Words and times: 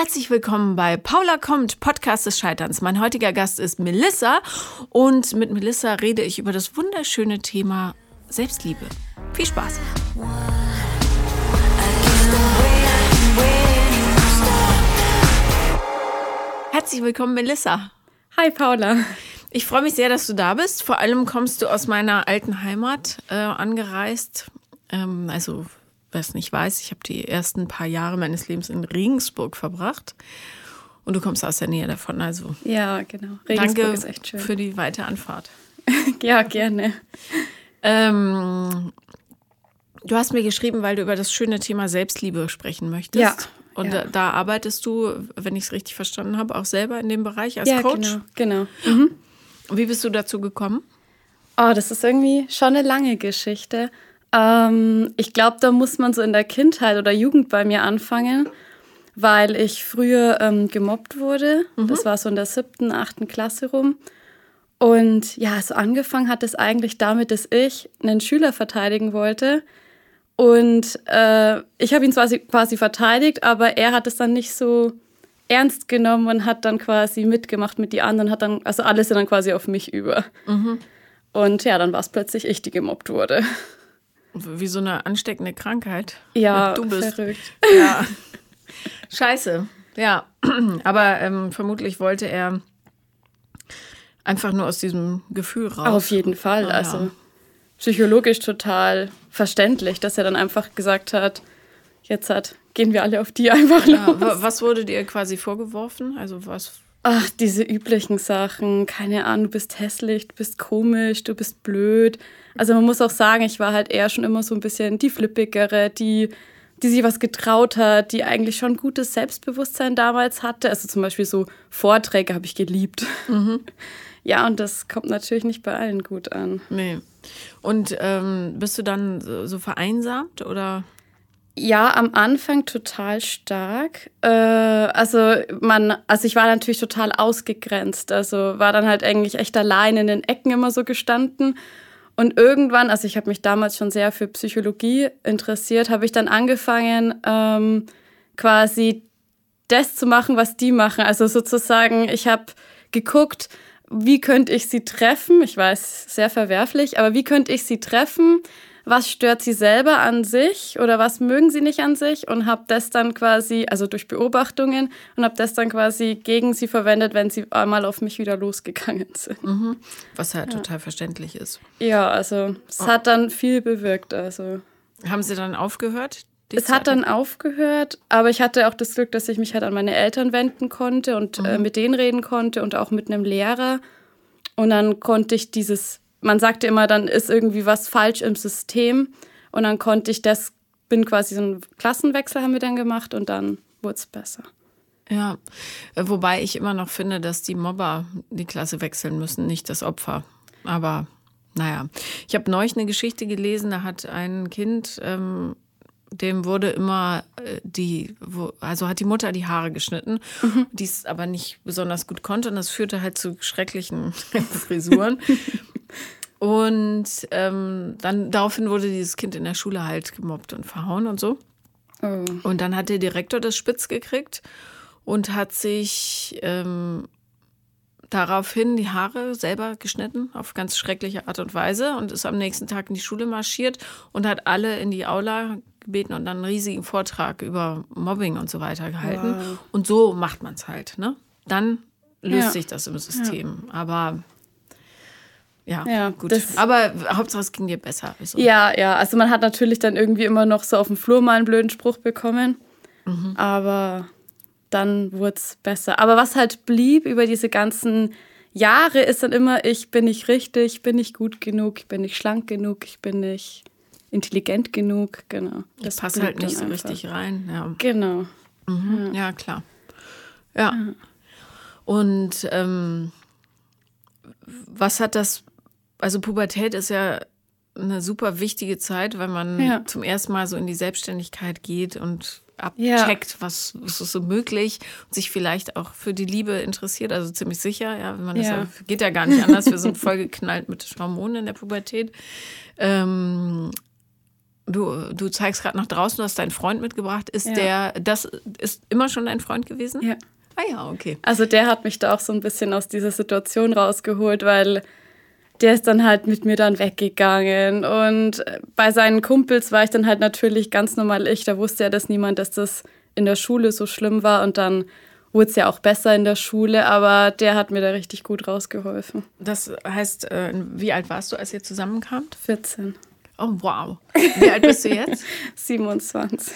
Herzlich 0.00 0.30
willkommen 0.30 0.76
bei 0.76 0.96
Paula 0.96 1.38
kommt, 1.38 1.80
Podcast 1.80 2.24
des 2.24 2.38
Scheiterns. 2.38 2.80
Mein 2.80 3.00
heutiger 3.00 3.32
Gast 3.32 3.58
ist 3.58 3.80
Melissa 3.80 4.40
und 4.90 5.34
mit 5.34 5.50
Melissa 5.50 5.94
rede 5.94 6.22
ich 6.22 6.38
über 6.38 6.52
das 6.52 6.76
wunderschöne 6.76 7.40
Thema 7.40 7.96
Selbstliebe. 8.28 8.86
Viel 9.32 9.46
Spaß! 9.46 9.80
Herzlich 16.70 17.02
willkommen, 17.02 17.34
Melissa. 17.34 17.90
Hi, 18.36 18.52
Paula. 18.52 18.98
Ich 19.50 19.66
freue 19.66 19.82
mich 19.82 19.94
sehr, 19.94 20.08
dass 20.08 20.28
du 20.28 20.34
da 20.34 20.54
bist. 20.54 20.84
Vor 20.84 21.00
allem 21.00 21.26
kommst 21.26 21.60
du 21.60 21.66
aus 21.66 21.88
meiner 21.88 22.28
alten 22.28 22.62
Heimat 22.62 23.18
äh, 23.30 23.34
angereist. 23.34 24.52
Ähm, 24.90 25.28
also 25.28 25.66
es 26.10 26.34
nicht 26.34 26.52
weiß, 26.52 26.80
ich 26.80 26.90
habe 26.90 27.00
die 27.06 27.28
ersten 27.28 27.68
paar 27.68 27.86
Jahre 27.86 28.16
meines 28.16 28.48
Lebens 28.48 28.70
in 28.70 28.84
Regensburg 28.84 29.56
verbracht. 29.56 30.14
Und 31.04 31.14
du 31.14 31.20
kommst 31.20 31.44
aus 31.44 31.58
der 31.58 31.68
Nähe 31.68 31.86
davon, 31.86 32.20
also. 32.20 32.54
Ja, 32.64 33.02
genau. 33.02 33.38
Regensburg 33.48 33.76
danke 33.76 33.82
ist 33.82 34.04
echt 34.04 34.28
schön. 34.28 34.40
für 34.40 34.56
die 34.56 34.76
weite 34.76 35.04
Anfahrt. 35.04 35.48
ja, 36.22 36.42
gerne. 36.42 36.92
Ähm, 37.82 38.92
du 40.04 40.16
hast 40.16 40.32
mir 40.32 40.42
geschrieben, 40.42 40.82
weil 40.82 40.96
du 40.96 41.02
über 41.02 41.16
das 41.16 41.32
schöne 41.32 41.60
Thema 41.60 41.88
Selbstliebe 41.88 42.48
sprechen 42.48 42.90
möchtest. 42.90 43.22
Ja. 43.22 43.36
Und 43.74 43.86
ja. 43.86 44.02
Da, 44.02 44.10
da, 44.10 44.30
arbeitest 44.30 44.84
du, 44.84 45.28
wenn 45.36 45.56
ich 45.56 45.64
es 45.64 45.72
richtig 45.72 45.94
verstanden 45.94 46.36
habe, 46.36 46.56
auch 46.56 46.64
selber 46.64 47.00
in 47.00 47.08
dem 47.08 47.24
Bereich 47.24 47.60
als 47.60 47.70
ja, 47.70 47.80
Coach? 47.80 48.18
Genau, 48.34 48.66
genau. 48.84 48.94
Mhm. 48.96 49.12
Wie 49.70 49.86
bist 49.86 50.02
du 50.04 50.10
dazu 50.10 50.40
gekommen? 50.40 50.82
Oh, 51.56 51.72
das 51.74 51.90
ist 51.90 52.04
irgendwie 52.04 52.46
schon 52.50 52.76
eine 52.76 52.82
lange 52.82 53.16
Geschichte. 53.16 53.90
Ähm, 54.32 55.14
ich 55.16 55.32
glaube, 55.32 55.56
da 55.60 55.72
muss 55.72 55.98
man 55.98 56.12
so 56.12 56.22
in 56.22 56.32
der 56.32 56.44
Kindheit 56.44 56.98
oder 56.98 57.12
Jugend 57.12 57.48
bei 57.48 57.64
mir 57.64 57.82
anfangen, 57.82 58.48
weil 59.14 59.56
ich 59.56 59.84
früher 59.84 60.38
ähm, 60.40 60.68
gemobbt 60.68 61.18
wurde. 61.18 61.64
Mhm. 61.76 61.88
Das 61.88 62.04
war 62.04 62.16
so 62.16 62.28
in 62.28 62.36
der 62.36 62.46
siebten, 62.46 62.92
achten 62.92 63.26
Klasse 63.26 63.70
rum. 63.70 63.96
Und 64.78 65.36
ja, 65.36 65.60
so 65.60 65.74
angefangen 65.74 66.28
hat 66.28 66.42
es 66.42 66.54
eigentlich 66.54 66.98
damit, 66.98 67.30
dass 67.30 67.48
ich 67.50 67.90
einen 68.02 68.20
Schüler 68.20 68.52
verteidigen 68.52 69.12
wollte. 69.12 69.62
Und 70.36 71.00
äh, 71.06 71.62
ich 71.78 71.94
habe 71.94 72.04
ihn 72.04 72.12
quasi, 72.12 72.38
quasi 72.38 72.76
verteidigt, 72.76 73.42
aber 73.42 73.76
er 73.76 73.90
hat 73.90 74.06
es 74.06 74.16
dann 74.16 74.32
nicht 74.32 74.54
so 74.54 74.92
ernst 75.48 75.88
genommen 75.88 76.28
und 76.28 76.44
hat 76.44 76.64
dann 76.64 76.78
quasi 76.78 77.24
mitgemacht 77.24 77.78
mit 77.80 77.92
die 77.92 78.02
anderen, 78.02 78.30
hat 78.30 78.42
dann, 78.42 78.60
also 78.64 78.84
alles 78.84 79.08
sind 79.08 79.16
dann 79.16 79.26
quasi 79.26 79.52
auf 79.52 79.66
mich 79.66 79.92
über. 79.92 80.24
Mhm. 80.46 80.78
Und 81.32 81.64
ja, 81.64 81.76
dann 81.78 81.92
war 81.92 82.00
es 82.00 82.10
plötzlich 82.10 82.46
ich, 82.46 82.62
die 82.62 82.70
gemobbt 82.70 83.10
wurde. 83.10 83.42
Wie 84.34 84.66
so 84.66 84.78
eine 84.78 85.06
ansteckende 85.06 85.52
Krankheit. 85.52 86.16
Ja, 86.34 86.74
du 86.74 86.86
bist. 86.86 87.14
verrückt. 87.14 87.52
Ja. 87.76 88.04
Scheiße. 89.10 89.66
Ja, 89.96 90.26
aber 90.84 91.20
ähm, 91.20 91.52
vermutlich 91.52 91.98
wollte 91.98 92.28
er 92.28 92.60
einfach 94.24 94.52
nur 94.52 94.66
aus 94.66 94.78
diesem 94.78 95.22
Gefühl 95.30 95.68
raus. 95.68 95.88
Auf 95.88 96.10
jeden 96.10 96.36
Fall. 96.36 96.70
Ah, 96.70 96.76
also 96.76 96.96
ja. 96.98 97.10
psychologisch 97.78 98.38
total 98.38 99.10
verständlich, 99.30 100.00
dass 100.00 100.18
er 100.18 100.24
dann 100.24 100.36
einfach 100.36 100.74
gesagt 100.74 101.12
hat, 101.14 101.42
jetzt 102.02 102.30
hat, 102.30 102.54
gehen 102.74 102.92
wir 102.92 103.02
alle 103.02 103.20
auf 103.20 103.32
die 103.32 103.50
einfach 103.50 103.86
los. 103.86 104.20
Ja, 104.20 104.42
was 104.42 104.62
wurde 104.62 104.84
dir 104.84 105.04
quasi 105.04 105.36
vorgeworfen? 105.36 106.16
Also 106.18 106.46
was 106.46 106.80
Ach, 107.10 107.30
diese 107.40 107.62
üblichen 107.62 108.18
Sachen. 108.18 108.84
Keine 108.84 109.24
Ahnung, 109.24 109.44
du 109.44 109.52
bist 109.52 109.80
hässlich, 109.80 110.28
du 110.28 110.34
bist 110.34 110.58
komisch, 110.58 111.24
du 111.24 111.34
bist 111.34 111.62
blöd. 111.62 112.18
Also 112.58 112.74
man 112.74 112.84
muss 112.84 113.00
auch 113.00 113.08
sagen, 113.08 113.44
ich 113.44 113.58
war 113.58 113.72
halt 113.72 113.90
eher 113.90 114.10
schon 114.10 114.24
immer 114.24 114.42
so 114.42 114.54
ein 114.54 114.60
bisschen 114.60 114.98
die 114.98 115.08
flippigere, 115.08 115.88
die, 115.88 116.28
die 116.82 116.88
sich 116.90 117.02
was 117.02 117.18
getraut 117.18 117.78
hat, 117.78 118.12
die 118.12 118.24
eigentlich 118.24 118.56
schon 118.56 118.76
gutes 118.76 119.14
Selbstbewusstsein 119.14 119.96
damals 119.96 120.42
hatte. 120.42 120.68
Also 120.68 120.86
zum 120.86 121.00
Beispiel 121.00 121.24
so 121.24 121.46
Vorträge 121.70 122.34
habe 122.34 122.44
ich 122.44 122.54
geliebt. 122.54 123.06
Mhm. 123.26 123.60
Ja, 124.24 124.46
und 124.46 124.60
das 124.60 124.88
kommt 124.88 125.06
natürlich 125.06 125.44
nicht 125.44 125.62
bei 125.62 125.74
allen 125.74 126.02
gut 126.02 126.32
an. 126.32 126.60
Nee. 126.68 126.98
Und 127.62 127.96
ähm, 127.98 128.56
bist 128.58 128.76
du 128.76 128.82
dann 128.82 129.22
so 129.22 129.58
vereinsamt 129.58 130.44
oder? 130.44 130.84
Ja, 131.60 131.92
am 131.96 132.14
Anfang 132.14 132.66
total 132.66 133.20
stark. 133.20 134.10
Äh, 134.20 134.28
also 134.28 135.34
man, 135.60 135.96
also 136.06 136.26
ich 136.26 136.36
war 136.36 136.46
natürlich 136.46 136.78
total 136.78 137.10
ausgegrenzt. 137.10 138.12
Also 138.12 138.58
war 138.58 138.72
dann 138.72 138.86
halt 138.86 139.02
eigentlich 139.02 139.34
echt 139.34 139.56
allein 139.56 139.96
in 139.96 140.06
den 140.06 140.22
Ecken 140.22 140.52
immer 140.52 140.70
so 140.70 140.84
gestanden. 140.84 141.58
Und 142.14 142.38
irgendwann, 142.38 142.90
also 142.90 143.06
ich 143.08 143.16
habe 143.16 143.28
mich 143.28 143.42
damals 143.42 143.76
schon 143.76 143.90
sehr 143.90 144.12
für 144.12 144.28
Psychologie 144.28 145.08
interessiert, 145.24 145.90
habe 145.90 146.04
ich 146.04 146.12
dann 146.12 146.28
angefangen, 146.28 147.20
ähm, 147.26 147.86
quasi 148.36 149.02
das 149.66 149.96
zu 149.96 150.06
machen, 150.06 150.36
was 150.36 150.56
die 150.56 150.72
machen. 150.72 151.04
Also 151.04 151.26
sozusagen, 151.26 152.08
ich 152.08 152.28
habe 152.28 152.46
geguckt, 152.92 153.48
wie 153.90 154.20
könnte 154.20 154.52
ich 154.52 154.68
sie 154.68 154.84
treffen? 154.84 155.42
Ich 155.42 155.56
weiß, 155.56 156.06
sehr 156.08 156.30
verwerflich, 156.30 156.98
aber 156.98 157.14
wie 157.14 157.24
könnte 157.24 157.52
ich 157.52 157.64
sie 157.64 157.80
treffen? 157.80 158.42
Was 158.88 159.08
stört 159.08 159.42
sie 159.42 159.52
selber 159.52 159.98
an 159.98 160.24
sich 160.24 160.78
oder 160.78 160.98
was 160.98 161.20
mögen 161.20 161.50
sie 161.50 161.60
nicht 161.60 161.80
an 161.80 161.96
sich 161.96 162.28
und 162.28 162.46
habe 162.46 162.64
das 162.66 162.90
dann 162.90 163.14
quasi, 163.14 163.66
also 163.68 163.86
durch 163.86 164.08
Beobachtungen, 164.08 164.92
und 165.16 165.24
habe 165.24 165.34
das 165.36 165.54
dann 165.54 165.68
quasi 165.68 166.14
gegen 166.22 166.54
sie 166.54 166.68
verwendet, 166.68 167.14
wenn 167.14 167.30
sie 167.30 167.46
einmal 167.50 167.84
auf 167.84 168.00
mich 168.00 168.18
wieder 168.18 168.36
losgegangen 168.36 169.08
sind. 169.14 169.42
Mhm. 169.42 169.76
Was 170.16 170.34
halt 170.34 170.52
ja. 170.52 170.60
total 170.60 170.80
verständlich 170.80 171.36
ist. 171.36 171.60
Ja, 171.78 172.08
also 172.08 172.56
es 172.68 172.80
oh. 172.80 172.86
hat 172.86 173.06
dann 173.06 173.30
viel 173.30 173.60
bewirkt. 173.60 174.14
Also. 174.14 174.60
Haben 175.08 175.22
sie 175.22 175.34
dann 175.34 175.54
aufgehört? 175.54 176.24
Es 176.52 176.70
hat 176.70 176.86
dann 176.86 177.04
aufgehört, 177.04 177.98
aber 178.08 178.30
ich 178.30 178.40
hatte 178.40 178.68
auch 178.68 178.74
das 178.74 178.94
Glück, 178.94 179.12
dass 179.12 179.28
ich 179.28 179.36
mich 179.36 179.52
halt 179.52 179.64
an 179.64 179.74
meine 179.74 179.94
Eltern 179.94 180.32
wenden 180.32 180.70
konnte 180.70 181.16
und 181.16 181.38
äh, 181.38 181.42
mhm. 181.42 181.46
äh, 181.46 181.58
mit 181.58 181.76
denen 181.76 181.94
reden 181.94 182.22
konnte 182.22 182.62
und 182.62 182.74
auch 182.74 182.90
mit 182.90 183.10
einem 183.10 183.24
Lehrer. 183.24 183.80
Und 184.56 184.70
dann 184.70 184.98
konnte 184.98 185.34
ich 185.34 185.50
dieses 185.50 186.00
man 186.20 186.38
sagte 186.38 186.66
immer, 186.66 186.86
dann 186.86 187.08
ist 187.08 187.30
irgendwie 187.30 187.66
was 187.66 187.88
falsch 187.88 188.22
im 188.22 188.34
System. 188.34 189.08
Und 189.50 189.62
dann 189.62 189.78
konnte 189.78 190.10
ich 190.10 190.22
das, 190.22 190.52
bin 190.88 191.04
quasi 191.04 191.34
so 191.34 191.42
einen 191.42 191.60
Klassenwechsel 191.78 192.42
haben 192.42 192.52
wir 192.52 192.60
dann 192.60 192.76
gemacht 192.76 193.14
und 193.14 193.28
dann 193.28 193.58
wurde 193.82 193.96
es 193.96 194.06
besser. 194.06 194.42
Ja, 195.10 195.38
wobei 195.96 196.42
ich 196.42 196.56
immer 196.56 196.74
noch 196.74 196.90
finde, 196.90 197.20
dass 197.20 197.42
die 197.42 197.54
Mobber 197.54 198.04
die 198.30 198.44
Klasse 198.44 198.80
wechseln 198.80 199.18
müssen, 199.18 199.46
nicht 199.46 199.70
das 199.70 199.82
Opfer. 199.82 200.24
Aber 200.64 201.06
naja, 201.54 201.88
ich 202.28 202.34
habe 202.34 202.50
neulich 202.50 202.76
eine 202.76 202.84
Geschichte 202.84 203.26
gelesen, 203.26 203.70
da 203.70 203.82
hat 203.82 204.06
ein 204.06 204.50
Kind 204.50 205.00
ähm, 205.02 205.56
dem 206.10 206.44
wurde 206.44 206.70
immer 206.70 207.24
äh, 207.36 207.60
die, 207.64 208.14
also 208.60 208.88
hat 208.88 209.00
die 209.00 209.04
Mutter 209.04 209.32
die 209.32 209.46
Haare 209.46 209.70
geschnitten, 209.70 210.20
mhm. 210.42 210.66
die 210.72 210.84
es 210.84 211.04
aber 211.04 211.26
nicht 211.26 211.60
besonders 211.64 212.06
gut 212.06 212.22
konnte 212.22 212.48
und 212.48 212.56
das 212.56 212.70
führte 212.70 213.02
halt 213.02 213.18
zu 213.18 213.36
schrecklichen 213.40 214.12
Frisuren. 214.66 215.20
Und 216.38 217.06
ähm, 217.30 217.96
dann 218.00 218.30
daraufhin 218.30 218.70
wurde 218.70 218.88
dieses 218.88 219.16
Kind 219.16 219.34
in 219.34 219.44
der 219.44 219.54
Schule 219.54 219.84
halt 219.84 220.14
gemobbt 220.14 220.52
und 220.52 220.64
verhauen 220.64 221.06
und 221.06 221.18
so. 221.18 221.38
Oh. 222.02 222.24
Und 222.44 222.60
dann 222.60 222.76
hat 222.76 222.88
der 222.88 222.98
Direktor 222.98 223.40
das 223.40 223.56
spitz 223.56 223.88
gekriegt 223.88 224.42
und 225.04 225.34
hat 225.34 225.52
sich 225.52 226.38
ähm, 226.42 227.08
daraufhin 228.10 228.76
die 228.76 228.88
Haare 228.88 229.34
selber 229.34 229.76
geschnitten, 229.76 230.30
auf 230.32 230.54
ganz 230.54 230.76
schreckliche 230.76 231.26
Art 231.28 231.38
und 231.40 231.54
Weise 231.54 231.96
und 231.96 232.12
ist 232.12 232.24
am 232.24 232.38
nächsten 232.38 232.66
Tag 232.66 232.88
in 232.88 232.94
die 232.94 233.00
Schule 233.00 233.26
marschiert 233.26 233.78
und 234.12 234.26
hat 234.26 234.46
alle 234.46 234.78
in 234.78 234.90
die 234.90 235.06
Aula 235.06 235.58
gebeten 235.80 236.12
und 236.12 236.24
dann 236.24 236.38
einen 236.38 236.44
riesigen 236.44 236.82
Vortrag 236.84 237.42
über 237.42 237.84
Mobbing 237.88 238.36
und 238.38 238.48
so 238.48 238.60
weiter 238.60 238.90
gehalten. 238.90 239.34
Wow. 239.38 239.58
Und 239.72 239.86
so 239.86 240.14
macht 240.14 240.42
man 240.42 240.54
es 240.54 240.68
halt. 240.68 240.98
Ne? 240.98 241.16
Dann 241.46 241.78
löst 242.22 242.46
ja. 242.46 242.50
sich 242.50 242.66
das 242.66 242.86
im 242.86 242.98
System. 242.98 243.64
Ja. 243.66 243.74
Aber 243.74 244.22
ja, 245.68 245.84
ja 245.86 246.10
gut. 246.10 246.32
Aber 246.56 246.92
Hauptsache 247.10 247.42
es 247.42 247.52
ging 247.52 247.66
dir 247.66 247.76
besser. 247.76 248.14
Also. 248.18 248.38
Ja, 248.38 248.76
ja. 248.76 248.96
Also 248.96 249.16
man 249.16 249.30
hat 249.30 249.42
natürlich 249.42 249.78
dann 249.78 249.96
irgendwie 249.96 250.24
immer 250.24 250.46
noch 250.46 250.64
so 250.64 250.78
auf 250.78 250.86
dem 250.86 250.96
Flur 250.96 251.20
mal 251.20 251.36
einen 251.36 251.44
blöden 251.44 251.68
Spruch 251.68 251.98
bekommen. 251.98 252.56
Mhm. 253.04 253.34
Aber 253.36 254.08
dann 254.70 255.12
wurde 255.12 255.36
es 255.36 255.58
besser. 255.62 255.98
Aber 255.98 256.16
was 256.16 256.36
halt 256.36 256.64
blieb 256.64 257.04
über 257.04 257.26
diese 257.26 257.48
ganzen 257.48 258.14
Jahre, 258.52 259.00
ist 259.00 259.22
dann 259.22 259.32
immer, 259.32 259.64
ich 259.64 259.90
bin 259.90 260.06
nicht 260.06 260.28
richtig, 260.28 260.82
bin 260.82 260.96
nicht 260.96 261.14
gut 261.14 261.40
genug, 261.40 261.80
ich 261.80 261.86
bin 261.86 262.00
nicht 262.00 262.16
schlank 262.16 262.46
genug, 262.46 262.84
ich 262.84 263.00
bin 263.00 263.20
nicht 263.20 263.64
intelligent 264.10 264.72
genug, 264.72 265.24
genau. 265.28 265.64
Das 265.82 265.96
passt 265.96 266.22
halt 266.22 266.38
nicht 266.38 266.56
so 266.56 266.64
einfach. 266.64 266.88
richtig 266.88 267.10
rein. 267.10 267.48
Ja. 267.52 267.74
Genau. 267.76 268.26
Mhm. 268.66 269.10
Ja. 269.12 269.20
ja. 269.20 269.32
klar. 269.32 269.62
Ja. 270.54 270.72
ja. 270.72 270.94
Und 271.84 272.48
ähm, 272.52 273.12
was 274.66 275.00
hat 275.00 275.14
das, 275.14 275.42
also 275.98 276.20
Pubertät 276.20 276.74
ist 276.74 276.90
ja 276.90 277.20
eine 277.74 278.00
super 278.00 278.40
wichtige 278.40 278.78
Zeit, 278.78 279.18
weil 279.18 279.28
man 279.28 279.60
ja. 279.60 279.84
zum 279.84 280.02
ersten 280.02 280.32
Mal 280.32 280.46
so 280.46 280.56
in 280.56 280.66
die 280.66 280.74
Selbstständigkeit 280.74 281.62
geht 281.62 281.96
und 281.96 282.42
abcheckt, 282.56 283.36
was, 283.38 283.74
was 283.80 284.00
ist 284.00 284.10
so 284.10 284.20
möglich 284.20 284.80
und 285.06 285.14
sich 285.14 285.30
vielleicht 285.30 285.76
auch 285.76 285.94
für 285.94 286.12
die 286.12 286.24
Liebe 286.24 286.52
interessiert, 286.52 287.12
also 287.12 287.30
ziemlich 287.32 287.60
sicher, 287.60 287.96
ja, 287.96 288.18
wenn 288.18 288.24
man 288.24 288.36
das 288.36 288.48
ja. 288.48 288.66
geht 288.86 289.00
ja 289.00 289.10
gar 289.10 289.26
nicht 289.26 289.44
anders, 289.44 289.66
wir 289.66 289.78
sind 289.78 289.96
voll 289.96 290.16
geknallt 290.16 290.68
mit 290.68 290.84
Hormonen 290.98 291.36
in 291.36 291.46
der 291.46 291.52
Pubertät. 291.52 292.12
Ähm, 292.78 293.70
Du, 294.70 295.14
du 295.14 295.30
zeigst 295.30 295.62
gerade 295.62 295.78
nach 295.78 295.86
draußen, 295.86 296.18
du 296.18 296.22
hast 296.24 296.38
deinen 296.38 296.50
Freund 296.50 296.80
mitgebracht. 296.80 297.30
Ist 297.30 297.46
ja. 297.46 297.54
der, 297.54 297.92
das 298.00 298.28
ist 298.58 298.82
immer 298.90 299.08
schon 299.08 299.26
dein 299.26 299.40
Freund 299.40 299.66
gewesen? 299.66 300.02
Ja. 300.02 300.16
Ah 300.56 300.62
ja, 300.70 300.90
okay. 300.90 301.18
Also 301.22 301.46
der 301.46 301.66
hat 301.66 301.84
mich 301.84 301.98
da 301.98 302.12
auch 302.12 302.20
so 302.20 302.32
ein 302.32 302.40
bisschen 302.40 302.74
aus 302.74 302.88
dieser 302.88 303.10
Situation 303.12 303.72
rausgeholt, 303.72 304.42
weil 304.42 304.82
der 305.60 305.74
ist 305.74 305.86
dann 305.86 306.04
halt 306.04 306.26
mit 306.26 306.44
mir 306.44 306.56
dann 306.56 306.78
weggegangen. 306.78 307.84
Und 307.84 308.44
bei 308.76 308.92
seinen 308.92 309.22
Kumpels 309.22 309.72
war 309.72 309.84
ich 309.84 309.90
dann 309.90 310.06
halt 310.06 310.20
natürlich 310.20 310.70
ganz 310.70 310.96
normal 310.96 311.26
ich. 311.26 311.44
Da 311.44 311.58
wusste 311.58 311.84
ja 311.84 311.90
das 311.90 312.08
niemand, 312.08 312.38
dass 312.38 312.50
das 312.50 312.82
in 313.14 313.24
der 313.24 313.36
Schule 313.36 313.72
so 313.72 313.86
schlimm 313.86 314.22
war. 314.22 314.42
Und 314.42 314.58
dann 314.58 314.84
wurde 315.32 315.50
es 315.50 315.56
ja 315.56 315.68
auch 315.68 315.78
besser 315.78 316.14
in 316.14 316.24
der 316.24 316.36
Schule, 316.36 316.86
aber 316.86 317.30
der 317.30 317.54
hat 317.54 317.70
mir 317.70 317.80
da 317.80 317.90
richtig 317.90 318.22
gut 318.24 318.48
rausgeholfen. 318.48 319.24
Das 319.38 319.70
heißt, 319.86 320.30
äh, 320.30 320.52
wie 320.74 320.92
alt 320.92 321.10
warst 321.10 321.32
du, 321.32 321.36
als 321.36 321.52
ihr 321.52 321.62
zusammenkamt? 321.62 322.34
14. 322.34 322.94
Oh, 323.38 323.50
wow. 323.60 323.98
Wie 324.38 324.50
alt 324.50 324.62
bist 324.62 324.84
du 324.84 324.88
jetzt? 324.88 325.24
27. 325.54 326.52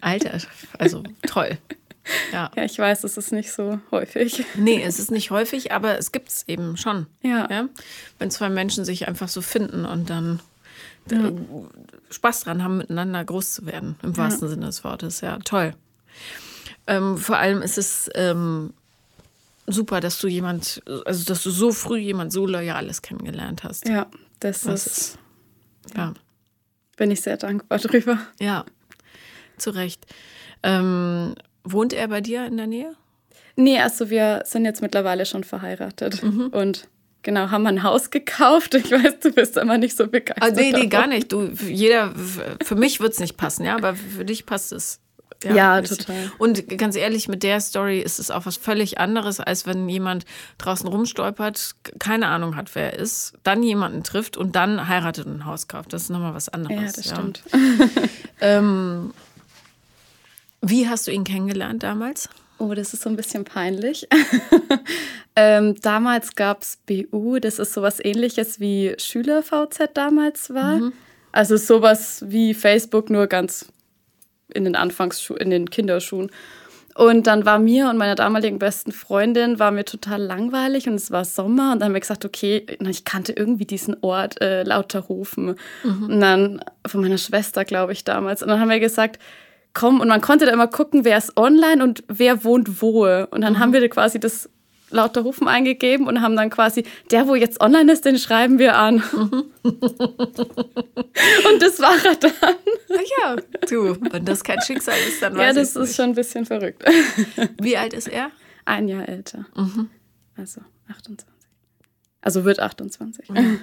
Alter, 0.00 0.38
also 0.78 1.02
toll. 1.26 1.56
Ja. 2.32 2.50
ja, 2.54 2.64
ich 2.64 2.78
weiß, 2.78 3.04
es 3.04 3.16
ist 3.16 3.32
nicht 3.32 3.52
so 3.52 3.80
häufig. 3.90 4.44
Nee, 4.56 4.82
es 4.82 4.98
ist 4.98 5.10
nicht 5.10 5.30
häufig, 5.30 5.72
aber 5.72 5.98
es 5.98 6.12
gibt 6.12 6.28
es 6.28 6.46
eben 6.48 6.76
schon. 6.76 7.06
Ja. 7.22 7.48
ja. 7.50 7.68
Wenn 8.18 8.30
zwei 8.30 8.48
Menschen 8.48 8.84
sich 8.84 9.08
einfach 9.08 9.28
so 9.28 9.40
finden 9.40 9.84
und 9.84 10.10
dann 10.10 10.40
ja. 11.10 11.32
Spaß 12.10 12.44
dran 12.44 12.62
haben, 12.62 12.78
miteinander 12.78 13.24
groß 13.24 13.54
zu 13.54 13.66
werden, 13.66 13.96
im 14.02 14.16
wahrsten 14.16 14.48
ja. 14.48 14.54
Sinne 14.54 14.66
des 14.66 14.84
Wortes. 14.84 15.20
Ja, 15.20 15.38
toll. 15.38 15.74
Ähm, 16.86 17.16
vor 17.16 17.38
allem 17.38 17.62
ist 17.62 17.78
es 17.78 18.10
ähm, 18.14 18.74
super, 19.66 20.00
dass 20.00 20.18
du 20.18 20.28
jemand, 20.28 20.82
also 21.06 21.24
dass 21.24 21.42
du 21.42 21.50
so 21.50 21.72
früh 21.72 21.98
jemand 21.98 22.32
so 22.32 22.46
Loyales 22.46 23.02
kennengelernt 23.02 23.64
hast. 23.64 23.88
Ja, 23.88 24.06
das 24.40 24.64
ist, 24.64 24.86
ist. 24.86 25.18
Ja. 25.96 26.14
Bin 26.96 27.10
ich 27.10 27.22
sehr 27.22 27.36
dankbar 27.36 27.78
drüber. 27.78 28.18
Ja, 28.40 28.64
zu 29.56 29.70
Recht. 29.70 30.06
Ähm, 30.62 31.34
Wohnt 31.64 31.92
er 31.92 32.08
bei 32.08 32.20
dir 32.20 32.46
in 32.46 32.56
der 32.56 32.66
Nähe? 32.66 32.94
Nee, 33.56 33.80
also 33.80 34.10
wir 34.10 34.42
sind 34.44 34.64
jetzt 34.64 34.82
mittlerweile 34.82 35.26
schon 35.26 35.44
verheiratet 35.44 36.22
mhm. 36.22 36.48
und 36.48 36.88
genau, 37.22 37.50
haben 37.50 37.66
ein 37.66 37.82
Haus 37.82 38.10
gekauft. 38.10 38.74
Ich 38.74 38.90
weiß, 38.90 39.20
du 39.20 39.32
bist 39.32 39.56
immer 39.56 39.78
nicht 39.78 39.96
so 39.96 40.06
begeistert. 40.06 40.42
Also 40.42 40.60
nee, 40.60 40.72
nee, 40.72 40.86
gar 40.86 41.06
nicht. 41.06 41.32
Du, 41.32 41.50
jeder, 41.66 42.12
für 42.62 42.74
mich 42.74 43.00
wird 43.00 43.12
es 43.12 43.20
nicht 43.20 43.36
passen, 43.36 43.64
ja, 43.64 43.76
aber 43.76 43.94
für 43.94 44.24
dich 44.24 44.46
passt 44.46 44.72
es. 44.72 45.00
Ja, 45.44 45.54
ja 45.54 45.82
total. 45.82 46.32
Und 46.38 46.78
ganz 46.78 46.96
ehrlich, 46.96 47.28
mit 47.28 47.42
der 47.42 47.60
Story 47.60 48.00
ist 48.00 48.18
es 48.18 48.30
auch 48.30 48.46
was 48.46 48.56
völlig 48.56 48.98
anderes, 48.98 49.40
als 49.40 49.66
wenn 49.66 49.88
jemand 49.88 50.24
draußen 50.58 50.88
rumstolpert, 50.88 51.74
keine 51.98 52.28
Ahnung 52.28 52.56
hat, 52.56 52.74
wer 52.74 52.94
er 52.94 52.98
ist, 52.98 53.34
dann 53.42 53.62
jemanden 53.62 54.02
trifft 54.04 54.36
und 54.36 54.56
dann 54.56 54.88
heiratet 54.88 55.26
und 55.26 55.38
ein 55.38 55.44
Haus 55.44 55.68
kauft. 55.68 55.92
Das 55.92 56.02
ist 56.02 56.10
nochmal 56.10 56.34
was 56.34 56.48
anderes. 56.48 56.76
Ja, 56.76 56.86
das 56.86 57.04
ja. 57.04 57.14
stimmt. 57.14 57.42
ähm, 58.40 59.12
wie 60.64 60.88
hast 60.88 61.06
du 61.06 61.10
ihn 61.10 61.24
kennengelernt 61.24 61.82
damals? 61.82 62.28
Oh, 62.58 62.74
das 62.74 62.94
ist 62.94 63.02
so 63.02 63.10
ein 63.10 63.16
bisschen 63.16 63.44
peinlich. 63.44 64.06
ähm, 65.36 65.74
damals 65.82 66.36
gab 66.36 66.62
es 66.62 66.78
BU, 66.86 67.38
das 67.38 67.58
ist 67.58 67.72
sowas 67.72 67.98
ähnliches 68.02 68.60
wie 68.60 68.94
Schüler-VZ 68.96 69.90
damals 69.94 70.54
war. 70.54 70.76
Mhm. 70.76 70.92
Also 71.32 71.56
sowas 71.56 72.24
wie 72.26 72.54
Facebook, 72.54 73.10
nur 73.10 73.26
ganz 73.26 73.66
in 74.52 74.64
den 74.64 74.76
Anfangsschuhen, 74.76 75.40
in 75.40 75.50
den 75.50 75.70
Kinderschuhen. 75.70 76.30
Und 76.94 77.26
dann 77.26 77.44
war 77.44 77.58
mir 77.58 77.90
und 77.90 77.96
meiner 77.96 78.14
damaligen 78.14 78.60
besten 78.60 78.92
Freundin 78.92 79.58
war 79.58 79.72
mir 79.72 79.84
total 79.84 80.22
langweilig 80.22 80.86
und 80.86 80.94
es 80.94 81.10
war 81.10 81.24
Sommer 81.24 81.72
und 81.72 81.80
dann 81.80 81.86
haben 81.86 81.94
wir 81.94 82.00
gesagt, 82.00 82.24
okay, 82.24 82.64
ich 82.88 83.04
kannte 83.04 83.32
irgendwie 83.32 83.64
diesen 83.64 83.96
Ort 84.02 84.40
äh, 84.40 84.62
Lauterhofen 84.62 85.56
mhm. 85.82 86.04
und 86.04 86.20
dann 86.20 86.64
von 86.86 87.00
meiner 87.00 87.18
Schwester, 87.18 87.64
glaube 87.64 87.92
ich, 87.92 88.04
damals. 88.04 88.42
Und 88.42 88.48
dann 88.48 88.60
haben 88.60 88.70
wir 88.70 88.78
gesagt, 88.78 89.18
kommen 89.74 90.00
und 90.00 90.08
man 90.08 90.20
konnte 90.20 90.46
da 90.46 90.52
immer 90.52 90.68
gucken, 90.68 91.04
wer 91.04 91.18
ist 91.18 91.36
online 91.36 91.82
und 91.82 92.04
wer 92.08 92.44
wohnt 92.44 92.80
wo. 92.80 93.04
Und 93.04 93.40
dann 93.42 93.54
mhm. 93.54 93.58
haben 93.58 93.72
wir 93.72 93.88
quasi 93.88 94.18
das 94.18 94.48
lauter 94.90 95.22
Rufen 95.22 95.48
eingegeben 95.48 96.06
und 96.06 96.20
haben 96.22 96.36
dann 96.36 96.50
quasi, 96.50 96.84
der, 97.10 97.26
wo 97.26 97.34
jetzt 97.34 97.60
online 97.60 97.92
ist, 97.92 98.04
den 98.04 98.16
schreiben 98.18 98.58
wir 98.58 98.76
an. 98.76 99.02
Mhm. 99.12 99.44
und 99.64 99.82
das 101.60 101.80
war 101.80 101.96
er 102.04 102.14
dann. 102.16 102.32
Ja, 103.20 103.36
du, 103.68 103.96
wenn 104.12 104.24
das 104.24 104.44
kein 104.44 104.60
Schicksal 104.62 104.96
ist, 105.08 105.20
dann 105.20 105.34
weiß 105.34 105.40
Ja, 105.40 105.52
das 105.52 105.70
ist 105.70 105.76
nicht. 105.76 105.96
schon 105.96 106.04
ein 106.06 106.14
bisschen 106.14 106.46
verrückt. 106.46 106.84
Wie 107.60 107.76
alt 107.76 107.92
ist 107.92 108.08
er? 108.08 108.30
Ein 108.64 108.88
Jahr 108.88 109.08
älter. 109.08 109.46
Mhm. 109.56 109.90
Also 110.36 110.60
28. 110.88 111.26
Also 112.22 112.44
wird 112.44 112.60
28. 112.60 113.28
Mhm. 113.30 113.60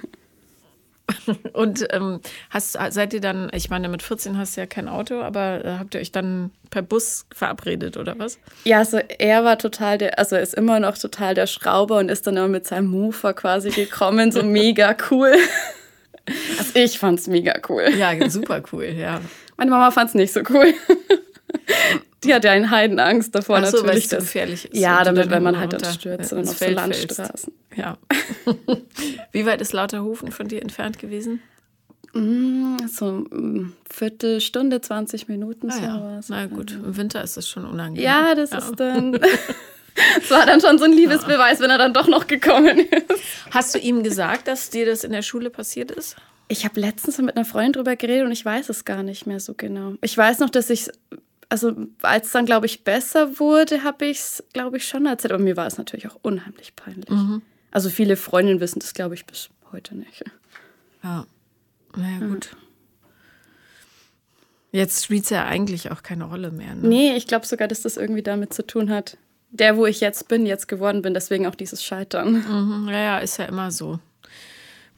Und 1.53 1.85
ähm, 1.91 2.19
hast, 2.49 2.73
seid 2.73 3.13
ihr 3.13 3.21
dann, 3.21 3.49
ich 3.53 3.69
meine, 3.69 3.89
mit 3.89 4.01
14 4.01 4.37
hast 4.37 4.55
du 4.55 4.61
ja 4.61 4.67
kein 4.67 4.87
Auto, 4.87 5.21
aber 5.21 5.65
äh, 5.65 5.77
habt 5.77 5.95
ihr 5.95 6.01
euch 6.01 6.11
dann 6.11 6.51
per 6.69 6.81
Bus 6.81 7.25
verabredet 7.33 7.97
oder 7.97 8.17
was? 8.17 8.39
Ja, 8.63 8.79
also 8.79 8.97
er 8.97 9.43
war 9.43 9.57
total 9.57 9.97
der, 9.97 10.19
also 10.19 10.35
er 10.35 10.41
ist 10.41 10.53
immer 10.53 10.79
noch 10.79 10.97
total 10.97 11.35
der 11.35 11.47
Schrauber 11.47 11.97
und 11.99 12.09
ist 12.09 12.27
dann 12.27 12.37
immer 12.37 12.47
mit 12.47 12.65
seinem 12.67 12.87
Mover 12.87 13.33
quasi 13.33 13.69
gekommen, 13.69 14.31
so 14.31 14.43
mega 14.43 14.95
cool. 15.09 15.33
Also 16.57 16.71
ich 16.75 16.99
fand's 16.99 17.27
mega 17.27 17.53
cool. 17.69 17.89
Ja, 17.97 18.29
super 18.29 18.61
cool, 18.71 18.85
ja. 18.85 19.21
Meine 19.57 19.71
Mama 19.71 19.91
fand's 19.91 20.13
nicht 20.13 20.33
so 20.33 20.41
cool. 20.49 20.73
Die 22.23 22.33
hat 22.33 22.43
ja 22.43 22.51
eine 22.51 22.69
Heidenangst 22.69 23.33
davor 23.33 23.57
Ach 23.57 23.65
so, 23.65 23.77
natürlich. 23.77 24.07
Dass 24.07 24.19
es 24.19 24.25
gefährlich 24.25 24.65
ist. 24.65 24.79
Ja, 24.79 25.03
damit, 25.03 25.29
wenn 25.29 25.41
man 25.41 25.57
halt 25.59 25.73
dann 25.73 25.83
stürzt 25.85 26.33
und 26.33 26.47
auf 26.47 26.57
so 26.57 26.65
Landstraßen. 26.65 27.53
Ja. 27.75 27.97
Wie 29.31 29.45
weit 29.45 29.61
ist 29.61 29.73
Lauterhofen 29.73 30.31
von 30.31 30.47
dir 30.47 30.61
entfernt 30.61 30.99
gewesen? 30.99 31.41
Mm, 32.13 32.77
so 32.87 33.11
mm, 33.11 33.73
Viertelstunde, 33.89 34.81
20 34.81 35.29
Minuten. 35.29 35.71
Ah, 35.71 35.81
ja. 35.81 36.19
Na 36.27 36.45
gut, 36.45 36.71
im 36.71 36.95
Winter 36.97 37.23
ist 37.23 37.37
das 37.37 37.47
schon 37.47 37.65
unangenehm. 37.65 38.03
Ja, 38.03 38.35
das 38.35 38.51
ja. 38.51 38.57
ist 38.59 38.79
dann. 38.79 39.13
Das 39.13 39.21
war 40.29 40.45
dann 40.45 40.61
schon 40.61 40.77
so 40.77 40.85
ein 40.85 40.93
Liebesbeweis, 40.93 41.59
wenn 41.59 41.69
er 41.69 41.77
dann 41.77 41.93
doch 41.93 42.07
noch 42.07 42.27
gekommen 42.27 42.79
ist. 42.79 43.21
Hast 43.51 43.75
du 43.75 43.79
ihm 43.79 44.03
gesagt, 44.03 44.47
dass 44.47 44.69
dir 44.69 44.85
das 44.85 45.03
in 45.03 45.11
der 45.11 45.21
Schule 45.21 45.49
passiert 45.49 45.91
ist? 45.91 46.15
Ich 46.47 46.65
habe 46.65 46.79
letztens 46.79 47.17
mit 47.19 47.35
einer 47.35 47.45
Freundin 47.45 47.73
drüber 47.73 47.95
geredet 47.95 48.25
und 48.25 48.31
ich 48.31 48.43
weiß 48.43 48.69
es 48.69 48.83
gar 48.83 49.03
nicht 49.03 49.25
mehr 49.25 49.39
so 49.39 49.53
genau. 49.53 49.93
Ich 50.01 50.17
weiß 50.17 50.39
noch, 50.39 50.49
dass 50.49 50.69
ich 50.69 50.89
also 51.51 51.75
als 52.01 52.27
es 52.27 52.31
dann, 52.31 52.45
glaube 52.45 52.65
ich, 52.65 52.85
besser 52.85 53.37
wurde, 53.37 53.83
habe 53.83 54.05
ich 54.05 54.19
es, 54.19 54.43
glaube 54.53 54.77
ich, 54.77 54.87
schon 54.87 55.05
erzählt. 55.05 55.33
Aber 55.33 55.43
mir 55.43 55.57
war 55.57 55.67
es 55.67 55.77
natürlich 55.77 56.07
auch 56.07 56.17
unheimlich 56.21 56.77
peinlich. 56.77 57.09
Mhm. 57.09 57.41
Also 57.71 57.89
viele 57.89 58.15
Freundinnen 58.15 58.61
wissen 58.61 58.79
das, 58.79 58.93
glaube 58.93 59.15
ich, 59.15 59.25
bis 59.25 59.49
heute 59.73 59.97
nicht. 59.97 60.23
Ja, 61.03 61.25
naja, 61.97 62.25
gut. 62.25 62.55
Jetzt 64.71 65.03
spielt 65.03 65.25
es 65.25 65.29
ja 65.29 65.45
eigentlich 65.45 65.91
auch 65.91 66.03
keine 66.03 66.23
Rolle 66.23 66.51
mehr. 66.51 66.73
Ne? 66.73 66.87
Nee, 66.87 67.17
ich 67.17 67.27
glaube 67.27 67.45
sogar, 67.45 67.67
dass 67.67 67.81
das 67.81 67.97
irgendwie 67.97 68.23
damit 68.23 68.53
zu 68.53 68.65
tun 68.65 68.89
hat. 68.89 69.17
Der, 69.49 69.75
wo 69.75 69.85
ich 69.85 69.99
jetzt 69.99 70.29
bin, 70.29 70.45
jetzt 70.45 70.69
geworden 70.69 71.01
bin, 71.01 71.13
deswegen 71.13 71.47
auch 71.47 71.55
dieses 71.55 71.83
Scheitern. 71.83 72.45
Mhm, 72.47 72.87
ja, 72.87 72.99
ja, 72.99 73.17
ist 73.17 73.35
ja 73.35 73.45
immer 73.45 73.71
so. 73.71 73.99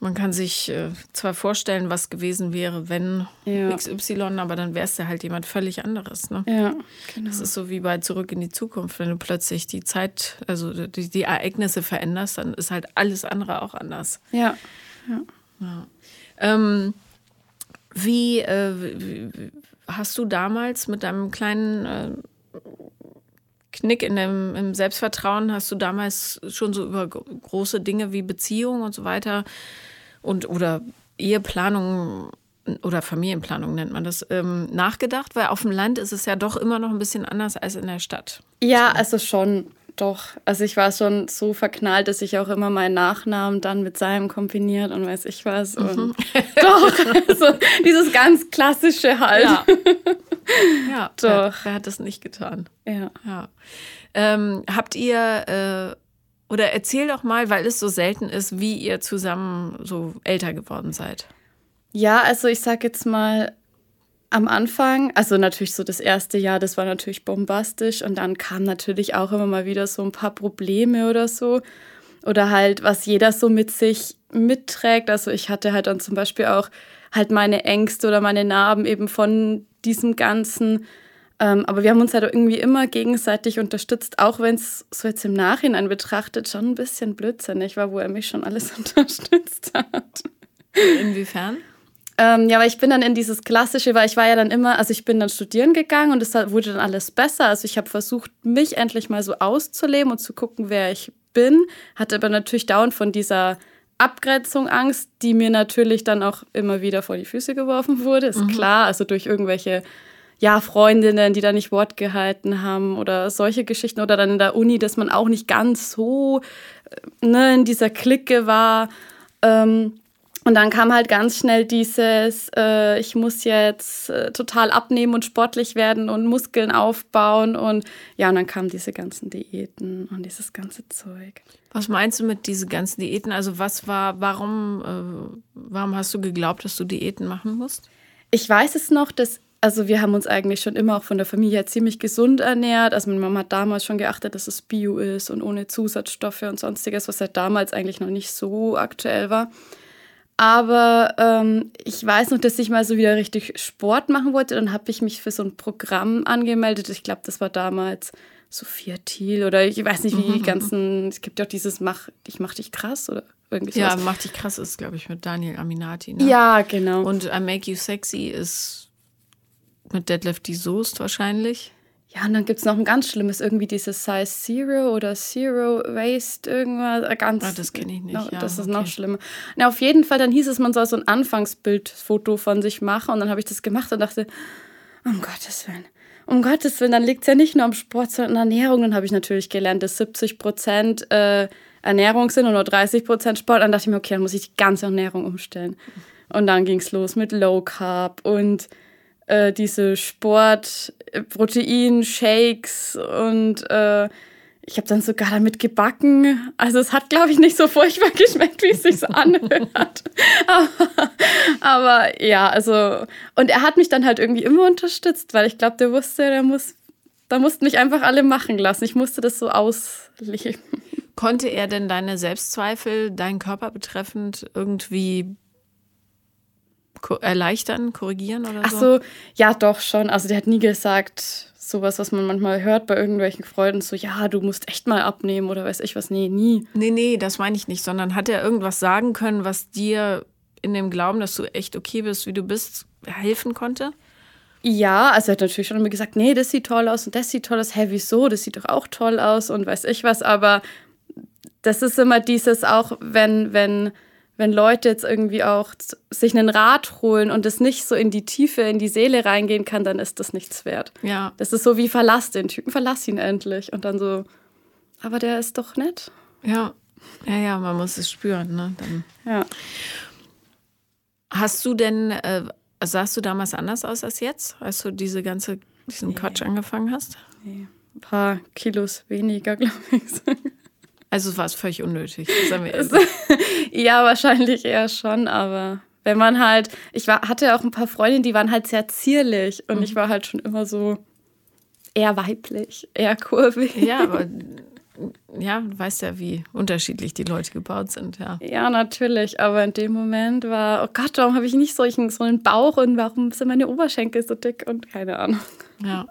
Man 0.03 0.15
kann 0.15 0.33
sich 0.33 0.67
äh, 0.67 0.89
zwar 1.13 1.33
vorstellen, 1.33 1.89
was 1.89 2.10
gewesen 2.10 2.51
wäre, 2.51 2.89
wenn 2.89 3.25
ja. 3.45 3.74
XY, 3.74 4.38
aber 4.38 4.57
dann 4.57 4.75
wärst 4.75 5.00
du 5.00 5.07
halt 5.07 5.24
jemand 5.24 5.45
völlig 5.45 5.86
anderes. 5.86 6.29
Ne? 6.29 6.43
Ja, 6.45 6.75
genau. 7.15 7.29
Das 7.29 7.39
ist 7.39 7.53
so 7.53 7.69
wie 7.69 7.79
bei 7.79 8.00
Zurück 8.00 8.33
in 8.33 8.41
die 8.41 8.50
Zukunft. 8.50 9.00
Wenn 9.00 9.07
du 9.07 9.15
plötzlich 9.15 9.65
die 9.65 9.81
Zeit, 9.81 10.36
also 10.45 10.88
die, 10.88 11.10
die 11.10 11.22
Ereignisse 11.22 11.81
veränderst, 11.81 12.38
dann 12.38 12.53
ist 12.53 12.69
halt 12.69 12.88
alles 12.95 13.24
andere 13.24 13.62
auch 13.62 13.74
anders. 13.74 14.19
Ja. 14.33 14.57
ja. 15.10 15.22
ja. 15.62 15.88
Ähm, 16.38 16.93
wie, 17.93 18.39
äh, 18.39 18.74
wie, 18.77 19.51
hast 19.88 20.17
du 20.17 20.25
damals 20.25 20.89
mit 20.89 21.03
deinem 21.03 21.31
kleinen 21.31 21.86
äh, 21.86 22.12
Knick 23.72 24.03
in 24.03 24.17
dem, 24.17 24.53
im 24.53 24.74
Selbstvertrauen, 24.75 25.53
hast 25.53 25.72
du 25.72 25.75
damals 25.75 26.41
schon 26.50 26.74
so 26.74 26.83
über 26.83 27.07
große 27.07 27.79
Dinge 27.79 28.12
wie 28.12 28.22
Beziehung 28.22 28.81
und 28.81 28.93
so 28.93 29.05
weiter 29.05 29.45
und 30.23 30.49
oder 30.49 30.81
Eheplanung 31.17 32.31
oder 32.81 33.01
Familienplanung 33.01 33.75
nennt 33.75 33.91
man 33.91 34.03
das, 34.03 34.25
ähm, 34.29 34.67
nachgedacht? 34.67 35.35
Weil 35.35 35.47
auf 35.47 35.61
dem 35.61 35.71
Land 35.71 35.97
ist 35.97 36.13
es 36.13 36.25
ja 36.25 36.35
doch 36.35 36.55
immer 36.55 36.79
noch 36.79 36.89
ein 36.89 36.99
bisschen 36.99 37.25
anders 37.25 37.57
als 37.57 37.75
in 37.75 37.87
der 37.87 37.99
Stadt. 37.99 38.41
Ja, 38.61 38.91
also 38.91 39.17
schon, 39.17 39.67
doch. 39.95 40.27
Also 40.45 40.63
ich 40.63 40.77
war 40.77 40.91
schon 40.91 41.27
so 41.27 41.53
verknallt, 41.53 42.07
dass 42.07 42.21
ich 42.21 42.37
auch 42.37 42.47
immer 42.47 42.69
meinen 42.69 42.93
Nachnamen 42.93 43.59
dann 43.59 43.83
mit 43.83 43.97
seinem 43.97 44.29
kombiniert 44.29 44.91
und 44.91 45.05
weiß 45.05 45.25
ich 45.25 45.43
was. 45.45 45.75
Mhm. 45.75 46.15
doch, 46.61 46.93
also 47.27 47.57
dieses 47.85 48.13
ganz 48.13 48.49
klassische 48.49 49.19
halt. 49.19 49.43
Ja, 49.43 49.65
ja 50.89 51.11
doch. 51.17 51.29
Wer, 51.29 51.53
wer, 51.63 51.73
hat 51.73 51.87
das 51.87 51.99
nicht 51.99 52.21
getan? 52.21 52.69
Ja. 52.85 53.11
ja. 53.25 53.49
Ähm, 54.13 54.63
habt 54.73 54.95
ihr 54.95 55.95
äh, 55.95 56.02
oder 56.53 56.72
erzähl 56.72 57.07
doch 57.07 57.24
mal, 57.24 57.50
weil 57.50 57.65
es 57.65 57.79
so 57.79 57.88
selten 57.88 58.29
ist, 58.29 58.60
wie 58.60 58.75
ihr 58.75 59.01
zusammen 59.01 59.79
so 59.81 60.13
älter 60.24 60.53
geworden 60.53 60.93
seid. 60.93 61.25
Ja, 61.93 62.22
also 62.22 62.48
ich 62.48 62.60
sag 62.60 62.83
jetzt 62.83 63.07
mal 63.07 63.53
am 64.29 64.48
Anfang, 64.48 65.12
also 65.15 65.38
natürlich 65.38 65.74
so 65.74 65.83
das 65.83 66.00
erste 66.00 66.38
Jahr, 66.38 66.60
das 66.60 66.77
war 66.77 66.86
natürlich 66.86 67.25
bombastisch 67.25 68.03
und 68.03 68.19
dann 68.19 68.38
kam 68.38 68.63
natürlich 68.63 69.15
auch 69.15 69.31
immer 69.31 69.48
mal 69.48 69.65
wieder 69.65 69.88
so 69.88 70.03
ein 70.03 70.12
paar 70.12 70.36
Probleme 70.36 71.10
oder 71.10 71.27
so. 71.27 71.62
Oder 72.24 72.51
halt, 72.51 72.83
was 72.83 73.07
jeder 73.07 73.31
so 73.31 73.50
mit 73.50 73.72
sich 73.72 74.15
mitträgt. 74.31 75.10
Also 75.10 75.31
ich 75.31 75.50
hatte 75.50 75.74
halt 75.74 75.88
dann 75.88 76.00
zum 76.00 76.13
Beispiel 76.13 76.45
auch 76.45 76.69
halt 77.12 77.31
meine 77.31 77.65
Ängste 77.65 78.07
oder 78.07 78.22
meine 78.22 78.45
Narben 78.45 78.86
eben 78.86 79.07
von 79.07 79.65
diesem 79.86 80.15
Ganzen. 80.15 80.86
Ähm, 81.43 81.65
aber 81.65 81.83
wir 81.83 81.89
haben 81.89 82.00
uns 82.00 82.13
halt 82.13 82.23
irgendwie 82.23 82.57
immer 82.57 82.88
gegenseitig 82.88 83.59
unterstützt, 83.59 84.17
auch 84.17 84.39
wenn 84.39 84.55
es 84.55 84.85
so 84.91 85.09
jetzt 85.09 85.25
im 85.25 85.33
Nachhinein 85.33 85.89
betrachtet 85.89 86.47
schon 86.47 86.69
ein 86.69 86.75
bisschen 86.75 87.15
blödsinnig 87.15 87.75
war, 87.75 87.91
wo 87.91 88.00
er 88.00 88.07
mich 88.07 88.29
schon 88.29 88.45
alles 88.45 88.71
unterstützt 88.77 89.73
hat. 89.73 90.23
Inwiefern? 91.01 91.57
Ähm, 92.17 92.47
ja, 92.47 92.59
weil 92.59 92.69
ich 92.69 92.77
bin 92.77 92.91
dann 92.91 93.01
in 93.01 93.13
dieses 93.13 93.41
klassische, 93.41 93.93
weil 93.93 94.05
ich 94.07 94.15
war 94.15 94.25
ja 94.25 94.38
dann 94.38 94.51
immer, 94.51 94.77
also 94.77 94.91
ich 94.91 95.03
bin 95.03 95.19
dann 95.19 95.27
studieren 95.27 95.73
gegangen 95.73 96.13
und 96.13 96.21
es 96.21 96.33
wurde 96.33 96.71
dann 96.71 96.79
alles 96.79 97.12
besser. 97.12 97.47
Also 97.47 97.65
ich 97.65 97.77
habe 97.77 97.89
versucht, 97.89 98.31
mich 98.43 98.77
endlich 98.77 99.09
mal 99.09 99.21
so 99.21 99.33
auszuleben 99.39 100.13
und 100.13 100.19
zu 100.19 100.31
gucken, 100.31 100.69
wer 100.69 100.93
ich 100.93 101.12
bin. 101.33 101.65
Hatte 101.97 102.15
aber 102.15 102.29
natürlich 102.29 102.67
dauernd 102.67 102.93
von 102.93 103.12
dieser 103.12 103.57
Abgrenzung 103.97 104.69
Angst, 104.69 105.09
die 105.21 105.33
mir 105.33 105.50
natürlich 105.50 106.05
dann 106.05 106.23
auch 106.23 106.43
immer 106.53 106.79
wieder 106.79 107.01
vor 107.01 107.17
die 107.17 107.25
Füße 107.25 107.53
geworfen 107.53 108.05
wurde, 108.05 108.27
ist 108.27 108.39
mhm. 108.39 108.47
klar. 108.47 108.85
Also 108.85 109.03
durch 109.03 109.25
irgendwelche 109.25 109.83
ja, 110.43 110.59
Freundinnen, 110.59 111.31
die 111.31 111.39
da 111.39 111.53
nicht 111.53 111.71
Wort 111.71 111.95
gehalten 111.95 112.62
haben 112.62 112.97
oder 112.97 113.29
solche 113.29 113.63
Geschichten 113.63 114.01
oder 114.01 114.17
dann 114.17 114.31
in 114.31 114.39
der 114.39 114.57
Uni, 114.57 114.77
dass 114.77 114.97
man 114.97 115.09
auch 115.09 115.29
nicht 115.29 115.47
ganz 115.47 115.91
so 115.91 116.41
äh, 117.21 117.25
ne, 117.25 117.55
in 117.55 117.63
dieser 117.63 117.89
Clique 117.89 118.45
war. 118.45 118.89
Ähm, 119.41 119.93
und 120.43 120.55
dann 120.55 120.69
kam 120.69 120.91
halt 120.91 121.07
ganz 121.07 121.38
schnell 121.38 121.63
dieses, 121.63 122.51
äh, 122.57 123.00
ich 123.00 123.15
muss 123.15 123.45
jetzt 123.45 124.09
äh, 124.09 124.33
total 124.33 124.71
abnehmen 124.71 125.13
und 125.13 125.23
sportlich 125.23 125.75
werden 125.75 126.09
und 126.09 126.25
Muskeln 126.25 126.71
aufbauen. 126.71 127.55
Und 127.55 127.85
ja, 128.17 128.27
und 128.27 128.35
dann 128.35 128.45
kamen 128.45 128.67
diese 128.67 128.91
ganzen 128.91 129.29
Diäten 129.29 130.09
und 130.12 130.23
dieses 130.23 130.51
ganze 130.51 130.83
Zeug. 130.89 131.41
Was 131.71 131.88
meinst 131.88 132.19
du 132.19 132.25
mit 132.25 132.47
diesen 132.47 132.67
ganzen 132.67 133.00
Diäten? 133.00 133.31
Also 133.31 133.59
was 133.59 133.88
war, 133.88 134.19
warum, 134.19 134.83
äh, 134.85 135.39
warum 135.53 135.95
hast 135.95 136.13
du 136.13 136.19
geglaubt, 136.19 136.65
dass 136.65 136.75
du 136.75 136.83
Diäten 136.83 137.27
machen 137.27 137.55
musst? 137.55 137.89
Ich 138.29 138.50
weiß 138.50 138.75
es 138.75 138.91
noch, 138.91 139.13
dass, 139.13 139.39
also 139.63 139.88
wir 139.88 140.01
haben 140.01 140.13
uns 140.13 140.27
eigentlich 140.27 140.60
schon 140.60 140.75
immer 140.75 140.98
auch 140.98 141.05
von 141.05 141.15
der 141.15 141.25
Familie 141.25 141.63
ziemlich 141.63 141.98
gesund 141.98 142.41
ernährt. 142.41 142.93
Also 142.93 143.10
meine 143.10 143.22
Mama 143.22 143.39
hat 143.39 143.53
damals 143.53 143.86
schon 143.86 143.98
geachtet, 143.98 144.36
dass 144.36 144.50
es 144.50 144.62
Bio 144.62 144.98
ist 144.98 145.29
und 145.29 145.41
ohne 145.41 145.67
Zusatzstoffe 145.67 146.41
und 146.41 146.60
sonstiges, 146.60 147.08
was 147.08 147.22
halt 147.22 147.38
damals 147.38 147.72
eigentlich 147.72 148.01
noch 148.01 148.10
nicht 148.10 148.29
so 148.32 148.75
aktuell 148.75 149.29
war. 149.29 149.50
Aber 150.36 151.15
ähm, 151.17 151.72
ich 151.82 152.05
weiß 152.05 152.32
noch, 152.32 152.39
dass 152.39 152.60
ich 152.60 152.70
mal 152.70 152.84
so 152.84 152.98
wieder 152.98 153.15
richtig 153.15 153.58
Sport 153.58 154.10
machen 154.10 154.34
wollte. 154.34 154.55
Dann 154.55 154.74
habe 154.74 154.91
ich 154.91 155.01
mich 155.01 155.22
für 155.22 155.32
so 155.32 155.43
ein 155.43 155.55
Programm 155.55 156.24
angemeldet. 156.25 156.89
Ich 156.89 157.03
glaube, 157.03 157.22
das 157.24 157.39
war 157.39 157.50
damals 157.50 158.12
Sophia 158.50 158.98
Thiel 159.05 159.46
oder 159.46 159.65
ich 159.65 159.82
weiß 159.82 160.03
nicht, 160.03 160.17
wie 160.17 160.29
die 160.29 160.39
mhm. 160.39 160.43
ganzen. 160.43 161.08
Es 161.08 161.22
gibt 161.22 161.39
ja 161.39 161.46
auch 161.46 161.50
dieses 161.50 161.79
Mach, 161.79 162.10
ich 162.27 162.41
mach 162.41 162.53
dich 162.53 162.74
krass 162.74 163.10
oder 163.10 163.24
irgendwie 163.50 163.79
Ja, 163.79 163.96
Mach 163.96 164.17
dich 164.17 164.34
krass 164.34 164.58
ist, 164.58 164.77
glaube 164.77 164.98
ich, 164.98 165.08
mit 165.08 165.25
Daniel 165.25 165.55
Aminati. 165.55 166.15
Ne? 166.15 166.27
Ja, 166.27 166.63
genau. 166.63 167.03
Und 167.03 167.32
I 167.34 167.39
Make 167.39 167.72
You 167.72 167.77
Sexy 167.77 168.27
ist 168.27 168.89
mit 169.91 170.09
Deadlift 170.09 170.47
die 170.47 170.55
Soest 170.55 170.99
wahrscheinlich. 170.99 171.73
Ja, 172.15 172.25
und 172.25 172.33
dann 172.33 172.45
gibt 172.45 172.59
es 172.59 172.65
noch 172.65 172.77
ein 172.77 172.85
ganz 172.85 173.09
schlimmes, 173.09 173.41
irgendwie 173.41 173.65
dieses 173.65 174.05
Size 174.05 174.25
Zero 174.25 174.93
oder 174.93 175.15
Zero 175.15 175.79
Waste, 175.79 176.49
irgendwas. 176.49 177.09
Äh, 177.09 177.15
ganz, 177.15 177.43
ah, 177.43 177.53
das 177.55 177.73
kenne 177.73 177.93
ich 177.93 178.01
nicht. 178.01 178.13
Noch, 178.13 178.31
ja, 178.31 178.39
das 178.39 178.53
ist 178.53 178.65
okay. 178.65 178.71
noch 178.71 178.85
schlimmer. 178.85 179.17
Na, 179.55 179.67
auf 179.67 179.81
jeden 179.81 180.03
Fall, 180.03 180.19
dann 180.19 180.31
hieß 180.31 180.47
es, 180.47 180.59
man 180.59 180.73
soll 180.73 180.85
so 180.85 180.95
ein 180.95 181.07
Anfangsbildfoto 181.07 182.37
von 182.37 182.61
sich 182.61 182.81
machen. 182.81 183.13
Und 183.13 183.19
dann 183.19 183.29
habe 183.29 183.39
ich 183.39 183.45
das 183.45 183.63
gemacht 183.63 183.91
und 183.91 183.99
dachte, 183.99 184.27
um 185.05 185.21
Gottes 185.21 185.67
Willen. 185.67 185.85
Um 186.27 186.43
Gottes 186.43 186.79
Willen, 186.79 186.91
dann 186.91 187.03
liegt 187.03 187.23
es 187.23 187.27
ja 187.27 187.35
nicht 187.35 187.55
nur 187.55 187.65
am 187.65 187.73
Sport, 187.73 188.11
sondern 188.11 188.37
an 188.37 188.51
Ernährung. 188.51 188.81
Dann 188.83 188.93
habe 188.93 189.07
ich 189.07 189.11
natürlich 189.11 189.49
gelernt, 189.49 189.81
dass 189.81 189.97
70 189.97 190.37
Prozent 190.37 191.11
äh, 191.11 191.49
Ernährung 191.81 192.29
sind 192.29 192.45
und 192.45 192.53
nur 192.53 192.63
30 192.63 193.05
Prozent 193.05 193.39
Sport. 193.39 193.63
Dann 193.63 193.71
dachte 193.71 193.85
ich 193.85 193.87
mir, 193.87 193.97
okay, 193.97 194.13
dann 194.13 194.21
muss 194.21 194.35
ich 194.35 194.51
die 194.51 194.57
ganze 194.57 194.85
Ernährung 194.85 195.25
umstellen. 195.25 195.77
Und 196.31 196.45
dann 196.45 196.63
ging 196.63 196.79
es 196.79 196.91
los 196.91 197.15
mit 197.15 197.31
Low 197.31 197.61
Carb 197.61 198.21
und 198.23 198.69
äh, 199.27 199.53
diese 199.53 199.97
Sport, 199.97 200.93
Protein, 201.29 202.03
Shakes 202.03 202.95
und 202.95 203.69
äh, 203.69 204.09
ich 204.65 204.77
habe 204.77 204.87
dann 204.87 205.01
sogar 205.01 205.29
damit 205.29 205.59
gebacken. 205.59 206.53
Also 206.55 206.79
es 206.79 206.93
hat, 206.93 207.09
glaube 207.09 207.31
ich, 207.31 207.39
nicht 207.39 207.57
so 207.57 207.67
furchtbar 207.67 208.09
geschmeckt, 208.15 208.61
wie 208.63 208.71
es 208.71 208.83
sich 208.83 209.03
anhört. 209.09 210.03
aber, 210.47 210.69
aber, 211.59 212.23
ja, 212.23 212.49
also 212.49 213.05
und 213.35 213.49
er 213.49 213.61
hat 213.61 213.77
mich 213.77 213.89
dann 213.89 214.05
halt 214.05 214.19
irgendwie 214.19 214.43
immer 214.43 214.65
unterstützt, 214.65 215.33
weil 215.33 215.47
ich 215.47 215.57
glaube, 215.57 215.77
der 215.77 215.91
wusste, 215.91 216.29
der 216.29 216.43
muss, 216.43 216.75
da 217.27 217.39
mussten 217.39 217.65
mich 217.65 217.77
einfach 217.77 218.01
alle 218.01 218.23
machen 218.23 218.57
lassen. 218.57 218.85
Ich 218.85 218.95
musste 218.95 219.19
das 219.19 219.37
so 219.37 219.49
ausleben. 219.49 220.61
Konnte 221.15 221.49
er 221.49 221.67
denn 221.67 221.87
deine 221.87 222.17
Selbstzweifel, 222.17 223.11
deinen 223.11 223.39
Körper 223.39 223.69
betreffend 223.69 224.49
irgendwie 224.55 225.35
erleichtern, 227.22 227.93
korrigieren 227.93 228.45
oder 228.45 228.62
so? 228.62 228.75
Ach 228.75 228.79
so, 228.79 229.00
ja, 229.36 229.53
doch 229.53 229.79
schon. 229.79 230.10
Also 230.10 230.27
der 230.27 230.38
hat 230.38 230.48
nie 230.48 230.60
gesagt, 230.60 231.51
sowas, 231.57 232.00
was 232.00 232.12
man 232.12 232.25
manchmal 232.25 232.62
hört 232.62 232.88
bei 232.88 232.95
irgendwelchen 232.95 233.45
Freunden, 233.45 233.81
so, 233.81 233.95
ja, 233.95 234.27
du 234.27 234.41
musst 234.41 234.69
echt 234.69 234.88
mal 234.88 235.01
abnehmen 235.01 235.50
oder 235.50 235.65
weiß 235.65 235.79
ich 235.81 235.95
was. 235.95 236.10
Nee, 236.10 236.29
nie. 236.29 236.67
Nee, 236.74 236.91
nee, 236.91 237.17
das 237.17 237.38
meine 237.38 237.55
ich 237.55 237.67
nicht, 237.67 237.83
sondern 237.83 238.15
hat 238.15 238.29
er 238.29 238.43
irgendwas 238.43 238.79
sagen 238.79 239.13
können, 239.13 239.45
was 239.45 239.69
dir 239.69 240.25
in 240.62 240.74
dem 240.74 240.89
Glauben, 240.89 241.19
dass 241.19 241.36
du 241.36 241.43
echt 241.53 241.75
okay 241.75 242.03
bist, 242.03 242.25
wie 242.25 242.33
du 242.33 242.43
bist, 242.43 242.86
helfen 243.05 243.53
konnte? 243.53 243.91
Ja, 244.62 245.12
also 245.12 245.29
er 245.29 245.33
hat 245.33 245.41
natürlich 245.41 245.67
schon 245.67 245.77
immer 245.77 245.89
gesagt, 245.89 246.15
nee, 246.15 246.33
das 246.33 246.51
sieht 246.51 246.67
toll 246.67 246.88
aus 246.88 247.05
und 247.05 247.15
das 247.15 247.29
sieht 247.29 247.45
toll 247.45 247.60
aus. 247.60 247.75
Hä, 247.75 247.88
wieso? 247.89 248.29
Das 248.29 248.43
sieht 248.43 248.55
doch 248.55 248.65
auch 248.65 248.88
toll 248.88 249.19
aus 249.19 249.50
und 249.50 249.65
weiß 249.65 249.83
ich 249.83 250.05
was. 250.05 250.22
Aber 250.22 250.62
das 251.63 251.81
ist 251.81 252.00
immer 252.00 252.22
dieses 252.22 252.63
auch, 252.63 252.93
wenn, 253.01 253.51
wenn 253.51 253.91
wenn 254.37 254.51
Leute 254.51 254.89
jetzt 254.89 255.03
irgendwie 255.03 255.43
auch 255.43 255.73
sich 256.09 256.35
einen 256.35 256.49
Rat 256.49 257.01
holen 257.01 257.29
und 257.29 257.45
es 257.45 257.59
nicht 257.59 257.85
so 257.85 257.95
in 257.95 258.09
die 258.09 258.25
Tiefe, 258.25 258.61
in 258.61 258.79
die 258.79 258.87
Seele 258.87 259.25
reingehen 259.25 259.65
kann, 259.65 259.83
dann 259.83 259.99
ist 259.99 260.19
das 260.19 260.33
nichts 260.33 260.65
wert. 260.65 260.91
Ja. 261.01 261.33
Das 261.37 261.53
ist 261.53 261.63
so 261.63 261.77
wie 261.77 261.87
verlass 261.87 262.31
den 262.31 262.47
Typen, 262.47 262.71
verlass 262.71 263.07
ihn 263.07 263.17
endlich. 263.17 263.71
Und 263.73 263.85
dann 263.85 263.99
so, 263.99 264.23
aber 265.01 265.19
der 265.19 265.39
ist 265.39 265.57
doch 265.57 265.75
nett. 265.75 266.11
Ja, 266.41 266.73
ja, 267.25 267.37
ja, 267.37 267.59
man 267.59 267.77
muss 267.77 267.97
es 267.97 268.09
spüren. 268.09 268.55
Ne? 268.55 268.75
Dann. 268.77 269.03
Ja. 269.25 269.45
Hast 271.31 271.65
du 271.65 271.73
denn, 271.73 272.11
äh, 272.11 272.43
sahst 272.83 273.15
du 273.17 273.21
damals 273.21 273.53
anders 273.53 273.85
aus 273.85 274.03
als 274.03 274.19
jetzt, 274.19 274.55
als 274.59 274.81
du 274.81 274.91
diese 274.91 275.23
ganze, 275.23 275.59
diesen 275.87 276.09
nee. 276.09 276.15
Quatsch 276.15 276.41
angefangen 276.41 276.91
hast? 276.91 277.17
Nee, 277.43 277.67
ein 277.95 278.01
paar 278.01 278.39
Kilos 278.55 279.05
weniger, 279.07 279.55
glaube 279.57 279.73
ich. 279.91 280.01
Also 281.13 281.38
war 281.38 281.46
es 281.46 281.53
völlig 281.53 281.84
unnötig. 281.84 282.27
ja, 283.72 284.03
wahrscheinlich 284.03 284.65
eher 284.65 284.89
schon, 284.89 285.27
aber 285.27 285.79
wenn 286.03 286.17
man 286.17 286.43
halt, 286.43 286.70
ich 286.91 287.08
war, 287.08 287.22
hatte 287.29 287.53
auch 287.53 287.63
ein 287.63 287.70
paar 287.70 287.86
Freundinnen, 287.86 288.24
die 288.24 288.34
waren 288.34 288.50
halt 288.50 288.65
sehr 288.65 288.88
zierlich 288.88 289.63
und 289.70 289.77
mhm. 289.77 289.84
ich 289.84 289.93
war 289.93 290.10
halt 290.10 290.25
schon 290.25 290.39
immer 290.39 290.65
so 290.65 290.98
eher 291.93 292.17
weiblich, 292.17 292.89
eher 292.96 293.15
kurvig. 293.15 293.75
Ja, 293.75 294.00
aber 294.00 294.25
ja, 295.38 295.62
du 295.62 295.77
weißt 295.77 296.01
ja, 296.01 296.17
wie 296.17 296.46
unterschiedlich 296.51 297.13
die 297.13 297.25
Leute 297.25 297.51
gebaut 297.51 297.91
sind, 297.91 298.17
ja. 298.17 298.39
Ja, 298.41 298.72
natürlich, 298.72 299.39
aber 299.39 299.63
in 299.63 299.74
dem 299.74 299.93
Moment 299.93 300.46
war, 300.46 300.84
oh 300.84 300.89
Gott, 300.91 301.12
warum 301.17 301.36
habe 301.36 301.46
ich 301.46 301.53
nicht 301.53 301.75
solchen, 301.75 302.10
so 302.10 302.24
einen 302.24 302.41
Bauch 302.41 302.77
und 302.77 302.98
warum 302.98 303.32
sind 303.32 303.50
meine 303.50 303.67
Oberschenkel 303.67 304.25
so 304.25 304.34
dick 304.34 304.63
und 304.65 304.89
keine 304.89 305.20
Ahnung. 305.20 305.41
Ja. 305.86 306.08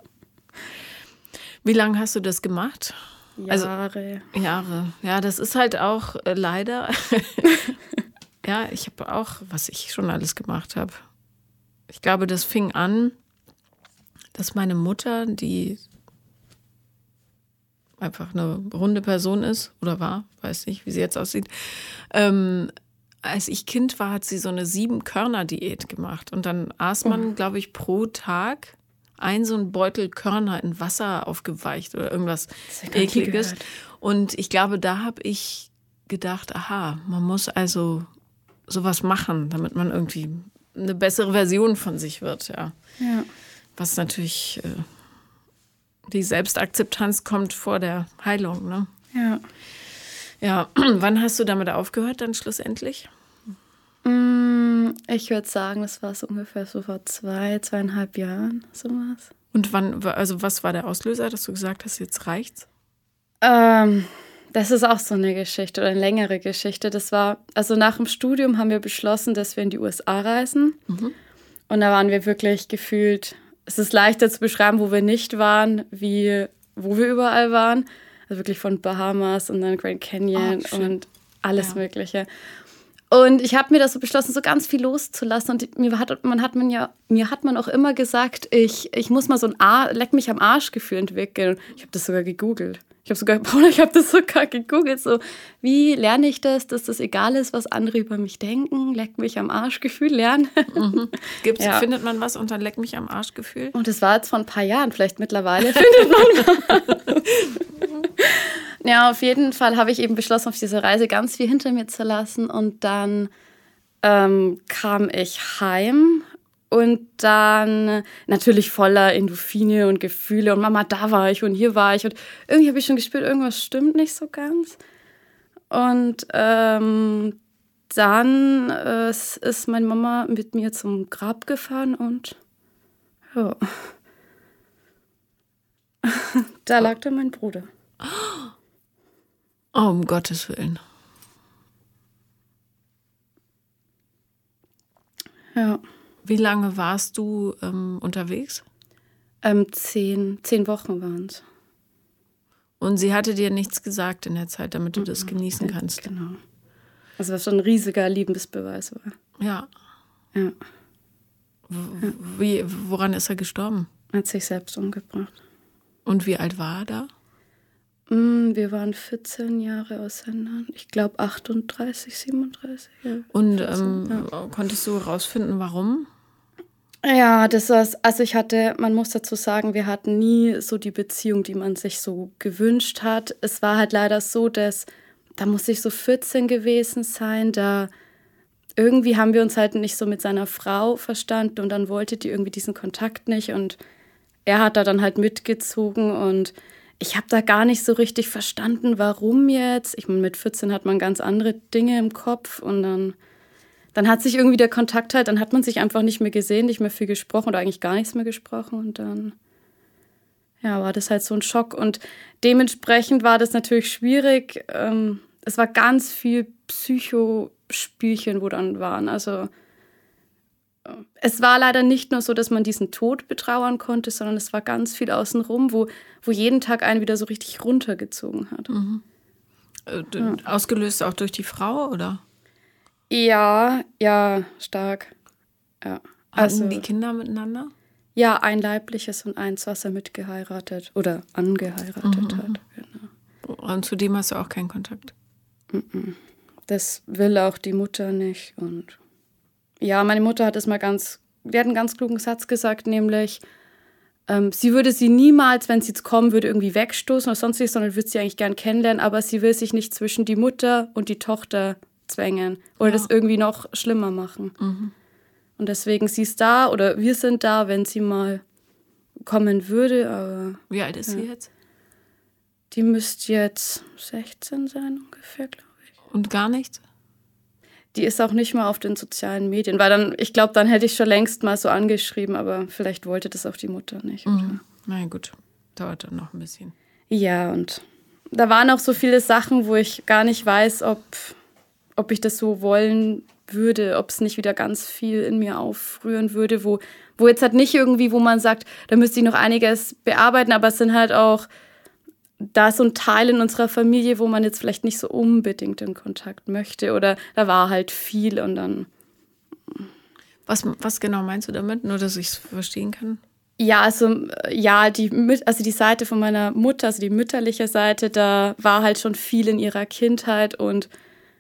Wie 1.65 1.73
lange 1.73 1.99
hast 1.99 2.15
du 2.15 2.21
das 2.21 2.41
gemacht? 2.41 2.95
Jahre. 3.37 4.21
Also, 4.33 4.41
Jahre. 4.41 4.93
Ja, 5.03 5.21
das 5.21 5.39
ist 5.39 5.55
halt 5.55 5.79
auch 5.79 6.17
äh, 6.25 6.35
leider. 6.35 6.91
ja, 8.47 8.69
ich 8.71 8.87
habe 8.87 9.13
auch, 9.15 9.37
was 9.49 9.69
ich 9.69 9.93
schon 9.93 10.11
alles 10.11 10.35
gemacht 10.35 10.77
habe. 10.77 10.93
Ich 11.89 12.03
glaube, 12.03 12.27
das 12.27 12.45
fing 12.45 12.73
an, 12.73 13.13
dass 14.33 14.55
meine 14.55 14.75
Mutter, 14.75 15.27
die 15.27 15.79
einfach 17.99 18.35
eine 18.35 18.57
runde 18.75 19.01
Person 19.01 19.43
ist 19.43 19.73
oder 19.81 20.01
war, 20.01 20.25
weiß 20.41 20.67
nicht, 20.67 20.87
wie 20.87 20.91
sie 20.91 21.01
jetzt 21.01 21.17
aussieht. 21.17 21.49
Ähm, 22.13 22.71
als 23.23 23.47
ich 23.47 23.67
Kind 23.67 23.99
war, 24.01 24.15
hat 24.15 24.25
sie 24.25 24.39
so 24.39 24.49
eine 24.49 24.67
Sieben-Körner-Diät 24.67 25.89
gemacht. 25.89 26.33
Und 26.33 26.45
dann 26.45 26.75
aß 26.79 27.05
man, 27.05 27.31
oh. 27.31 27.33
glaube 27.35 27.59
ich, 27.59 27.73
pro 27.73 28.07
Tag 28.07 28.77
ein 29.23 29.45
so 29.45 29.57
ein 29.57 29.73
Beutel 29.73 30.09
Körner 30.09 30.63
in 30.63 30.79
Wasser 30.81 31.27
aufgeweicht 31.27 31.95
oder 31.95 32.11
irgendwas 32.11 32.49
ekliges. 32.93 33.55
Und 34.01 34.39
ich 34.39 34.49
glaube, 34.49 34.79
da 34.79 34.99
habe 34.99 35.23
ich 35.23 35.71
gedacht, 36.09 36.55
aha, 36.55 36.99
man 37.07 37.23
muss 37.23 37.49
also 37.49 38.05
sowas 38.67 39.03
machen, 39.03 39.49
damit 39.51 39.75
man 39.75 39.91
irgendwie 39.91 40.31
eine 40.75 40.95
bessere 40.95 41.33
Version 41.33 41.77
von 41.77 41.99
sich 41.99 42.23
wird, 42.23 42.49
ja. 42.49 42.73
ja. 42.99 43.25
Was 43.77 43.97
natürlich 43.97 44.61
äh, 44.65 44.69
die 46.13 46.23
Selbstakzeptanz 46.23 47.25
kommt 47.25 47.53
vor 47.53 47.79
der 47.79 48.07
Heilung, 48.25 48.69
ne? 48.69 48.87
Ja. 49.15 49.41
Ja, 50.41 50.69
wann 50.75 51.21
hast 51.21 51.39
du 51.39 51.45
damit 51.45 51.69
aufgehört 51.71 52.21
dann 52.21 52.35
schlussendlich? 52.35 53.09
Mm, 54.05 54.95
ich 55.09 55.31
würde 55.31 55.49
sagen, 55.49 55.83
das 55.83 56.03
war 56.03 56.15
so 56.15 56.27
ungefähr 56.27 56.67
so 56.67 56.83
vor 56.83 57.05
zwei, 57.07 57.59
zweieinhalb 57.61 58.17
Jahren, 58.19 58.65
sowas. 58.73 59.31
Und 59.53 59.73
wann, 59.73 60.03
also 60.05 60.43
was 60.43 60.65
war 60.65 60.73
der 60.73 60.87
Auslöser, 60.87 61.29
dass 61.29 61.45
du 61.45 61.53
gesagt 61.53 61.85
hast, 61.85 61.99
jetzt 61.99 62.27
reicht's? 62.27 62.67
Ähm, 63.41 64.05
Das 64.53 64.71
ist 64.71 64.85
auch 64.85 64.99
so 64.99 65.15
eine 65.15 65.35
Geschichte 65.35 65.81
oder 65.81 65.91
eine 65.91 66.01
längere 66.01 66.39
Geschichte. 66.39 66.91
Das 66.91 67.11
war, 67.11 67.39
also 67.55 67.75
nach 67.75 67.97
dem 67.97 68.07
Studium 68.07 68.59
haben 68.59 68.71
wir 68.71 68.81
beschlossen, 68.81 69.35
dass 69.35 69.57
wir 69.57 69.63
in 69.63 69.71
die 69.71 69.79
USA 69.79 70.21
reisen. 70.21 70.75
Mhm. 70.87 71.13
Und 71.69 71.81
da 71.81 71.91
waren 71.91 72.09
wir 72.09 72.27
wirklich 72.27 72.69
gefühlt, 72.69 73.35
es 73.65 73.79
ist 73.79 73.93
leichter 73.93 74.29
zu 74.29 74.41
beschreiben, 74.41 74.79
wo 74.79 74.93
wir 74.93 75.03
nicht 75.03 75.39
waren, 75.39 75.85
wie 75.91 76.47
wo 76.75 76.97
wir 76.97 77.09
überall 77.09 77.51
waren. 77.51 77.87
Also 78.29 78.41
wirklich 78.41 78.59
von 78.59 78.81
Bahamas 78.81 79.51
und 79.51 79.61
dann 79.61 79.77
Grand 79.77 80.01
Canyon 80.01 80.63
oh, 80.73 80.77
und 80.77 81.07
alles 81.43 81.71
ja. 81.71 81.75
Mögliche. 81.77 82.27
Und 83.13 83.43
ich 83.43 83.55
habe 83.55 83.75
mir 83.75 83.79
das 83.79 83.93
so 83.93 84.01
beschlossen, 84.01 84.33
so 84.33 84.41
ganz 84.41 84.67
viel 84.67 84.81
loszulassen. 84.81 85.51
Und 85.51 85.79
mir 85.79 85.99
hat 85.99 86.25
man 86.25 86.41
hat 86.41 86.55
man 86.55 86.71
ja, 86.71 86.95
mir 87.09 87.31
hat 87.31 87.45
man 87.45 87.59
auch 87.59 87.69
immer 87.69 87.93
gesagt, 87.93 88.49
ich, 88.51 88.97
ich 88.97 89.11
muss 89.11 89.29
mal 89.29 89.37
so 89.37 89.49
ein 89.49 89.61
Ar 89.61 89.93
Leck 89.93 90.15
mich 90.15 90.31
am 90.31 90.39
Arsch-Gefühl 90.39 90.97
entwickeln. 90.97 91.59
Ich 91.77 91.83
habe 91.83 91.93
das 91.93 92.07
sogar 92.07 92.23
gegoogelt. 92.23 92.81
Ich 93.05 93.11
habe 93.11 93.19
sogar, 93.19 93.39
ich 93.69 93.81
habe 93.81 93.93
das 93.93 94.11
sogar 94.11 94.47
gegoogelt, 94.47 94.99
so 94.99 95.19
wie 95.61 95.95
lerne 95.95 96.27
ich 96.27 96.41
das, 96.41 96.67
dass 96.69 96.85
das 96.85 97.01
egal 97.01 97.37
ist, 97.37 97.53
was 97.53 97.67
andere 97.67 97.99
über 97.99 98.17
mich 98.17 98.39
denken, 98.39 98.95
leck 98.95 99.19
mich 99.19 99.39
am 99.39 99.51
Arschgefühl 99.51 100.15
lernen. 100.15 100.49
Mhm. 100.75 101.11
Gibt's, 101.43 101.65
ja. 101.67 101.81
Findet 101.81 102.03
man 102.03 102.19
was 102.19 102.37
unter 102.37 102.57
leck 102.57 102.79
mich 102.79 102.97
am 102.97 103.09
Arschgefühl? 103.09 103.69
Und 103.75 103.89
das 103.89 104.01
war 104.01 104.17
jetzt 104.17 104.31
vor 104.31 104.39
ein 104.39 104.47
paar 104.47 104.63
Jahren, 104.63 104.91
vielleicht 104.91 105.19
mittlerweile 105.19 105.67
findet 105.75 106.09
man 106.09 106.87
was. 106.87 107.72
Ja, 108.85 109.11
auf 109.11 109.23
jeden 109.23 109.53
Fall 109.53 109.77
habe 109.77 109.91
ich 109.91 110.01
eben 110.01 110.15
beschlossen, 110.15 110.49
auf 110.49 110.59
dieser 110.59 110.83
Reise 110.83 111.07
ganz 111.07 111.37
viel 111.37 111.49
hinter 111.49 111.73
mir 111.73 111.87
zu 111.87 112.03
lassen. 112.03 112.51
Und 112.51 112.83
dann 112.85 113.29
ähm, 114.03 114.61
kam 114.69 115.09
ich 115.09 115.61
heim 115.61 116.23
und 116.69 117.07
dann 117.19 118.03
natürlich 118.27 118.71
voller 118.71 119.13
Endorphine 119.15 119.89
und 119.89 120.01
Gefühle 120.01 120.55
und 120.55 120.61
Mama, 120.61 120.85
da 120.85 121.11
war 121.11 121.31
ich 121.31 121.43
und 121.45 121.55
hier 121.55 121.75
war 121.75 121.95
ich. 121.95 122.05
Und 122.05 122.15
irgendwie 122.49 122.69
habe 122.69 122.79
ich 122.79 122.87
schon 122.87 122.97
gespürt, 122.97 123.25
irgendwas 123.25 123.63
stimmt 123.63 123.95
nicht 123.95 124.15
so 124.15 124.27
ganz. 124.27 124.79
Und 125.69 126.27
ähm, 126.33 127.41
dann 127.95 128.71
äh, 128.71 129.11
ist 129.11 129.69
meine 129.69 129.87
Mama 129.87 130.27
mit 130.29 130.55
mir 130.55 130.73
zum 130.73 131.11
Grab 131.11 131.47
gefahren 131.47 131.95
und 131.95 132.37
ja. 133.35 133.55
da 136.65 136.79
lag 136.79 136.99
dann 137.01 137.17
mein 137.17 137.31
Bruder. 137.31 137.65
Oh, 138.01 138.49
um 139.73 140.05
Gottes 140.05 140.49
Willen. 140.49 140.79
Ja. 145.55 145.79
Wie 146.25 146.37
lange 146.37 146.77
warst 146.77 147.19
du 147.19 147.55
ähm, 147.63 147.99
unterwegs? 148.01 148.63
Ähm, 149.43 149.67
zehn, 149.73 150.39
zehn 150.43 150.67
Wochen 150.67 151.01
waren 151.01 151.27
es. 151.27 151.43
Und 152.79 152.97
sie 152.97 153.13
hatte 153.13 153.35
dir 153.35 153.51
nichts 153.51 153.83
gesagt 153.83 154.27
in 154.27 154.35
der 154.35 154.47
Zeit, 154.47 154.75
damit 154.75 154.97
du 154.97 155.03
das 155.03 155.27
genießen 155.27 155.69
kannst. 155.69 156.03
Genau. 156.03 156.37
Also 157.19 157.33
was 157.33 157.45
schon 157.45 157.55
ein 157.55 157.61
riesiger 157.61 158.09
Liebesbeweis 158.09 158.93
war. 158.95 159.13
Ja. 159.41 159.69
Ja. 160.35 160.53
Wie, 162.39 162.65
woran 162.89 163.13
ist 163.13 163.31
er 163.31 163.37
gestorben? 163.37 163.89
Er 164.13 164.19
hat 164.19 164.27
sich 164.27 164.45
selbst 164.45 164.77
umgebracht. 164.77 165.33
Und 166.05 166.27
wie 166.27 166.37
alt 166.37 166.59
war 166.59 166.81
er 166.81 166.85
da? 166.85 167.09
Mm, 168.13 168.55
wir 168.55 168.73
waren 168.73 168.93
14 168.93 169.59
Jahre 169.59 170.01
auseinander. 170.01 170.71
Ich 170.75 170.89
glaube 170.89 171.19
38, 171.19 172.19
37. 172.19 172.91
Ja, 173.05 173.11
Und 173.33 173.59
14, 173.59 173.87
ähm, 173.87 174.27
ja. 174.31 174.49
konntest 174.51 174.87
du 174.87 175.01
herausfinden, 175.01 175.59
warum? 175.59 176.07
Ja, 177.03 177.49
das 177.49 177.71
war 177.71 177.87
also 178.03 178.23
ich 178.23 178.35
hatte, 178.35 178.75
man 178.79 178.93
muss 178.93 179.11
dazu 179.11 179.35
sagen, 179.35 179.73
wir 179.73 179.87
hatten 179.87 180.19
nie 180.19 180.61
so 180.61 180.77
die 180.77 180.91
Beziehung, 180.91 181.43
die 181.43 181.55
man 181.55 181.75
sich 181.75 182.01
so 182.01 182.31
gewünscht 182.39 183.03
hat. 183.03 183.35
Es 183.41 183.63
war 183.63 183.79
halt 183.79 183.95
leider 183.95 184.21
so, 184.21 184.51
dass 184.51 184.85
da 185.37 185.47
muss 185.47 185.67
ich 185.69 185.81
so 185.81 185.89
14 185.89 186.49
gewesen 186.49 187.05
sein, 187.05 187.51
da 187.51 187.89
irgendwie 188.77 189.17
haben 189.17 189.33
wir 189.33 189.41
uns 189.41 189.57
halt 189.57 189.75
nicht 189.75 189.97
so 189.97 190.05
mit 190.05 190.21
seiner 190.21 190.47
Frau 190.47 190.97
verstanden 190.97 191.61
und 191.63 191.71
dann 191.71 191.89
wollte 191.89 192.19
die 192.19 192.29
irgendwie 192.29 192.51
diesen 192.51 192.75
Kontakt 192.75 193.27
nicht 193.27 193.53
und 193.53 193.79
er 194.45 194.59
hat 194.61 194.77
da 194.77 194.85
dann 194.85 195.01
halt 195.01 195.17
mitgezogen 195.17 196.11
und 196.15 196.53
ich 197.03 197.17
habe 197.17 197.27
da 197.29 197.41
gar 197.41 197.65
nicht 197.65 197.85
so 197.85 197.93
richtig 197.93 198.29
verstanden, 198.29 198.97
warum 198.97 199.49
jetzt. 199.49 199.99
Ich 199.99 200.07
meine, 200.07 200.21
mit 200.21 200.37
14 200.37 200.73
hat 200.73 200.85
man 200.85 201.01
ganz 201.01 201.21
andere 201.21 201.55
Dinge 201.75 201.99
im 201.99 202.13
Kopf 202.13 202.61
und 202.61 202.85
dann, 202.85 203.15
dann 203.93 204.09
hat 204.09 204.23
sich 204.23 204.37
irgendwie 204.37 204.57
der 204.57 204.69
Kontakt 204.69 205.13
halt, 205.13 205.27
dann 205.27 205.41
hat 205.41 205.53
man 205.53 205.65
sich 205.65 205.81
einfach 205.81 206.03
nicht 206.03 206.21
mehr 206.21 206.31
gesehen, 206.31 206.67
nicht 206.67 206.79
mehr 206.79 206.91
viel 206.91 207.09
gesprochen 207.09 207.49
oder 207.49 207.59
eigentlich 207.59 207.81
gar 207.81 207.95
nichts 207.95 208.15
mehr 208.15 208.25
gesprochen 208.25 208.79
und 208.79 209.01
dann 209.01 209.33
ja, 210.63 210.81
war 210.81 210.93
das 210.93 211.11
halt 211.11 211.25
so 211.25 211.35
ein 211.35 211.43
Schock 211.43 211.75
und 211.75 211.99
dementsprechend 212.45 213.25
war 213.25 213.37
das 213.37 213.53
natürlich 213.53 213.93
schwierig. 213.93 214.65
Ähm, 214.69 215.19
es 215.45 215.59
war 215.59 215.67
ganz 215.67 216.13
viel 216.13 216.47
Psychospielchen, 216.69 218.41
wo 218.41 218.49
dann 218.49 218.79
waren. 218.79 219.09
Also 219.09 219.49
es 221.21 221.41
war 221.41 221.59
leider 221.59 221.83
nicht 221.83 222.11
nur 222.11 222.23
so, 222.23 222.35
dass 222.35 222.51
man 222.51 222.65
diesen 222.65 222.91
Tod 222.91 223.29
betrauern 223.29 223.79
konnte, 223.79 224.11
sondern 224.11 224.37
es 224.37 224.53
war 224.53 224.61
ganz 224.61 224.97
viel 224.97 225.11
außenrum, 225.11 225.73
wo, 225.73 225.89
wo 226.23 226.31
jeden 226.33 226.61
Tag 226.61 226.83
einen 226.83 227.01
wieder 227.01 227.17
so 227.17 227.25
richtig 227.27 227.65
runtergezogen 227.65 228.51
hat. 228.51 228.69
Mhm. 228.69 229.03
Äh, 229.87 230.03
ja. 230.15 230.37
Ausgelöst 230.45 231.03
auch 231.03 231.15
durch 231.15 231.33
die 231.33 231.45
Frau, 231.45 231.89
oder? 231.89 232.21
Ja, 233.11 233.85
ja, 234.01 234.43
stark. 234.59 235.15
Ja. 235.85 236.01
Also, 236.31 236.65
Hatten 236.65 236.71
die 236.71 236.81
Kinder 236.81 237.13
miteinander? 237.13 237.69
Ja, 238.15 238.37
ein 238.43 238.61
leibliches 238.61 239.25
und 239.25 239.39
eins, 239.39 239.67
was 239.67 239.85
er 239.85 239.91
mitgeheiratet 239.91 240.91
oder 240.95 241.23
angeheiratet 241.33 242.05
mhm. 242.05 242.37
hat. 242.39 242.61
Genau. 242.75 243.55
Und 243.63 243.85
zu 243.85 243.97
dem 243.97 244.17
hast 244.17 244.33
du 244.33 244.37
auch 244.37 244.49
keinen 244.49 244.69
Kontakt? 244.69 245.15
Das 246.67 247.03
will 247.07 247.39
auch 247.39 247.59
die 247.59 247.73
Mutter 247.73 248.13
nicht 248.13 248.55
und 248.57 248.99
ja, 249.83 250.05
meine 250.05 250.21
Mutter 250.21 250.47
hat 250.47 250.57
es 250.57 250.67
mal 250.67 250.79
ganz, 250.79 251.21
die 251.45 251.59
hat 251.59 251.67
einen 251.67 251.75
ganz 251.75 251.97
klugen 251.97 252.19
Satz 252.19 252.47
gesagt, 252.47 252.87
nämlich, 252.87 253.41
ähm, 254.29 254.53
sie 254.53 254.73
würde 254.73 254.93
sie 254.93 255.09
niemals, 255.09 255.69
wenn 255.69 255.81
sie 255.81 255.89
jetzt 255.89 256.05
kommen 256.05 256.33
würde, 256.33 256.49
irgendwie 256.49 256.75
wegstoßen 256.75 257.29
oder 257.29 257.37
sonstiges, 257.37 257.73
sondern 257.73 257.95
würde 257.95 258.09
sie 258.09 258.19
eigentlich 258.19 258.37
gern 258.37 258.57
kennenlernen, 258.57 259.01
aber 259.01 259.21
sie 259.23 259.43
will 259.43 259.55
sich 259.55 259.73
nicht 259.73 259.93
zwischen 259.95 260.25
die 260.25 260.37
Mutter 260.37 260.91
und 260.95 261.09
die 261.09 261.19
Tochter 261.19 261.77
zwängen 262.07 262.59
oder 262.79 262.91
ja. 262.91 262.97
das 262.97 263.07
irgendwie 263.09 263.37
noch 263.37 263.67
schlimmer 263.73 264.11
machen. 264.11 264.53
Mhm. 264.59 264.93
Und 265.59 265.69
deswegen, 265.69 266.09
sie 266.09 266.23
ist 266.23 266.41
da 266.41 266.69
oder 266.69 266.99
wir 266.99 267.15
sind 267.15 267.45
da, 267.45 267.69
wenn 267.69 267.85
sie 267.85 268.01
mal 268.01 268.41
kommen 269.25 269.69
würde. 269.69 270.11
Aber, 270.11 270.59
Wie 270.69 270.83
alt 270.83 270.97
ist 270.97 271.11
ja. 271.11 271.21
sie 271.21 271.29
jetzt? 271.29 271.51
Die 272.73 272.83
müsste 272.83 273.33
jetzt 273.33 273.85
16 273.97 274.69
sein 274.69 275.01
ungefähr, 275.05 275.49
glaube 275.49 275.69
ich. 275.85 276.15
Und 276.15 276.31
gar 276.31 276.49
nichts? 276.49 276.81
Die 277.97 278.05
ist 278.05 278.21
auch 278.21 278.33
nicht 278.33 278.55
mal 278.55 278.69
auf 278.69 278.79
den 278.79 278.97
sozialen 278.97 279.51
Medien, 279.51 279.79
weil 279.79 279.91
dann, 279.91 280.15
ich 280.19 280.33
glaube, 280.33 280.53
dann 280.55 280.67
hätte 280.67 280.87
ich 280.87 280.95
schon 280.95 281.07
längst 281.07 281.43
mal 281.43 281.57
so 281.57 281.69
angeschrieben, 281.69 282.37
aber 282.37 282.67
vielleicht 282.69 283.07
wollte 283.07 283.29
das 283.29 283.47
auch 283.47 283.57
die 283.57 283.69
Mutter 283.69 283.99
nicht. 284.03 284.27
Mhm. 284.27 284.61
Na 284.87 285.05
gut, 285.07 285.33
dauert 285.75 286.05
dann 286.05 286.17
noch 286.17 286.33
ein 286.33 286.41
bisschen. 286.41 286.73
Ja, 287.09 287.53
und 287.53 287.83
da 288.31 288.49
waren 288.49 288.71
auch 288.71 288.79
so 288.79 288.95
viele 288.95 289.21
Sachen, 289.21 289.67
wo 289.67 289.75
ich 289.75 290.07
gar 290.07 290.25
nicht 290.25 290.45
weiß, 290.45 290.83
ob, 290.83 291.03
ob 291.97 292.11
ich 292.11 292.21
das 292.21 292.39
so 292.39 292.63
wollen 292.63 293.23
würde, 293.49 293.99
ob 293.99 294.09
es 294.09 294.23
nicht 294.23 294.39
wieder 294.39 294.55
ganz 294.55 294.87
viel 294.87 295.23
in 295.23 295.39
mir 295.39 295.59
aufrühren 295.59 296.33
würde, 296.33 296.65
wo, 296.65 296.79
wo 297.19 297.29
jetzt 297.29 297.43
halt 297.43 297.53
nicht 297.53 297.75
irgendwie, 297.75 298.11
wo 298.11 298.19
man 298.19 298.41
sagt, 298.41 298.65
da 298.89 298.97
müsste 298.97 299.21
ich 299.21 299.25
noch 299.25 299.35
einiges 299.35 299.95
bearbeiten, 300.05 300.53
aber 300.53 300.69
es 300.69 300.79
sind 300.79 300.95
halt 300.95 301.13
auch 301.13 301.47
da 302.53 302.69
ist 302.69 302.79
so 302.79 302.85
ein 302.85 302.95
Teil 302.95 303.31
in 303.31 303.41
unserer 303.41 303.69
Familie, 303.69 304.19
wo 304.19 304.27
man 304.27 304.45
jetzt 304.45 304.59
vielleicht 304.59 304.85
nicht 304.85 304.99
so 304.99 305.09
unbedingt 305.09 305.81
in 305.81 305.95
Kontakt 305.95 306.49
möchte 306.49 306.93
oder 306.93 307.17
da 307.35 307.47
war 307.47 307.71
halt 307.71 307.91
viel 307.91 308.41
und 308.41 308.55
dann. 308.57 308.87
Was, 310.47 310.65
was 310.81 311.01
genau 311.01 311.23
meinst 311.23 311.49
du 311.49 311.53
damit? 311.53 311.85
Nur, 311.85 311.99
dass 311.99 312.17
ich 312.17 312.27
es 312.27 312.37
verstehen 312.37 312.91
kann? 312.91 313.19
Ja, 313.59 313.83
also 313.83 314.27
ja, 314.51 314.91
die, 314.91 315.11
also 315.47 315.63
die 315.63 315.71
Seite 315.71 316.05
von 316.05 316.19
meiner 316.19 316.51
Mutter, 316.51 316.89
also 316.89 317.01
die 317.01 317.11
mütterliche 317.11 317.69
Seite, 317.69 318.11
da 318.11 318.57
war 318.59 318.83
halt 318.83 318.99
schon 318.99 319.15
viel 319.15 319.47
in 319.47 319.59
ihrer 319.59 319.87
Kindheit 319.87 320.57
und 320.57 320.89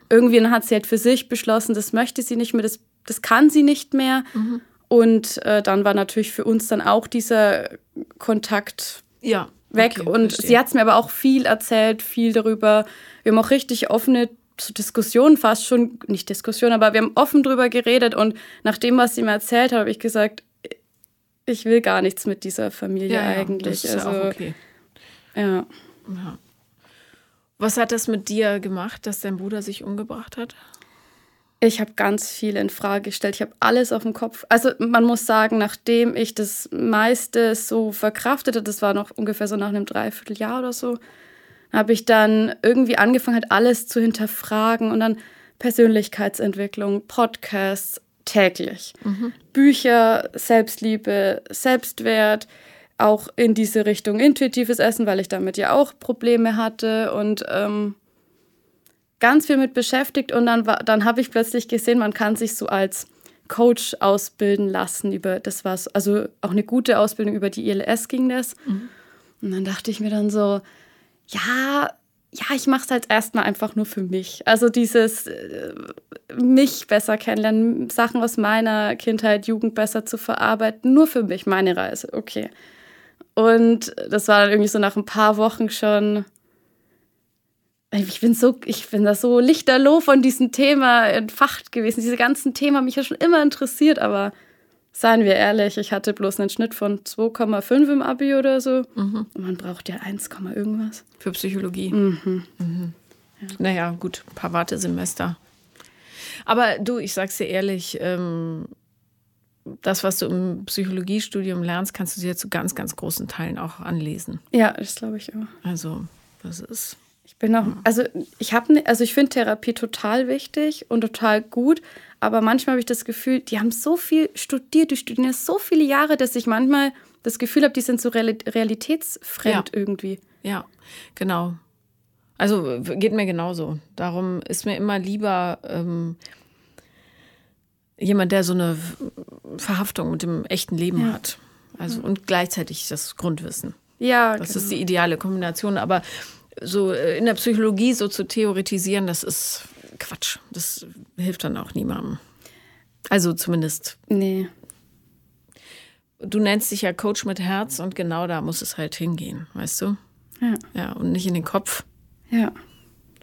irgendwie 0.08 0.46
hat 0.46 0.64
sie 0.64 0.74
halt 0.74 0.86
für 0.86 0.98
sich 0.98 1.28
beschlossen, 1.28 1.74
das 1.74 1.92
möchte 1.92 2.22
sie 2.22 2.36
nicht 2.36 2.54
mehr, 2.54 2.62
das, 2.62 2.78
das 3.06 3.22
kann 3.22 3.50
sie 3.50 3.62
nicht 3.62 3.92
mehr. 3.92 4.24
Mhm. 4.34 4.60
Und 4.88 5.44
äh, 5.46 5.62
dann 5.62 5.84
war 5.84 5.94
natürlich 5.94 6.32
für 6.32 6.44
uns 6.44 6.68
dann 6.68 6.82
auch 6.82 7.06
dieser 7.06 7.70
Kontakt 8.18 9.02
ja 9.22 9.48
weg. 9.74 9.98
Okay, 10.00 10.08
und 10.08 10.32
verstehe. 10.32 10.48
sie 10.48 10.58
hat 10.58 10.68
es 10.68 10.74
mir 10.74 10.82
aber 10.82 10.96
auch 10.96 11.10
viel 11.10 11.46
erzählt, 11.46 12.02
viel 12.02 12.32
darüber. 12.32 12.84
Wir 13.22 13.32
haben 13.32 13.38
auch 13.38 13.50
richtig 13.50 13.90
offene 13.90 14.28
Diskussionen 14.70 15.36
fast 15.36 15.66
schon, 15.66 15.98
nicht 16.06 16.28
Diskussionen, 16.28 16.74
aber 16.74 16.92
wir 16.92 17.00
haben 17.00 17.12
offen 17.14 17.42
drüber 17.42 17.68
geredet. 17.68 18.14
Und 18.14 18.36
nach 18.62 18.78
dem, 18.78 18.96
was 18.96 19.14
sie 19.14 19.22
mir 19.22 19.32
erzählt 19.32 19.72
hat, 19.72 19.80
habe 19.80 19.90
ich 19.90 19.98
gesagt, 19.98 20.42
ich 21.46 21.64
will 21.64 21.80
gar 21.80 22.02
nichts 22.02 22.26
mit 22.26 22.44
dieser 22.44 22.70
Familie 22.70 23.14
ja, 23.14 23.22
eigentlich. 23.22 23.82
Ja, 23.82 23.94
das 23.94 24.02
ist 24.02 24.06
also, 24.06 24.18
ja 24.18 24.22
auch 24.22 24.30
okay. 24.32 24.54
Ja. 25.34 25.66
ja. 26.08 26.38
Was 27.58 27.76
hat 27.76 27.92
das 27.92 28.08
mit 28.08 28.28
dir 28.28 28.60
gemacht, 28.60 29.06
dass 29.06 29.20
dein 29.20 29.36
Bruder 29.36 29.62
sich 29.62 29.84
umgebracht 29.84 30.36
hat? 30.36 30.54
Ich 31.64 31.80
habe 31.80 31.92
ganz 31.94 32.28
viel 32.28 32.56
in 32.56 32.70
Frage 32.70 33.02
gestellt. 33.02 33.36
Ich 33.36 33.40
habe 33.40 33.52
alles 33.60 33.92
auf 33.92 34.02
dem 34.02 34.14
Kopf. 34.14 34.44
Also 34.48 34.70
man 34.78 35.04
muss 35.04 35.26
sagen, 35.26 35.58
nachdem 35.58 36.16
ich 36.16 36.34
das 36.34 36.68
meiste 36.72 37.54
so 37.54 37.92
verkraftet 37.92 38.56
habe, 38.56 38.64
das 38.64 38.82
war 38.82 38.94
noch 38.94 39.12
ungefähr 39.12 39.46
so 39.46 39.54
nach 39.54 39.68
einem 39.68 39.86
Dreivierteljahr 39.86 40.58
oder 40.58 40.72
so, 40.72 40.98
habe 41.72 41.92
ich 41.92 42.04
dann 42.04 42.52
irgendwie 42.62 42.98
angefangen, 42.98 43.36
halt 43.36 43.52
alles 43.52 43.86
zu 43.86 44.00
hinterfragen 44.00 44.90
und 44.90 44.98
dann 44.98 45.18
Persönlichkeitsentwicklung, 45.60 47.06
Podcasts 47.06 48.00
täglich, 48.24 48.94
mhm. 49.04 49.32
Bücher, 49.52 50.30
Selbstliebe, 50.34 51.42
Selbstwert, 51.48 52.48
auch 52.98 53.28
in 53.36 53.54
diese 53.54 53.86
Richtung 53.86 54.18
intuitives 54.18 54.80
Essen, 54.80 55.06
weil 55.06 55.20
ich 55.20 55.28
damit 55.28 55.56
ja 55.56 55.72
auch 55.74 55.92
Probleme 56.00 56.56
hatte 56.56 57.12
und 57.14 57.44
ähm, 57.48 57.94
ganz 59.22 59.46
viel 59.46 59.56
mit 59.56 59.72
beschäftigt 59.72 60.32
und 60.32 60.46
dann, 60.46 60.64
dann 60.84 61.04
habe 61.04 61.20
ich 61.20 61.30
plötzlich 61.30 61.68
gesehen, 61.68 62.00
man 62.00 62.12
kann 62.12 62.34
sich 62.34 62.56
so 62.56 62.66
als 62.66 63.06
Coach 63.46 63.96
ausbilden 64.00 64.68
lassen 64.68 65.12
über 65.12 65.38
das 65.38 65.64
war 65.64 65.78
also 65.92 66.24
auch 66.40 66.50
eine 66.50 66.64
gute 66.64 66.98
Ausbildung 66.98 67.36
über 67.36 67.48
die 67.48 67.68
ILS 67.68 68.08
ging 68.08 68.28
das. 68.28 68.56
Mhm. 68.66 68.88
Und 69.40 69.52
dann 69.52 69.64
dachte 69.64 69.92
ich 69.92 70.00
mir 70.00 70.10
dann 70.10 70.28
so, 70.28 70.60
ja, 71.28 71.90
ja, 72.32 72.46
ich 72.54 72.66
mache 72.66 72.82
es 72.84 72.90
halt 72.90 73.06
erstmal 73.10 73.44
einfach 73.44 73.76
nur 73.76 73.86
für 73.86 74.02
mich. 74.02 74.46
Also 74.48 74.68
dieses 74.68 75.28
äh, 75.28 75.72
mich 76.34 76.88
besser 76.88 77.16
kennenlernen, 77.16 77.90
Sachen 77.90 78.22
aus 78.22 78.38
meiner 78.38 78.96
Kindheit, 78.96 79.46
Jugend 79.46 79.74
besser 79.76 80.04
zu 80.04 80.18
verarbeiten, 80.18 80.94
nur 80.94 81.06
für 81.06 81.22
mich, 81.22 81.46
meine 81.46 81.76
Reise, 81.76 82.08
okay. 82.12 82.50
Und 83.34 83.94
das 84.08 84.26
war 84.26 84.40
dann 84.40 84.50
irgendwie 84.50 84.68
so 84.68 84.80
nach 84.80 84.96
ein 84.96 85.04
paar 85.04 85.36
Wochen 85.36 85.70
schon. 85.70 86.24
Ich 87.94 88.20
bin 88.20 88.34
so, 88.34 88.58
ich 88.64 88.88
bin 88.88 89.04
da 89.04 89.14
so 89.14 89.38
lichterloh 89.38 90.00
von 90.00 90.22
diesem 90.22 90.50
Thema 90.50 91.06
entfacht 91.08 91.72
gewesen. 91.72 92.00
Diese 92.00 92.16
ganzen 92.16 92.54
Themen 92.54 92.76
haben 92.78 92.86
mich 92.86 92.96
ja 92.96 93.04
schon 93.04 93.18
immer 93.18 93.42
interessiert, 93.42 93.98
aber 93.98 94.32
seien 94.92 95.24
wir 95.24 95.34
ehrlich, 95.34 95.76
ich 95.76 95.92
hatte 95.92 96.14
bloß 96.14 96.40
einen 96.40 96.48
Schnitt 96.48 96.74
von 96.74 97.00
2,5 97.00 97.92
im 97.92 98.02
Abi 98.02 98.34
oder 98.34 98.62
so. 98.62 98.82
Mhm. 98.94 99.26
Und 99.34 99.38
man 99.44 99.56
braucht 99.56 99.90
ja 99.90 99.96
1, 99.96 100.30
irgendwas. 100.54 101.04
Für 101.18 101.32
Psychologie. 101.32 101.90
Mhm. 101.90 102.44
Mhm. 102.58 102.92
Ja. 103.40 103.48
Naja, 103.58 103.96
gut, 103.98 104.24
ein 104.28 104.34
paar 104.36 104.52
Wartesemester. 104.54 105.36
Aber 106.46 106.78
du, 106.78 106.98
ich 106.98 107.12
sag's 107.12 107.36
dir 107.36 107.46
ehrlich, 107.46 107.98
ähm, 108.00 108.66
das, 109.82 110.02
was 110.02 110.18
du 110.18 110.26
im 110.26 110.64
Psychologiestudium 110.64 111.62
lernst, 111.62 111.94
kannst 111.94 112.16
du 112.16 112.20
dir 112.20 112.36
zu 112.36 112.48
ganz, 112.48 112.74
ganz 112.74 112.96
großen 112.96 113.28
Teilen 113.28 113.58
auch 113.58 113.80
anlesen. 113.80 114.40
Ja, 114.50 114.72
das 114.72 114.96
glaube 114.96 115.18
ich 115.18 115.34
auch. 115.34 115.46
Also, 115.62 116.04
das 116.42 116.60
ist. 116.60 116.96
Ich 117.32 117.38
bin 117.38 117.56
auch, 117.56 117.66
also 117.82 118.04
ich 118.38 118.52
habe, 118.52 118.74
ne, 118.74 118.86
also 118.86 119.02
ich 119.02 119.14
finde 119.14 119.30
Therapie 119.30 119.72
total 119.72 120.28
wichtig 120.28 120.86
und 120.88 121.00
total 121.00 121.42
gut, 121.42 121.82
aber 122.20 122.40
manchmal 122.40 122.74
habe 122.74 122.80
ich 122.80 122.86
das 122.86 123.04
Gefühl, 123.04 123.40
die 123.40 123.58
haben 123.58 123.72
so 123.72 123.96
viel 123.96 124.30
studiert, 124.34 124.92
die 124.92 124.96
studieren 124.96 125.26
ja 125.26 125.32
so 125.32 125.58
viele 125.58 125.82
Jahre, 125.82 126.16
dass 126.16 126.36
ich 126.36 126.46
manchmal 126.46 126.92
das 127.22 127.38
Gefühl 127.38 127.64
habe, 127.64 127.72
die 127.72 127.80
sind 127.80 128.00
so 128.00 128.10
realitätsfremd 128.10 129.70
ja. 129.72 129.78
irgendwie. 129.78 130.20
Ja, 130.42 130.64
genau. 131.14 131.54
Also 132.38 132.80
geht 132.80 133.12
mir 133.12 133.26
genauso. 133.26 133.78
Darum 133.94 134.40
ist 134.48 134.66
mir 134.66 134.76
immer 134.76 134.98
lieber 134.98 135.58
ähm, 135.64 136.16
jemand, 137.98 138.32
der 138.32 138.42
so 138.44 138.52
eine 138.52 138.76
Verhaftung 139.58 140.10
mit 140.10 140.22
dem 140.22 140.44
echten 140.46 140.76
Leben 140.76 141.06
ja. 141.06 141.12
hat. 141.12 141.38
Also 141.78 142.00
und 142.00 142.26
gleichzeitig 142.26 142.88
das 142.88 143.16
Grundwissen. 143.16 143.74
Ja, 143.98 144.36
das 144.36 144.48
genau. 144.48 144.62
ist 144.62 144.72
die 144.72 144.80
ideale 144.80 145.16
Kombination. 145.16 145.78
Aber 145.78 146.02
so 146.60 146.92
äh, 146.92 147.18
in 147.18 147.24
der 147.24 147.34
Psychologie 147.34 147.94
so 147.94 148.08
zu 148.08 148.24
theoretisieren, 148.24 149.06
das 149.06 149.22
ist 149.22 149.68
Quatsch. 149.98 150.38
Das 150.50 150.86
hilft 151.16 151.44
dann 151.44 151.56
auch 151.56 151.74
niemandem. 151.74 152.18
Also 153.08 153.32
zumindest. 153.32 153.98
Nee. 154.08 154.48
Du 156.18 156.38
nennst 156.38 156.70
dich 156.70 156.82
ja 156.82 156.92
Coach 156.92 157.24
mit 157.24 157.40
Herz 157.40 157.80
und 157.80 157.94
genau 157.94 158.26
da 158.26 158.40
muss 158.40 158.62
es 158.62 158.78
halt 158.78 158.94
hingehen, 158.94 159.48
weißt 159.54 159.80
du? 159.82 159.96
Ja. 160.40 160.54
Ja, 160.74 160.92
und 160.92 161.12
nicht 161.12 161.26
in 161.26 161.34
den 161.34 161.44
Kopf. 161.44 161.84
Ja. 162.30 162.52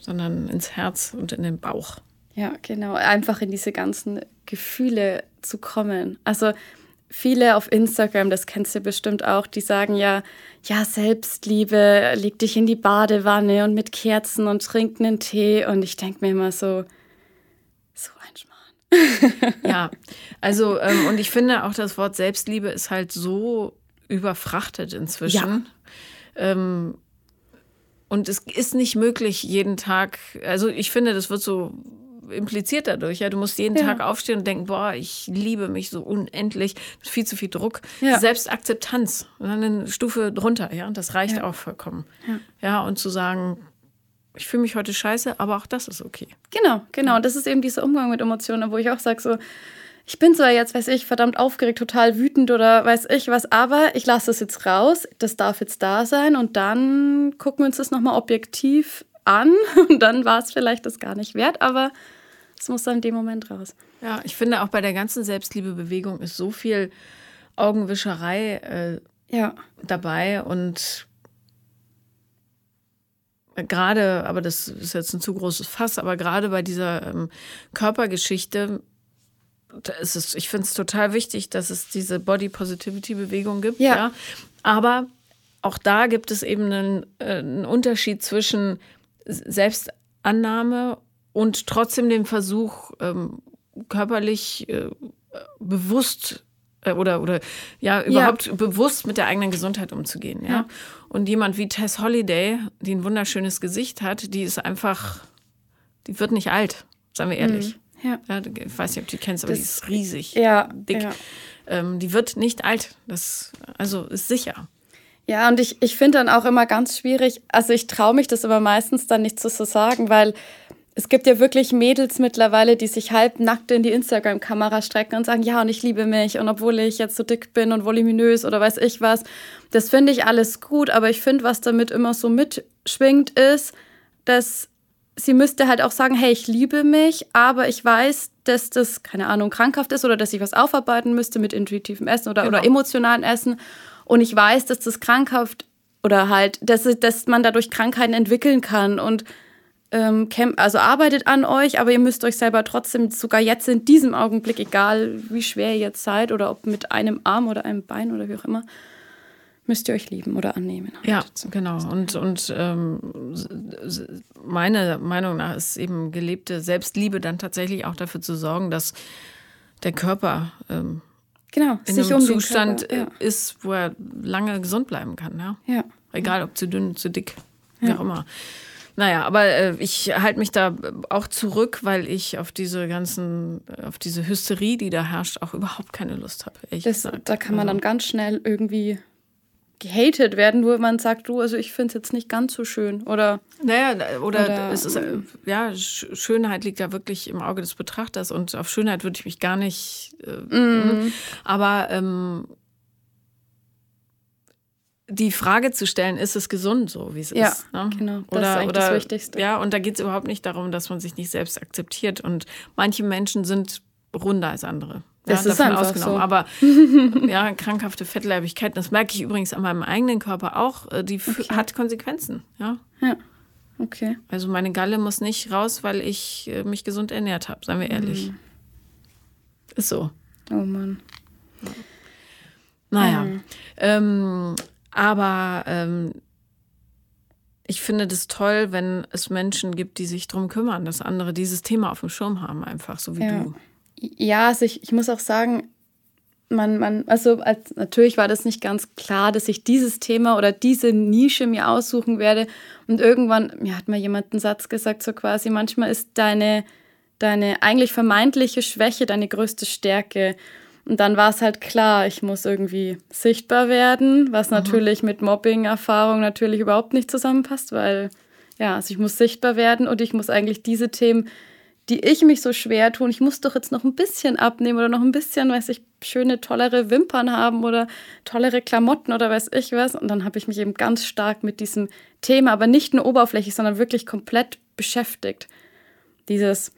Sondern 0.02 0.48
ins 0.48 0.72
Herz 0.72 1.16
und 1.18 1.32
in 1.32 1.44
den 1.44 1.60
Bauch. 1.60 1.98
Ja, 2.36 2.54
genau. 2.62 2.94
Einfach 2.94 3.42
in 3.42 3.52
diese 3.52 3.72
ganzen 3.72 4.22
Gefühle 4.46 5.24
zu 5.42 5.58
kommen. 5.58 6.18
Also 6.24 6.54
viele 7.10 7.56
auf 7.56 7.72
Instagram, 7.72 8.30
das 8.30 8.46
kennst 8.46 8.76
du 8.76 8.82
bestimmt 8.82 9.26
auch, 9.26 9.48
die 9.48 9.62
sagen 9.62 9.96
ja, 9.96 10.24
ja, 10.64 10.86
Selbstliebe, 10.86 12.14
leg 12.16 12.38
dich 12.40 12.58
in 12.58 12.66
die 12.66 12.76
Badewanne 12.76 13.64
und 13.64 13.74
mit 13.74 13.92
Kerzen 13.92 14.48
und 14.48 14.64
trink 14.64 15.00
einen 15.00 15.20
Tee. 15.20 15.66
Und 15.66 15.84
ich 15.84 15.96
denke 15.96 16.20
mir 16.22 16.32
immer 16.32 16.52
so, 16.52 16.84
so 17.94 18.12
ein 18.22 18.36
Schmarrn. 18.38 19.54
ja, 19.64 19.90
also, 20.42 20.80
ähm, 20.80 21.08
und 21.08 21.20
ich 21.20 21.32
finde 21.32 21.64
auch 21.64 21.74
das 21.74 21.98
Wort 21.98 22.16
Selbstliebe 22.16 22.70
ist 22.70 22.90
halt 22.90 23.12
so 23.12 23.74
überfrachtet 24.08 24.94
inzwischen. 24.94 25.66
Ja. 26.36 26.52
Ähm, 26.52 26.98
und 28.10 28.28
es 28.28 28.40
ist 28.40 28.74
nicht 28.74 28.96
möglich, 28.96 29.44
jeden 29.44 29.78
Tag, 29.78 30.20
also 30.44 30.68
ich 30.68 30.92
finde, 30.92 31.14
das 31.14 31.30
wird 31.30 31.42
so 31.42 31.74
impliziert 32.32 32.88
dadurch. 32.88 33.20
Ja, 33.20 33.30
du 33.30 33.38
musst 33.38 33.58
jeden 33.58 33.76
ja. 33.76 33.84
Tag 33.84 34.02
aufstehen 34.02 34.40
und 34.40 34.48
denken, 34.48 34.66
boah, 34.66 34.94
ich 34.94 35.28
liebe 35.28 35.68
mich 35.68 35.90
so 35.90 36.02
unendlich. 36.02 36.76
Viel 37.02 37.26
zu 37.26 37.36
viel 37.36 37.50
Druck. 37.50 37.82
Ja. 38.02 38.20
Selbstakzeptanz. 38.20 39.28
Und 39.40 39.50
dann 39.50 39.64
eine 39.64 39.88
Stufe 39.88 40.32
drunter, 40.32 40.74
ja. 40.74 40.88
Und 40.88 40.98
das 40.98 41.14
reicht 41.14 41.38
ja. 41.38 41.44
auch 41.44 41.56
vollkommen. 41.56 42.06
Ja. 42.28 42.40
ja, 42.62 42.82
und 42.82 42.98
zu 42.98 43.10
sagen, 43.10 43.58
ich 44.36 44.48
fühle 44.48 44.62
mich 44.62 44.76
heute 44.76 44.94
scheiße, 44.94 45.40
aber 45.40 45.58
auch 45.58 45.66
das 45.66 45.88
ist 45.88 46.02
okay. 46.02 46.28
Genau, 46.52 46.82
genau. 46.92 47.16
Und 47.18 47.26
das 47.26 47.36
ist 47.36 47.48
eben 47.48 47.62
dieser 47.62 47.84
Umgang 47.84 48.10
mit 48.10 48.22
Emotionen, 48.22 48.72
wo 48.72 48.78
ich 48.78 48.90
auch 48.90 49.00
sage, 49.00 49.22
so, 49.22 49.38
ich 50.06 50.18
bin 50.18 50.34
zwar 50.34 50.50
jetzt, 50.50 50.74
weiß 50.74 50.88
ich, 50.88 51.06
verdammt 51.06 51.38
aufgeregt, 51.38 51.78
total 51.78 52.18
wütend 52.18 52.50
oder 52.50 52.84
weiß 52.84 53.08
ich 53.12 53.28
was, 53.28 53.52
aber 53.52 53.96
ich 53.96 54.08
lasse 54.08 54.28
das 54.28 54.40
jetzt 54.40 54.66
raus, 54.66 55.08
das 55.20 55.36
darf 55.36 55.60
jetzt 55.60 55.84
da 55.84 56.06
sein 56.08 56.36
und 56.36 56.58
dann 56.58 57.38
gucken 57.38 57.60
wir 57.60 57.68
uns 57.68 57.78
das 57.78 57.92
nochmal 57.92 58.18
objektiv 58.18 59.06
an 59.24 59.54
und 59.90 60.00
dann 60.00 60.26
war 60.26 60.40
es 60.40 60.52
vielleicht 60.52 60.88
das 60.88 61.00
gar 61.00 61.14
nicht 61.14 61.36
wert, 61.36 61.62
aber 61.62 61.92
es 62.60 62.68
muss 62.70 62.84
dann 62.84 62.96
in 62.96 63.02
dem 63.02 63.16
Moment 63.16 63.50
raus. 63.50 63.76
Ja, 64.02 64.22
ich 64.24 64.36
finde 64.36 64.62
auch 64.62 64.68
bei 64.68 64.82
der 64.82 64.94
ganzen 64.94 65.24
Selbstliebebewegung 65.24 66.20
ist 66.20 66.36
so 66.36 66.52
viel 66.52 66.92
Augenwischerei 67.56 68.56
äh, 68.56 69.02
ja. 69.36 69.56
dabei 69.84 70.44
und 70.44 71.08
gerade, 73.68 74.26
aber 74.26 74.42
das 74.42 74.68
ist 74.68 74.94
jetzt 74.94 75.14
ein 75.14 75.22
zu 75.22 75.34
großes 75.34 75.68
Fass, 75.68 76.00
aber 76.00 76.16
gerade 76.18 76.50
bei 76.50 76.62
dieser 76.62 77.08
ähm, 77.08 77.30
Körpergeschichte 77.74 78.82
ist 80.02 80.16
es, 80.16 80.36
ich 80.36 80.50
finde 80.50 80.66
es 80.66 80.74
total 80.74 81.14
wichtig, 81.14 81.50
dass 81.50 81.70
es 81.70 81.90
diese 81.90 82.20
Body 82.20 82.50
Positivity 82.50 83.16
Bewegung 83.16 83.62
gibt. 83.62 83.80
Ja. 83.80 83.96
ja. 83.96 84.12
Aber 84.64 85.08
auch 85.62 85.78
da 85.78 86.08
gibt 86.08 86.32
es 86.32 86.44
eben 86.44 86.72
einen, 86.72 87.06
äh, 87.20 87.40
einen 87.40 87.66
Unterschied 87.66 88.24
zwischen 88.24 88.80
Selbstannahme 89.26 90.98
und 91.34 91.68
trotzdem 91.68 92.10
den 92.10 92.26
Versuch, 92.26 92.92
ähm, 93.00 93.40
körperlich 93.88 94.68
äh, 94.70 94.90
bewusst 95.60 96.44
äh, 96.82 96.92
oder, 96.92 97.22
oder 97.22 97.40
ja, 97.80 98.04
überhaupt 98.04 98.48
ja. 98.48 98.54
bewusst 98.54 99.08
mit 99.08 99.18
der 99.18 99.28
eigenen 99.28 99.52
Gesundheit 99.52 99.92
umzugehen. 99.92 100.44
Ja? 100.44 100.50
ja? 100.50 100.68
Und 101.08 101.30
jemand 101.30 101.58
wie 101.58 101.68
Tess 101.68 102.00
Holiday, 102.00 102.60
die 102.82 102.96
ein 102.96 103.04
wunderschönes 103.04 103.62
Gesicht 103.62 104.02
hat, 104.02 104.34
die 104.34 104.44
ist 104.44 104.64
einfach, 104.64 105.22
die 106.08 106.20
wird 106.20 106.32
nicht 106.32 106.52
alt, 106.52 106.86
sagen 107.14 107.30
wir 107.30 107.38
ehrlich. 107.38 107.76
Mhm. 107.76 108.10
Ja. 108.10 108.20
ja. 108.28 108.42
ich 108.42 108.78
weiß 108.78 108.96
nicht, 108.96 109.04
ob 109.04 109.08
du 109.10 109.18
die 109.18 109.24
kennst, 109.24 109.44
aber 109.44 109.54
das, 109.54 109.60
die 109.60 109.66
ist 109.66 109.90
riesig, 109.90 110.34
ja, 110.34 110.70
dick. 110.74 111.08
Ähm, 111.68 112.00
die 112.00 112.14
wird 112.14 112.36
nicht 112.36 112.64
alt. 112.64 112.96
Das 113.08 113.52
also 113.78 114.06
ist 114.06 114.28
sicher. 114.28 114.68
Ja, 115.28 115.48
und 115.48 115.60
ich, 115.60 115.80
ich 115.84 115.96
finde 115.96 116.18
dann 116.18 116.30
auch 116.30 116.46
immer 116.46 116.66
ganz 116.66 116.98
schwierig, 116.98 117.44
also 117.50 117.72
ich 117.72 117.86
traue 117.86 118.16
mich 118.16 118.26
das 118.26 118.44
aber 118.44 118.60
meistens 118.60 119.06
dann 119.06 119.22
nicht 119.22 119.40
so 119.40 119.48
zu 119.48 119.64
sagen, 119.66 120.10
weil 120.10 120.34
es 121.00 121.08
gibt 121.08 121.28
ja 121.28 121.40
wirklich 121.40 121.72
Mädels 121.72 122.20
mittlerweile, 122.20 122.76
die 122.76 122.88
sich 122.88 123.14
halbnackt 123.14 123.72
in 123.72 123.84
die 123.84 123.92
Instagram-Kamera 123.92 124.82
strecken 124.82 125.16
und 125.16 125.26
sagen, 125.26 125.44
ja, 125.44 125.62
und 125.62 125.70
ich 125.70 125.82
liebe 125.82 126.06
mich 126.06 126.38
und 126.38 126.50
obwohl 126.50 126.78
ich 126.80 126.98
jetzt 126.98 127.16
so 127.16 127.24
dick 127.24 127.54
bin 127.54 127.72
und 127.72 127.86
voluminös 127.86 128.44
oder 128.44 128.60
weiß 128.60 128.80
ich 128.80 129.00
was, 129.00 129.24
das 129.72 129.90
finde 129.90 130.12
ich 130.12 130.26
alles 130.26 130.60
gut, 130.60 130.90
aber 130.90 131.10
ich 131.10 131.22
finde, 131.22 131.46
was 131.46 131.62
damit 131.62 131.90
immer 131.90 132.14
so 132.14 132.28
mitschwingt, 132.28 133.30
ist, 133.40 133.74
dass 134.26 134.68
sie 135.16 135.34
müsste 135.34 135.70
halt 135.70 135.82
auch 135.82 135.92
sagen, 135.92 136.16
hey, 136.16 136.34
ich 136.34 136.48
liebe 136.48 136.84
mich, 136.84 137.28
aber 137.32 137.70
ich 137.70 137.86
weiß, 137.86 138.32
dass 138.44 138.70
das, 138.70 139.02
keine 139.02 139.28
Ahnung, 139.28 139.52
krankhaft 139.52 139.94
ist 139.94 140.04
oder 140.04 140.18
dass 140.18 140.34
ich 140.34 140.42
was 140.42 140.52
aufarbeiten 140.52 141.14
müsste 141.14 141.40
mit 141.40 141.54
intuitivem 141.54 142.08
Essen 142.10 142.28
oder, 142.28 142.44
genau. 142.44 142.58
oder 142.58 142.68
emotionalen 142.68 143.24
Essen. 143.24 143.58
Und 144.04 144.20
ich 144.20 144.36
weiß, 144.36 144.66
dass 144.66 144.80
das 144.80 145.00
krankhaft 145.00 145.66
oder 146.04 146.28
halt, 146.28 146.60
dass, 146.62 146.84
dass 147.00 147.26
man 147.28 147.42
dadurch 147.42 147.70
Krankheiten 147.70 148.14
entwickeln 148.14 148.60
kann 148.60 149.00
und 149.00 149.24
ähm, 149.92 150.30
also 150.58 150.78
arbeitet 150.78 151.28
an 151.28 151.46
euch, 151.46 151.80
aber 151.80 151.92
ihr 151.92 152.00
müsst 152.00 152.24
euch 152.24 152.38
selber 152.38 152.64
trotzdem, 152.64 153.10
sogar 153.10 153.40
jetzt 153.40 153.68
in 153.68 153.86
diesem 153.86 154.14
Augenblick, 154.14 154.60
egal 154.60 155.20
wie 155.30 155.42
schwer 155.42 155.74
ihr 155.74 155.80
jetzt 155.80 156.04
seid 156.04 156.32
oder 156.32 156.52
ob 156.52 156.66
mit 156.66 156.92
einem 156.92 157.22
Arm 157.24 157.48
oder 157.48 157.66
einem 157.66 157.84
Bein 157.86 158.12
oder 158.12 158.30
wie 158.30 158.36
auch 158.36 158.46
immer, 158.46 158.64
müsst 159.66 159.88
ihr 159.88 159.96
euch 159.96 160.10
lieben 160.10 160.36
oder 160.36 160.58
annehmen. 160.58 160.92
Ja, 161.04 161.24
genau. 161.50 161.78
Und, 161.90 162.16
und 162.16 162.54
ähm, 162.56 163.00
meine 164.44 164.98
Meinung 164.98 165.38
nach 165.38 165.56
ist 165.56 165.78
eben 165.78 166.12
gelebte 166.12 166.62
Selbstliebe 166.62 167.22
dann 167.22 167.38
tatsächlich 167.38 167.86
auch 167.86 167.96
dafür 167.96 168.22
zu 168.22 168.36
sorgen, 168.36 168.72
dass 168.72 168.94
der 169.84 169.92
Körper 169.92 170.52
ähm, 170.70 171.02
genau, 171.52 171.80
in 171.86 172.00
einem 172.00 172.14
um 172.14 172.22
Zustand 172.22 172.88
ja. 172.92 173.08
ist, 173.20 173.64
wo 173.64 173.74
er 173.74 173.96
lange 174.22 174.60
gesund 174.60 174.88
bleiben 174.88 175.16
kann. 175.16 175.40
Ja? 175.40 175.56
ja. 175.66 175.84
Egal 176.12 176.44
ob 176.44 176.58
zu 176.58 176.68
dünn, 176.68 176.96
zu 176.96 177.10
dick. 177.10 177.36
wie 177.80 177.92
auch 177.92 178.02
immer. 178.02 178.26
Naja, 179.00 179.24
aber 179.24 179.46
äh, 179.46 179.76
ich 179.80 180.14
halte 180.14 180.40
mich 180.40 180.52
da 180.52 180.76
auch 181.10 181.30
zurück, 181.30 181.80
weil 181.84 182.06
ich 182.06 182.38
auf 182.38 182.52
diese 182.52 182.86
ganzen, 182.90 183.62
auf 183.82 183.98
diese 183.98 184.28
Hysterie, 184.28 184.76
die 184.76 184.90
da 184.90 185.06
herrscht, 185.06 185.42
auch 185.42 185.54
überhaupt 185.54 185.94
keine 185.94 186.18
Lust 186.18 186.46
habe. 186.46 186.60
Da 187.24 187.38
kann 187.38 187.56
man 187.56 187.70
also. 187.70 187.80
dann 187.80 187.82
ganz 187.82 188.04
schnell 188.04 188.42
irgendwie 188.44 189.00
gehatet 189.80 190.36
werden, 190.36 190.66
wo 190.66 190.78
man 190.78 191.00
sagt, 191.00 191.30
du, 191.30 191.40
also 191.40 191.56
ich 191.56 191.72
finde 191.72 191.88
es 191.88 191.94
jetzt 191.94 192.12
nicht 192.12 192.28
ganz 192.28 192.54
so 192.54 192.66
schön. 192.66 193.04
Oder. 193.04 193.40
Naja, 193.64 194.20
oder, 194.20 194.44
oder 194.44 194.72
es 194.74 194.84
ist, 194.84 194.98
äh, 194.98 195.20
ja, 195.46 195.74
Schönheit 195.74 196.66
liegt 196.66 196.82
ja 196.82 196.92
wirklich 196.92 197.30
im 197.30 197.42
Auge 197.42 197.62
des 197.62 197.76
Betrachters 197.76 198.32
und 198.32 198.54
auf 198.54 198.70
Schönheit 198.70 199.06
würde 199.06 199.18
ich 199.18 199.24
mich 199.24 199.40
gar 199.40 199.56
nicht. 199.56 200.14
Äh, 200.26 200.56
mm. 200.58 201.14
Aber 201.46 201.88
ähm, 201.90 202.50
die 205.10 205.32
Frage 205.32 205.72
zu 205.72 205.88
stellen, 205.88 206.18
ist 206.18 206.36
es 206.36 206.50
gesund 206.50 206.90
so, 206.90 207.16
wie 207.16 207.22
es 207.22 207.32
ja, 207.32 207.50
ist? 207.50 207.66
Ja, 207.74 207.86
ne? 207.86 207.90
genau. 207.98 208.20
Das 208.30 208.38
oder, 208.38 208.42
ist 208.42 208.58
eigentlich 208.58 208.70
oder, 208.70 208.80
das 208.80 208.94
Wichtigste. 208.94 209.40
Ja, 209.40 209.58
und 209.58 209.74
da 209.74 209.80
geht 209.80 209.96
es 209.96 210.00
überhaupt 210.00 210.28
nicht 210.28 210.46
darum, 210.46 210.72
dass 210.72 210.90
man 210.90 211.00
sich 211.00 211.18
nicht 211.18 211.32
selbst 211.32 211.62
akzeptiert. 211.62 212.22
Und 212.22 212.46
manche 212.76 213.04
Menschen 213.04 213.44
sind 213.44 213.82
runder 214.16 214.50
als 214.50 214.64
andere. 214.64 215.04
Das 215.26 215.46
ja, 215.46 215.52
ist 215.52 215.62
einfach 215.62 215.82
ausgenommen. 215.82 216.16
So. 216.16 216.20
Aber 216.20 216.46
ja, 217.28 217.54
krankhafte 217.54 218.06
Fettleibigkeit, 218.06 218.76
das 218.78 218.92
merke 218.92 219.14
ich 219.16 219.22
übrigens 219.22 219.54
an 219.54 219.62
meinem 219.62 219.84
eigenen 219.84 220.20
Körper 220.20 220.58
auch, 220.58 220.92
äh, 220.92 221.04
die 221.04 221.20
okay. 221.26 221.46
hat 221.50 221.74
Konsequenzen. 221.76 222.44
Ja. 222.58 222.78
ja. 223.02 223.16
Okay. 223.78 224.18
Also 224.28 224.48
meine 224.48 224.72
Galle 224.72 224.98
muss 224.98 225.22
nicht 225.22 225.52
raus, 225.52 225.84
weil 225.84 226.02
ich 226.02 226.50
äh, 226.52 226.64
mich 226.64 226.84
gesund 226.84 227.12
ernährt 227.12 227.50
habe, 227.50 227.62
seien 227.64 227.80
wir 227.80 227.90
ehrlich. 227.90 228.28
Mhm. 228.28 228.36
Ist 229.76 229.90
so. 229.90 230.12
Oh 230.52 230.56
Mann. 230.56 231.00
Naja. 232.90 233.24
Mhm. 233.24 233.44
Ähm, 233.78 234.56
aber 235.00 235.64
ähm, 235.66 236.12
ich 237.66 237.82
finde 237.82 238.06
das 238.06 238.28
toll, 238.28 238.74
wenn 238.74 239.08
es 239.12 239.30
Menschen 239.30 239.74
gibt, 239.74 239.98
die 239.98 240.06
sich 240.06 240.28
darum 240.28 240.50
kümmern, 240.50 240.84
dass 240.84 241.02
andere 241.02 241.34
dieses 241.34 241.62
Thema 241.62 241.92
auf 241.92 242.02
dem 242.02 242.10
Schirm 242.10 242.42
haben, 242.42 242.66
einfach 242.66 243.00
so 243.00 243.16
wie 243.16 243.24
ja. 243.24 243.44
du. 243.44 243.54
Ja, 243.96 244.48
also 244.48 244.66
ich, 244.66 244.84
ich 244.84 244.92
muss 244.92 245.08
auch 245.08 245.20
sagen, 245.20 245.70
man, 246.50 246.80
man, 246.80 247.08
also 247.08 247.40
als, 247.40 247.74
natürlich 247.76 248.18
war 248.18 248.28
das 248.28 248.44
nicht 248.44 248.60
ganz 248.60 248.94
klar, 248.96 249.32
dass 249.32 249.48
ich 249.48 249.64
dieses 249.64 250.00
Thema 250.00 250.38
oder 250.38 250.52
diese 250.52 250.92
Nische 250.92 251.48
mir 251.48 251.70
aussuchen 251.70 252.20
werde. 252.20 252.48
Und 252.88 253.00
irgendwann, 253.00 253.54
mir 253.62 253.78
hat 253.78 253.88
mal 253.88 253.98
jemand 253.98 254.34
einen 254.34 254.42
Satz 254.42 254.68
gesagt, 254.68 255.02
so 255.02 255.14
quasi, 255.14 255.50
manchmal 255.50 255.92
ist 255.92 256.10
deine, 256.16 256.66
deine 257.20 257.62
eigentlich 257.62 257.94
vermeintliche 257.94 258.62
Schwäche 258.62 259.06
deine 259.06 259.30
größte 259.30 259.66
Stärke. 259.66 260.36
Und 260.90 261.00
dann 261.00 261.18
war 261.18 261.30
es 261.30 261.44
halt 261.44 261.62
klar, 261.62 262.08
ich 262.08 262.24
muss 262.24 262.46
irgendwie 262.46 262.98
sichtbar 263.12 263.70
werden, 263.70 264.32
was 264.32 264.50
natürlich 264.50 265.04
mit 265.04 265.22
Mobbing-Erfahrung 265.22 266.20
natürlich 266.20 266.62
überhaupt 266.62 266.94
nicht 266.94 267.12
zusammenpasst, 267.12 267.72
weil 267.72 268.10
ja, 268.58 268.74
also 268.74 268.92
ich 268.92 268.98
muss 268.98 269.16
sichtbar 269.16 269.56
werden 269.56 269.88
und 269.88 270.02
ich 270.02 270.14
muss 270.14 270.32
eigentlich 270.32 270.64
diese 270.64 270.90
Themen, 270.90 271.30
die 271.90 272.00
ich 272.00 272.24
mich 272.24 272.42
so 272.42 272.54
schwer 272.54 272.92
tun, 272.92 273.12
ich 273.12 273.22
muss 273.22 273.40
doch 273.40 273.54
jetzt 273.54 273.72
noch 273.72 273.84
ein 273.84 273.94
bisschen 273.94 274.38
abnehmen 274.38 274.80
oder 274.80 274.90
noch 274.90 275.02
ein 275.02 275.12
bisschen, 275.12 275.52
weiß 275.52 275.70
ich, 275.70 275.84
schöne, 276.04 276.42
tollere 276.42 276.90
Wimpern 276.90 277.32
haben 277.32 277.64
oder 277.64 277.86
tollere 278.26 278.64
Klamotten 278.64 279.14
oder 279.14 279.30
weiß 279.30 279.52
ich 279.54 279.72
was. 279.74 279.94
Und 279.94 280.08
dann 280.08 280.26
habe 280.26 280.40
ich 280.40 280.48
mich 280.48 280.58
eben 280.58 280.74
ganz 280.74 281.06
stark 281.06 281.44
mit 281.44 281.60
diesem 281.60 281.90
Thema, 282.22 282.52
aber 282.52 282.66
nicht 282.66 282.96
nur 282.96 283.06
oberflächlich, 283.06 283.54
sondern 283.54 283.78
wirklich 283.78 284.08
komplett 284.08 284.58
beschäftigt. 284.76 285.50
Dieses, 286.30 286.72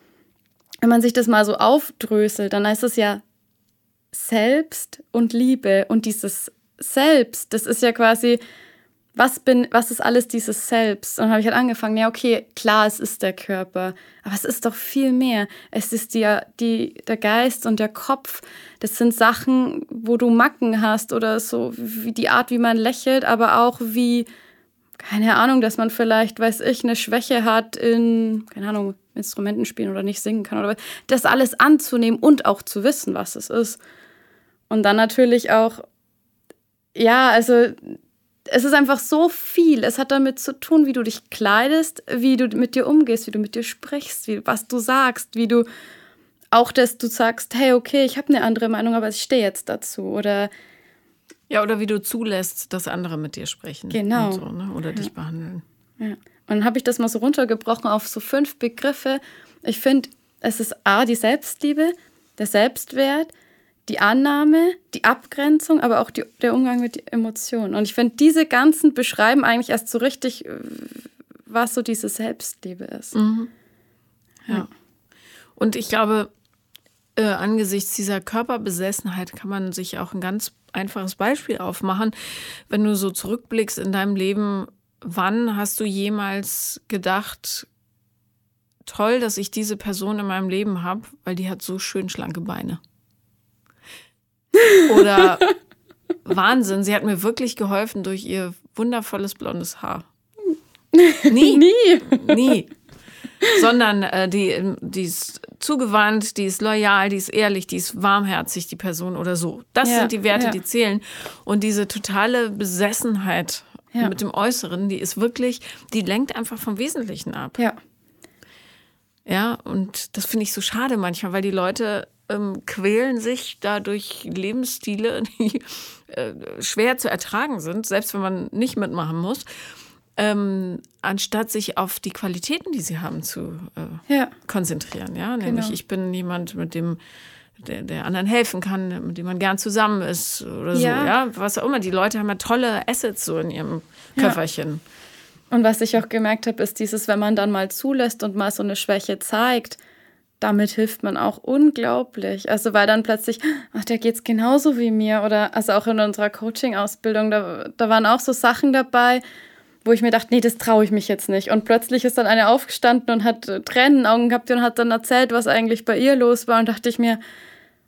wenn 0.82 0.90
man 0.90 1.02
sich 1.02 1.14
das 1.14 1.28
mal 1.28 1.46
so 1.46 1.56
aufdröselt, 1.56 2.52
dann 2.52 2.68
heißt 2.68 2.84
es 2.84 2.98
ja 2.98 3.22
selbst 4.12 5.04
und 5.12 5.34
Liebe. 5.34 5.86
Und 5.90 6.06
dieses 6.06 6.52
Selbst, 6.80 7.54
das 7.54 7.66
ist 7.66 7.82
ja 7.82 7.92
quasi, 7.92 8.40
was 9.14 9.40
bin, 9.40 9.68
was 9.72 9.92
ist 9.92 10.02
alles 10.02 10.28
dieses 10.28 10.68
Selbst? 10.68 11.20
Und 11.20 11.26
dann 11.26 11.32
habe 11.32 11.42
ich 11.42 11.48
halt 11.48 11.56
angefangen, 11.56 11.98
ja, 11.98 12.08
okay, 12.08 12.48
klar, 12.56 12.88
es 12.88 13.00
ist 13.00 13.22
der 13.22 13.34
Körper, 13.34 13.94
aber 14.24 14.34
es 14.34 14.46
ist 14.46 14.66
doch 14.66 14.74
viel 14.74 15.12
mehr. 15.12 15.48
Es 15.70 15.92
ist 15.92 16.14
ja 16.14 16.44
die, 16.60 16.94
der 17.08 17.18
Geist 17.18 17.66
und 17.66 17.80
der 17.80 17.90
Kopf. 17.90 18.42
Das 18.80 18.98
sind 18.98 19.14
Sachen, 19.14 19.86
wo 19.90 20.18
du 20.18 20.30
Macken 20.30 20.82
hast 20.82 21.14
oder 21.14 21.40
so, 21.40 21.74
wie 21.76 22.14
die 22.14 22.30
Art, 22.30 22.52
wie 22.52 22.58
man 22.58 22.78
lächelt, 22.78 23.26
aber 23.26 23.62
auch 23.62 23.80
wie, 23.82 24.26
keine 24.98 25.36
Ahnung, 25.36 25.60
dass 25.60 25.78
man 25.78 25.90
vielleicht, 25.90 26.40
weiß 26.40 26.62
ich, 26.62 26.84
eine 26.84 26.96
Schwäche 26.96 27.44
hat 27.44 27.76
in, 27.76 28.46
keine 28.50 28.70
Ahnung, 28.70 28.96
Instrumenten 29.14 29.66
spielen 29.66 29.92
oder 29.92 30.04
nicht 30.04 30.22
singen 30.22 30.44
kann 30.44 30.60
oder 30.60 30.70
was. 30.70 30.78
Das 31.08 31.26
alles 31.26 31.60
anzunehmen 31.60 32.20
und 32.20 32.46
auch 32.46 32.62
zu 32.62 32.84
wissen, 32.86 33.14
was 33.14 33.36
es 33.36 33.50
ist. 33.50 33.80
Und 34.72 34.84
dann 34.84 34.96
natürlich 34.96 35.52
auch, 35.52 35.82
ja, 36.96 37.30
also 37.30 37.74
es 38.46 38.64
ist 38.64 38.74
einfach 38.74 39.00
so 39.00 39.28
viel. 39.28 39.84
Es 39.84 39.98
hat 39.98 40.14
damit 40.14 40.40
zu 40.40 40.58
tun, 40.58 40.86
wie 40.86 40.94
du 40.94 41.04
dich 41.04 41.30
kleidest, 41.30 42.04
wie 42.10 42.38
du 42.38 42.48
mit 42.58 42.76
dir 42.76 42.88
umgehst, 42.88 43.28
wie 43.28 43.32
du 43.32 43.40
mit 43.40 43.54
dir 43.54 43.64
sprichst, 43.64 44.30
wie, 44.30 44.48
was 44.48 44.70
du 44.70 44.80
sagst, 44.80 45.36
wie 45.36 45.50
du 45.50 45.66
auch, 46.52 46.72
dass 46.72 46.98
du 46.98 47.08
sagst, 47.08 47.54
hey, 47.54 47.74
okay, 47.74 48.06
ich 48.06 48.18
habe 48.18 48.30
eine 48.30 48.46
andere 48.46 48.70
Meinung, 48.70 48.96
aber 48.96 49.10
ich 49.10 49.22
stehe 49.22 49.42
jetzt 49.42 49.68
dazu. 49.68 50.04
Oder 50.04 50.50
ja, 51.50 51.62
oder 51.64 51.82
wie 51.82 51.86
du 51.86 52.02
zulässt, 52.02 52.72
dass 52.72 52.88
andere 52.88 53.18
mit 53.18 53.36
dir 53.36 53.48
sprechen. 53.48 53.90
Genau. 53.90 54.32
So, 54.32 54.46
ne? 54.46 54.72
Oder 54.74 54.92
ja. 54.92 54.96
dich 54.96 55.12
behandeln. 55.12 55.64
Ja. 56.00 56.12
Und 56.12 56.18
dann 56.48 56.64
habe 56.64 56.78
ich 56.78 56.86
das 56.86 56.98
mal 56.98 57.10
so 57.10 57.20
runtergebrochen 57.20 57.88
auf 57.88 58.08
so 58.08 58.22
fünf 58.22 58.58
Begriffe. 58.58 59.20
Ich 59.64 59.82
finde, 59.82 60.08
es 60.40 60.62
ist 60.62 60.74
A, 60.86 61.04
die 61.04 61.16
Selbstliebe, 61.16 61.92
der 62.38 62.48
Selbstwert, 62.48 63.34
die 63.90 64.00
Annahme, 64.00 64.74
die 64.94 65.04
Abgrenzung, 65.04 65.80
aber 65.80 66.00
auch 66.02 66.12
die, 66.12 66.24
der 66.42 66.54
Umgang 66.54 66.80
mit 66.80 67.12
Emotionen. 67.12 67.76
Und 67.76 67.84
ich 67.84 67.94
finde, 67.94 68.16
diese 68.16 68.46
ganzen 68.46 68.94
beschreiben 68.94 69.44
eigentlich 69.44 69.70
erst 69.70 69.90
so 69.90 69.98
richtig, 69.98 70.46
äh, 70.46 70.60
was 71.46 71.74
so 71.74 71.82
diese 71.82 72.10
Selbstliebe 72.10 72.86
ist. 72.86 73.16
Mhm. 73.16 73.48
Ja. 74.48 74.68
Und 75.56 75.76
ich 75.76 75.90
glaube, 75.90 76.32
äh, 77.16 77.24
angesichts 77.24 77.96
dieser 77.96 78.22
Körperbesessenheit 78.22 79.34
kann 79.34 79.50
man 79.50 79.72
sich 79.72 80.00
auch 80.00 80.14
ein 80.14 80.22
ganz 80.22 80.54
einfaches 80.74 81.16
Beispiel 81.16 81.58
aufmachen. 81.58 82.12
Wenn 82.70 82.84
du 82.84 82.96
so 82.96 83.12
zurückblickst 83.12 83.78
in 83.78 83.92
deinem 83.92 84.16
Leben, 84.16 84.68
wann 85.02 85.58
hast 85.58 85.80
du 85.80 85.84
jemals 85.84 86.82
gedacht, 86.88 87.68
toll, 88.86 89.20
dass 89.20 89.38
ich 89.38 89.52
diese 89.52 89.78
Person 89.78 90.20
in 90.20 90.26
meinem 90.26 90.50
Leben 90.50 90.84
habe, 90.84 91.02
weil 91.24 91.36
die 91.36 91.50
hat 91.50 91.62
so 91.62 91.80
schön 91.80 92.10
schlanke 92.10 92.42
Beine? 92.42 92.80
Oder 94.96 95.40
Wahnsinn, 96.24 96.84
sie 96.84 96.94
hat 96.94 97.04
mir 97.04 97.24
wirklich 97.24 97.56
geholfen 97.56 98.04
durch 98.04 98.26
ihr 98.26 98.54
wundervolles 98.76 99.36
blondes 99.36 99.82
Haar. 99.82 100.04
Nie. 100.92 101.58
Nie. 101.58 102.02
Nie. 102.36 102.70
Sondern 103.60 104.04
äh, 104.04 104.30
die, 104.30 104.76
die 104.82 105.04
ist 105.04 105.42
zugewandt, 105.60 106.38
die 106.38 106.46
ist 106.46 106.62
loyal, 106.62 107.10
die 107.10 107.16
ist 107.16 107.30
ehrlich, 107.30 107.66
die 107.66 107.78
ist 107.78 108.02
warmherzig, 108.02 108.68
die 108.68 108.76
Person 108.76 109.18
oder 109.18 109.36
so. 109.36 109.64
Das 109.74 109.90
ja, 109.90 110.00
sind 110.00 110.12
die 110.12 110.24
Werte, 110.24 110.48
ja. 110.48 110.52
die 110.52 110.62
zählen. 110.62 111.02
Und 111.44 111.64
diese 111.64 111.88
totale 111.88 112.52
Besessenheit 112.52 113.64
ja. 113.94 114.10
mit 114.10 114.22
dem 114.22 114.32
Äußeren, 114.32 114.90
die 114.90 115.00
ist 115.00 115.20
wirklich, 115.20 115.62
die 115.94 116.02
lenkt 116.02 116.36
einfach 116.36 116.60
vom 116.60 116.78
Wesentlichen 116.78 117.34
ab. 117.34 117.58
Ja. 117.58 117.74
Ja, 119.26 119.54
und 119.64 120.18
das 120.18 120.26
finde 120.26 120.44
ich 120.44 120.54
so 120.54 120.62
schade 120.62 120.98
manchmal, 120.98 121.34
weil 121.34 121.42
die 121.42 121.52
Leute 121.52 122.08
ähm, 122.32 122.66
quälen 122.66 123.20
sich 123.20 123.58
dadurch 123.60 124.24
Lebensstile, 124.24 125.24
die 125.40 125.62
äh, 126.08 126.34
schwer 126.60 126.98
zu 126.98 127.10
ertragen 127.10 127.60
sind, 127.60 127.86
selbst 127.86 128.14
wenn 128.14 128.22
man 128.22 128.50
nicht 128.52 128.78
mitmachen 128.78 129.18
muss, 129.18 129.46
ähm, 130.18 130.80
anstatt 131.02 131.50
sich 131.50 131.78
auf 131.78 132.00
die 132.00 132.12
Qualitäten, 132.12 132.72
die 132.72 132.82
sie 132.82 133.00
haben, 133.00 133.24
zu 133.24 133.60
äh, 133.76 134.14
ja. 134.14 134.30
konzentrieren. 134.48 135.16
Ja, 135.16 135.38
nämlich 135.38 135.66
genau. 135.66 135.74
ich 135.74 135.88
bin 135.88 136.14
jemand, 136.14 136.56
mit 136.56 136.76
dem 136.76 136.98
der, 137.68 137.84
der, 137.84 138.06
anderen 138.06 138.26
helfen 138.26 138.60
kann, 138.60 139.06
mit 139.06 139.20
dem 139.20 139.26
man 139.28 139.38
gern 139.38 139.58
zusammen 139.58 140.02
ist 140.02 140.42
oder 140.42 140.76
so, 140.76 140.84
ja. 140.84 141.06
ja, 141.06 141.28
was 141.36 141.60
auch 141.60 141.66
immer. 141.66 141.80
Die 141.80 141.92
Leute 141.92 142.18
haben 142.18 142.28
ja 142.28 142.36
tolle 142.36 142.88
Assets 142.88 143.24
so 143.24 143.38
in 143.38 143.52
ihrem 143.52 143.84
Köfferchen. 144.18 144.82
Ja. 145.50 145.58
Und 145.58 145.64
was 145.64 145.82
ich 145.82 145.98
auch 145.98 146.10
gemerkt 146.10 146.48
habe, 146.48 146.64
ist 146.64 146.80
dieses, 146.80 147.08
wenn 147.08 147.20
man 147.20 147.36
dann 147.36 147.52
mal 147.52 147.70
zulässt 147.70 148.24
und 148.24 148.36
mal 148.36 148.52
so 148.52 148.64
eine 148.64 148.76
Schwäche 148.76 149.20
zeigt, 149.20 149.78
damit 150.42 150.72
hilft 150.72 151.04
man 151.04 151.18
auch 151.18 151.38
unglaublich. 151.38 152.50
Also 152.50 152.74
weil 152.74 152.88
dann 152.88 153.04
plötzlich, 153.04 153.40
ach, 153.74 153.86
der 153.86 154.00
geht's 154.00 154.24
genauso 154.24 154.78
wie 154.78 154.92
mir. 154.92 155.22
Oder 155.24 155.56
also 155.56 155.74
auch 155.74 155.88
in 155.88 156.00
unserer 156.00 156.30
Coaching-Ausbildung, 156.30 157.32
da, 157.32 157.70
da 157.78 157.90
waren 157.90 158.06
auch 158.06 158.20
so 158.20 158.34
Sachen 158.34 158.74
dabei, 158.74 159.22
wo 159.86 159.92
ich 159.92 160.02
mir 160.02 160.12
dachte, 160.12 160.28
nee, 160.32 160.42
das 160.42 160.58
traue 160.58 160.84
ich 160.84 160.92
mich 160.92 161.08
jetzt 161.08 161.30
nicht. 161.30 161.52
Und 161.52 161.64
plötzlich 161.64 162.06
ist 162.06 162.18
dann 162.18 162.26
eine 162.26 162.50
aufgestanden 162.50 163.14
und 163.14 163.24
hat 163.24 163.48
äh, 163.48 163.62
Tränen 163.62 163.98
in 163.98 163.98
den 164.00 164.06
Augen 164.08 164.30
gehabt 164.30 164.50
und 164.50 164.62
hat 164.62 164.80
dann 164.80 164.90
erzählt, 164.90 165.32
was 165.32 165.48
eigentlich 165.48 165.86
bei 165.86 165.98
ihr 165.98 166.16
los 166.16 166.48
war. 166.48 166.60
Und 166.60 166.68
dachte 166.68 166.90
ich 166.90 166.98
mir, 166.98 167.20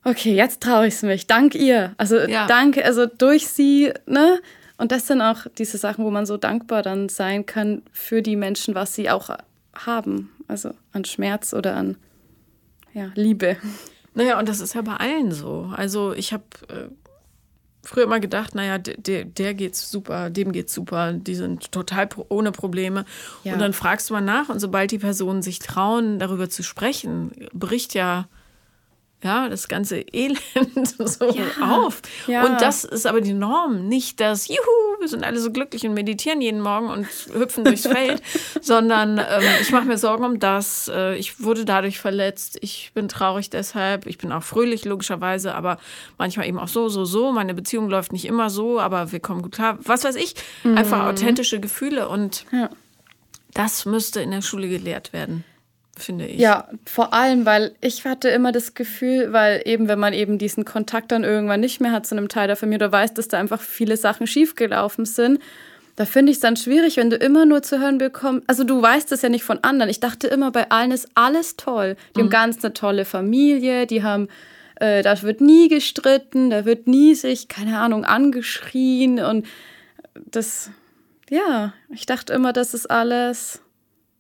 okay, 0.04 0.36
jetzt 0.36 0.62
traue 0.62 0.88
ich 0.88 0.94
es 0.94 1.02
mich. 1.02 1.26
Dank 1.26 1.56
ihr. 1.56 1.94
Also 1.98 2.20
ja. 2.20 2.46
danke, 2.46 2.86
also 2.86 3.08
durch 3.08 3.48
sie, 3.48 3.92
ne? 4.06 4.40
Und 4.78 4.92
das 4.92 5.08
sind 5.08 5.22
auch 5.22 5.46
diese 5.58 5.78
Sachen, 5.78 6.06
wo 6.06 6.12
man 6.12 6.26
so 6.26 6.38
dankbar 6.38 6.84
dann 6.84 7.10
sein 7.10 7.46
kann 7.46 7.84
für 7.92 8.22
die 8.22 8.36
Menschen, 8.36 8.76
was 8.76 8.94
sie 8.94 9.10
auch 9.10 9.30
haben. 9.74 10.32
Also 10.48 10.72
an 10.92 11.06
Schmerz 11.06 11.54
oder 11.54 11.76
an 11.76 11.98
ja, 12.94 13.12
Liebe. 13.16 13.58
Naja, 14.14 14.40
und 14.40 14.48
das 14.48 14.60
ist 14.60 14.76
ja 14.76 14.82
bei 14.82 14.96
allen 14.96 15.32
so. 15.32 15.72
Also 15.76 16.14
ich 16.14 16.34
habe, 16.34 16.44
äh, 16.70 16.88
früher 17.84 18.06
immer 18.06 18.20
gedacht, 18.20 18.56
naja, 18.56 18.78
der, 18.78 19.26
der 19.26 19.54
geht's 19.54 19.92
super, 19.92 20.30
dem 20.30 20.52
geht's 20.52 20.74
super, 20.74 21.14
die 21.14 21.36
sind 21.36 21.72
total 21.72 22.08
ohne 22.30 22.52
Probleme. 22.52 23.06
Ja. 23.44 23.54
Und 23.54 23.60
dann 23.60 23.74
fragst 23.74 24.10
du 24.10 24.14
mal 24.14 24.22
nach 24.22 24.50
und 24.50 24.60
sobald 24.60 24.92
die 24.92 25.00
Personen 25.00 25.42
sich 25.42 25.60
trauen, 25.60 26.20
darüber 26.20 26.50
zu 26.50 26.64
sprechen, 26.64 27.32
bricht 27.54 27.94
ja 27.94 28.28
ja, 29.24 29.50
das 29.50 29.68
ganze 29.68 30.02
Elend 30.14 30.42
so 30.98 31.30
ja, 31.30 31.46
auf. 31.62 32.02
Ja. 32.28 32.46
Und 32.46 32.62
das 32.62 32.84
ist 32.84 33.06
aber 33.06 33.22
die 33.22 33.34
Norm. 33.34 33.88
Nicht 33.88 34.20
das, 34.20 34.48
juhu, 34.48 34.58
wir 35.00 35.08
sind 35.08 35.24
alle 35.24 35.40
so 35.40 35.52
glücklich 35.52 35.86
und 35.86 35.94
meditieren 35.94 36.42
jeden 36.42 36.62
Morgen 36.62 36.90
und 36.90 37.08
hüpfen 37.34 37.64
durchs 37.64 37.88
Feld, 37.88 38.22
sondern 38.62 39.18
ähm, 39.18 39.44
ich 39.62 39.72
mache 39.72 39.86
mir 39.86 39.98
Sorgen 39.98 40.26
um 40.26 40.40
das. 40.40 40.90
Äh, 40.94 41.16
ich 41.16 41.42
wurde 41.42 41.66
dadurch 41.66 42.00
verletzt. 42.00 42.58
Ich 42.62 42.92
bin 42.94 43.08
traurig 43.08 43.50
deshalb. 43.50 44.06
Ich 44.06 44.18
bin 44.18 44.32
auch 44.32 44.44
fröhlich, 44.44 44.86
logischerweise, 44.86 45.56
aber 45.56 45.78
manchmal 46.18 46.48
eben 46.48 46.60
auch 46.60 46.68
so, 46.68 46.90
so, 46.90 47.06
so. 47.06 47.32
Meine 47.32 47.54
Beziehung 47.54 47.90
läuft 47.90 48.14
nicht 48.14 48.26
immer 48.26 48.50
so, 48.50 48.80
aber 48.80 49.12
wir 49.12 49.20
kommen 49.20 49.42
gut 49.42 49.54
klar. 49.54 49.78
Was 49.84 50.04
weiß 50.04 50.16
ich. 50.16 50.36
Mhm. 50.64 50.78
Einfach 50.78 51.06
authentische 51.06 51.60
Gefühle 51.60 52.10
und 52.10 52.46
ja. 52.52 52.70
das 53.54 53.86
müsste 53.86 54.22
in 54.22 54.32
der 54.32 54.42
Schule 54.42 54.68
gelehrt 54.68 55.14
werden 55.14 55.44
finde 55.98 56.26
ich. 56.26 56.40
Ja, 56.40 56.68
vor 56.86 57.14
allem, 57.14 57.46
weil 57.46 57.76
ich 57.82 58.06
hatte 58.06 58.30
immer 58.30 58.52
das 58.52 58.74
Gefühl, 58.74 59.32
weil 59.34 59.62
eben, 59.66 59.88
wenn 59.88 60.00
man 60.00 60.14
eben 60.14 60.38
diesen 60.38 60.66
Kontakt 60.66 61.12
dann 61.12 61.24
irgendwann 61.24 61.60
nicht 61.60 61.82
mehr 61.82 61.92
hat 61.92 62.06
zu 62.06 62.16
einem 62.16 62.30
Teil 62.30 62.48
der 62.48 62.56
Familie 62.56 62.88
oder 62.88 62.92
weiß, 62.92 63.14
dass 63.14 63.28
da 63.28 63.40
einfach 63.40 63.62
viele 63.62 63.98
Sachen 63.98 64.28
schiefgelaufen 64.28 65.06
sind, 65.06 65.40
da 65.96 66.06
finde 66.06 66.32
ich 66.32 66.38
es 66.38 66.42
dann 66.42 66.56
schwierig, 66.56 66.98
wenn 66.98 67.12
du 67.12 67.18
immer 67.18 67.46
nur 67.46 67.62
zu 67.62 67.80
hören 67.80 68.00
bekommst. 68.00 68.44
Also 68.50 68.64
du 68.64 68.82
weißt 68.82 69.12
es 69.12 69.22
ja 69.22 69.30
nicht 69.30 69.44
von 69.44 69.60
anderen. 69.64 69.90
Ich 69.90 70.00
dachte 70.00 70.28
immer, 70.28 70.52
bei 70.52 70.72
allen 70.72 70.92
ist 70.92 71.08
alles 71.14 71.56
toll. 71.56 71.96
Die 72.16 72.20
mhm. 72.20 72.24
haben 72.24 72.30
ganz 72.32 72.64
eine 72.64 72.74
tolle 72.74 73.06
Familie, 73.06 73.86
die 73.86 74.02
haben, 74.02 74.28
äh, 74.78 75.04
da 75.04 75.22
wird 75.22 75.40
nie 75.40 75.68
gestritten, 75.70 76.50
da 76.50 76.66
wird 76.66 76.88
nie 76.88 77.14
sich, 77.14 77.48
keine 77.48 77.78
Ahnung, 77.78 78.06
angeschrien 78.06 79.20
und 79.20 79.46
das, 80.16 80.72
ja, 81.30 81.74
ich 81.90 82.08
dachte 82.08 82.34
immer, 82.34 82.54
das 82.54 82.74
ist 82.74 82.90
alles 82.90 83.63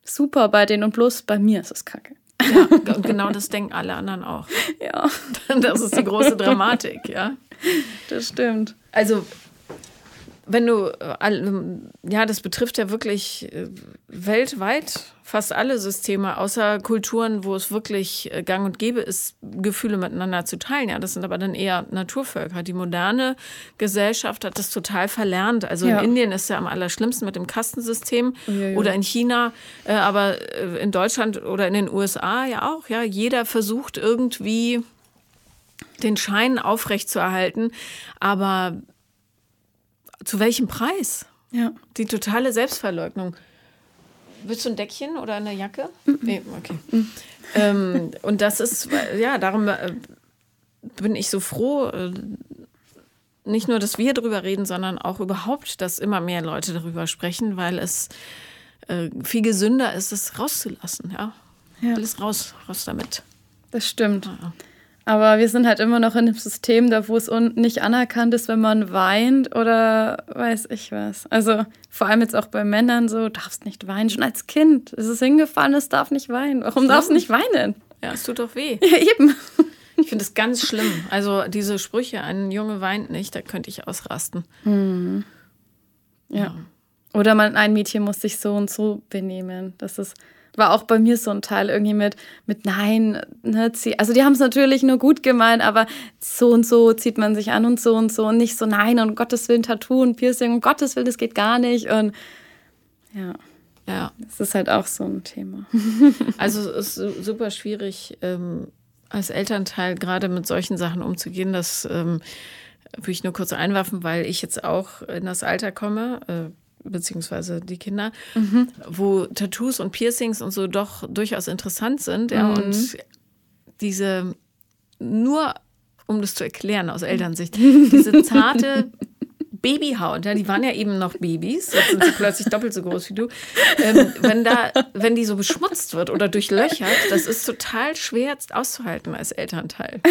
super 0.03 0.49
bei 0.49 0.65
denen 0.65 0.83
und 0.83 0.93
bloß 0.93 1.23
bei 1.23 1.39
mir 1.39 1.61
ist 1.61 1.71
es 1.71 1.85
kacke. 1.85 2.15
Ja, 2.41 2.65
genau 3.01 3.31
das 3.31 3.49
denken 3.49 3.73
alle 3.73 3.93
anderen 3.93 4.23
auch. 4.23 4.47
Ja. 4.81 5.09
Das 5.61 5.81
ist 5.81 5.95
die 5.97 6.03
große 6.03 6.35
Dramatik, 6.35 7.07
ja. 7.07 7.35
Das 8.09 8.29
stimmt. 8.29 8.75
Also 8.91 9.25
wenn 10.45 10.67
du, 10.67 10.87
äh, 10.87 11.31
ja, 12.09 12.25
das 12.25 12.41
betrifft 12.41 12.77
ja 12.77 12.89
wirklich 12.89 13.51
äh, 13.53 13.69
weltweit 14.07 15.05
fast 15.25 15.53
alle 15.53 15.79
Systeme, 15.79 16.37
außer 16.37 16.79
Kulturen, 16.79 17.45
wo 17.45 17.55
es 17.55 17.71
wirklich 17.71 18.29
äh, 18.33 18.43
gang 18.43 18.65
und 18.65 18.77
gäbe 18.77 18.99
ist, 18.99 19.37
Gefühle 19.41 19.97
miteinander 19.97 20.43
zu 20.43 20.59
teilen. 20.59 20.89
Ja, 20.89 20.99
das 20.99 21.13
sind 21.13 21.23
aber 21.23 21.37
dann 21.37 21.55
eher 21.55 21.85
Naturvölker. 21.91 22.61
Die 22.61 22.73
moderne 22.73 23.37
Gesellschaft 23.77 24.43
hat 24.43 24.59
das 24.59 24.69
total 24.69 25.07
verlernt. 25.07 25.63
Also 25.63 25.87
ja. 25.87 25.99
in 25.99 26.09
Indien 26.09 26.33
ist 26.33 26.49
ja 26.49 26.57
am 26.57 26.67
allerschlimmsten 26.67 27.25
mit 27.25 27.37
dem 27.37 27.47
Kastensystem 27.47 28.35
ja, 28.47 28.53
ja. 28.53 28.77
oder 28.77 28.93
in 28.93 29.01
China, 29.01 29.53
aber 29.85 30.35
in 30.79 30.91
Deutschland 30.91 31.41
oder 31.41 31.67
in 31.67 31.73
den 31.73 31.89
USA 31.89 32.45
ja 32.45 32.69
auch. 32.69 32.89
Ja, 32.89 33.01
jeder 33.01 33.45
versucht 33.45 33.97
irgendwie 33.97 34.83
den 36.01 36.17
Schein 36.17 36.59
aufrechtzuerhalten, 36.59 37.71
aber 38.19 38.81
zu 40.23 40.39
welchem 40.39 40.67
Preis? 40.67 41.25
Ja. 41.51 41.71
Die 41.97 42.05
totale 42.05 42.51
Selbstverleugnung. 42.51 43.35
Willst 44.43 44.65
du 44.65 44.69
ein 44.69 44.75
Deckchen 44.75 45.17
oder 45.17 45.35
eine 45.35 45.53
Jacke? 45.53 45.89
Mhm. 46.05 46.19
Nee, 46.21 46.41
okay. 46.57 46.77
Mhm. 46.91 47.11
Ähm, 47.55 48.11
und 48.21 48.41
das 48.41 48.59
ist, 48.59 48.89
ja, 49.17 49.37
darum 49.37 49.67
äh, 49.67 49.93
bin 50.97 51.15
ich 51.15 51.29
so 51.29 51.39
froh, 51.39 51.87
äh, 51.87 52.11
nicht 53.45 53.67
nur, 53.67 53.79
dass 53.79 53.97
wir 53.97 54.13
darüber 54.13 54.43
reden, 54.43 54.65
sondern 54.65 54.97
auch 54.97 55.19
überhaupt, 55.19 55.81
dass 55.81 55.99
immer 55.99 56.21
mehr 56.21 56.41
Leute 56.41 56.73
darüber 56.73 57.07
sprechen, 57.07 57.57
weil 57.57 57.77
es 57.77 58.09
äh, 58.87 59.09
viel 59.23 59.41
gesünder 59.41 59.93
ist, 59.93 60.11
es 60.11 60.39
rauszulassen. 60.39 61.11
Ja? 61.11 61.33
ja. 61.81 61.93
Alles 61.93 62.19
raus, 62.19 62.55
raus 62.67 62.85
damit. 62.85 63.23
Das 63.71 63.87
stimmt. 63.87 64.25
Ja. 64.25 64.53
Aber 65.05 65.37
wir 65.37 65.49
sind 65.49 65.67
halt 65.67 65.79
immer 65.79 65.99
noch 65.99 66.15
in 66.15 66.27
einem 66.27 66.35
System, 66.35 66.89
da 66.89 67.07
wo 67.07 67.17
es 67.17 67.29
nicht 67.55 67.81
anerkannt 67.81 68.33
ist, 68.33 68.47
wenn 68.47 68.61
man 68.61 68.91
weint 68.93 69.53
oder 69.53 70.23
weiß 70.27 70.67
ich 70.69 70.91
was. 70.93 71.25
Also 71.29 71.65
vor 71.89 72.07
allem 72.07 72.21
jetzt 72.21 72.35
auch 72.35 72.45
bei 72.45 72.63
Männern 72.63 73.09
so, 73.09 73.27
darfst 73.27 73.65
nicht 73.65 73.85
weinen. 73.85 74.09
Schon 74.09 74.23
als 74.23 74.47
Kind 74.47 74.93
ist 74.93 75.07
es 75.07 75.19
hingefallen, 75.19 75.73
es 75.73 75.89
darf 75.89 76.11
nicht 76.11 76.29
weinen. 76.29 76.63
Warum 76.63 76.87
darfst 76.87 77.09
du 77.09 77.13
nicht 77.13 77.29
weinen? 77.29 77.75
Ja, 78.01 78.13
es 78.13 78.23
tut 78.23 78.39
doch 78.39 78.55
weh. 78.55 78.79
Ja, 78.81 78.97
eben. 78.97 79.35
Ich 79.97 80.09
finde 80.09 80.23
es 80.23 80.33
ganz 80.33 80.65
schlimm. 80.65 81.05
Also 81.09 81.43
diese 81.47 81.77
Sprüche, 81.79 82.21
ein 82.21 82.51
Junge 82.51 82.81
weint 82.81 83.09
nicht, 83.09 83.35
da 83.35 83.41
könnte 83.41 83.69
ich 83.69 83.87
ausrasten. 83.87 84.43
Mhm. 84.63 85.23
Ja. 86.29 86.43
ja. 86.45 86.55
Oder 87.13 87.35
man, 87.35 87.55
ein 87.55 87.73
Mädchen 87.73 88.03
muss 88.03 88.21
sich 88.21 88.39
so 88.39 88.55
und 88.55 88.69
so 88.69 89.03
benehmen. 89.09 89.73
Das 89.77 89.99
ist 89.99 90.15
war 90.55 90.71
auch 90.71 90.83
bei 90.83 90.99
mir 90.99 91.17
so 91.17 91.31
ein 91.31 91.41
Teil 91.41 91.69
irgendwie 91.69 91.93
mit, 91.93 92.15
mit 92.45 92.65
nein, 92.65 93.21
ne, 93.41 93.71
also 93.97 94.13
die 94.13 94.23
haben 94.23 94.33
es 94.33 94.39
natürlich 94.39 94.83
nur 94.83 94.97
gut 94.97 95.23
gemeint, 95.23 95.63
aber 95.63 95.87
so 96.19 96.49
und 96.49 96.65
so 96.65 96.93
zieht 96.93 97.17
man 97.17 97.35
sich 97.35 97.51
an 97.51 97.65
und 97.65 97.79
so 97.79 97.95
und 97.95 98.11
so 98.11 98.27
und 98.27 98.37
nicht 98.37 98.57
so 98.57 98.65
nein 98.65 98.99
und 98.99 99.09
um 99.09 99.15
Gottes 99.15 99.49
Willen 99.49 99.63
Tattoo 99.63 100.01
und 100.01 100.15
Piercing, 100.15 100.53
um 100.53 100.61
Gottes 100.61 100.95
Willen, 100.95 101.05
das 101.05 101.17
geht 101.17 101.35
gar 101.35 101.59
nicht 101.59 101.89
und 101.89 102.13
ja. 103.13 103.33
Ja. 103.87 104.11
Das 104.17 104.39
ist 104.39 104.55
halt 104.55 104.69
auch 104.69 104.87
so 104.87 105.03
ein 105.03 105.23
Thema. 105.23 105.65
Also 106.37 106.69
es 106.71 106.97
ist 106.97 107.25
super 107.25 107.51
schwierig, 107.51 108.17
ähm, 108.21 108.67
als 109.09 109.29
Elternteil 109.29 109.95
gerade 109.95 110.29
mit 110.29 110.47
solchen 110.47 110.77
Sachen 110.77 111.01
umzugehen. 111.01 111.53
Das 111.53 111.85
ähm, 111.91 112.21
würde 112.95 113.11
ich 113.11 113.23
nur 113.23 113.33
kurz 113.33 113.53
einwerfen, 113.53 114.03
weil 114.03 114.25
ich 114.25 114.41
jetzt 114.41 114.63
auch 114.63 115.01
in 115.03 115.25
das 115.25 115.43
Alter 115.43 115.71
komme. 115.71 116.21
Äh, 116.27 116.62
beziehungsweise 116.83 117.61
die 117.61 117.77
Kinder, 117.77 118.11
mhm. 118.35 118.69
wo 118.87 119.25
Tattoos 119.25 119.79
und 119.79 119.91
Piercings 119.91 120.41
und 120.41 120.51
so 120.51 120.67
doch 120.67 121.07
durchaus 121.09 121.47
interessant 121.47 122.01
sind. 122.01 122.31
Ja, 122.31 122.49
mhm. 122.49 122.63
und 122.63 122.97
diese 123.81 124.35
nur 124.99 125.53
um 126.05 126.21
das 126.21 126.35
zu 126.35 126.43
erklären 126.43 126.89
aus 126.89 127.01
Elternsicht, 127.01 127.55
diese 127.57 128.23
zarte 128.23 128.91
Babyhaut, 129.51 130.25
ja, 130.25 130.33
die 130.33 130.45
waren 130.49 130.61
ja 130.61 130.73
eben 130.73 130.99
noch 130.99 131.13
Babys, 131.17 131.73
jetzt 131.73 131.91
sind 131.91 132.03
sie 132.03 132.11
plötzlich 132.11 132.49
doppelt 132.49 132.73
so 132.73 132.81
groß 132.81 133.09
wie 133.09 133.13
du. 133.13 133.29
Ähm, 133.81 134.13
wenn 134.19 134.43
da, 134.43 134.73
wenn 134.93 135.15
die 135.15 135.23
so 135.23 135.37
beschmutzt 135.37 135.93
wird 135.93 136.09
oder 136.09 136.27
durchlöchert, 136.27 136.89
das 137.09 137.27
ist 137.27 137.45
total 137.45 137.95
schwer 137.95 138.35
auszuhalten 138.51 139.15
als 139.15 139.31
Elternteil. 139.31 140.01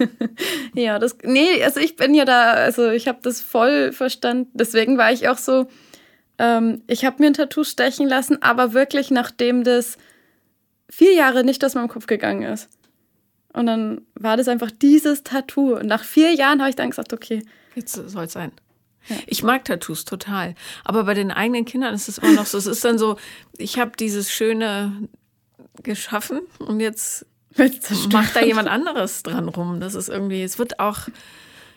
ja, 0.74 0.98
das, 0.98 1.16
nee, 1.22 1.62
also 1.62 1.78
ich 1.78 1.94
bin 1.94 2.14
ja 2.14 2.24
da, 2.24 2.50
also 2.50 2.90
ich 2.90 3.06
habe 3.06 3.20
das 3.22 3.40
voll 3.40 3.92
verstanden. 3.92 4.50
Deswegen 4.54 4.98
war 4.98 5.12
ich 5.12 5.28
auch 5.28 5.38
so, 5.38 5.68
ähm, 6.40 6.82
ich 6.86 7.04
habe 7.04 7.22
mir 7.22 7.26
ein 7.26 7.34
Tattoo 7.34 7.64
stechen 7.64 8.08
lassen, 8.08 8.42
aber 8.42 8.72
wirklich 8.72 9.10
nachdem 9.10 9.62
das 9.62 9.98
vier 10.88 11.12
Jahre 11.12 11.44
nicht 11.44 11.62
aus 11.64 11.74
meinem 11.74 11.88
Kopf 11.88 12.06
gegangen 12.06 12.42
ist. 12.42 12.68
Und 13.52 13.66
dann 13.66 14.02
war 14.14 14.36
das 14.36 14.48
einfach 14.48 14.70
dieses 14.70 15.22
Tattoo. 15.22 15.76
Und 15.76 15.86
nach 15.86 16.02
vier 16.02 16.32
Jahren 16.32 16.60
habe 16.60 16.70
ich 16.70 16.76
dann 16.76 16.90
gesagt, 16.90 17.12
okay. 17.12 17.44
Jetzt 17.74 17.92
soll 17.92 18.24
es 18.24 18.32
sein. 18.32 18.52
Ja. 19.08 19.16
Ich 19.26 19.42
mag 19.42 19.64
Tattoos 19.64 20.04
total. 20.06 20.54
Aber 20.84 21.04
bei 21.04 21.14
den 21.14 21.30
eigenen 21.30 21.66
Kindern 21.66 21.94
ist 21.94 22.08
es 22.08 22.18
immer 22.18 22.32
noch 22.32 22.46
so. 22.46 22.56
Es 22.56 22.66
ist 22.66 22.84
dann 22.84 22.98
so, 22.98 23.16
ich 23.58 23.78
habe 23.78 23.92
dieses 23.98 24.30
Schöne 24.30 25.08
geschaffen 25.82 26.40
und 26.58 26.80
jetzt 26.80 27.26
macht 28.12 28.34
da 28.34 28.42
jemand 28.42 28.68
anderes 28.68 29.22
dran 29.22 29.48
rum. 29.48 29.80
Das 29.80 29.94
ist 29.94 30.08
irgendwie, 30.08 30.42
es 30.42 30.58
wird 30.58 30.80
auch 30.80 31.08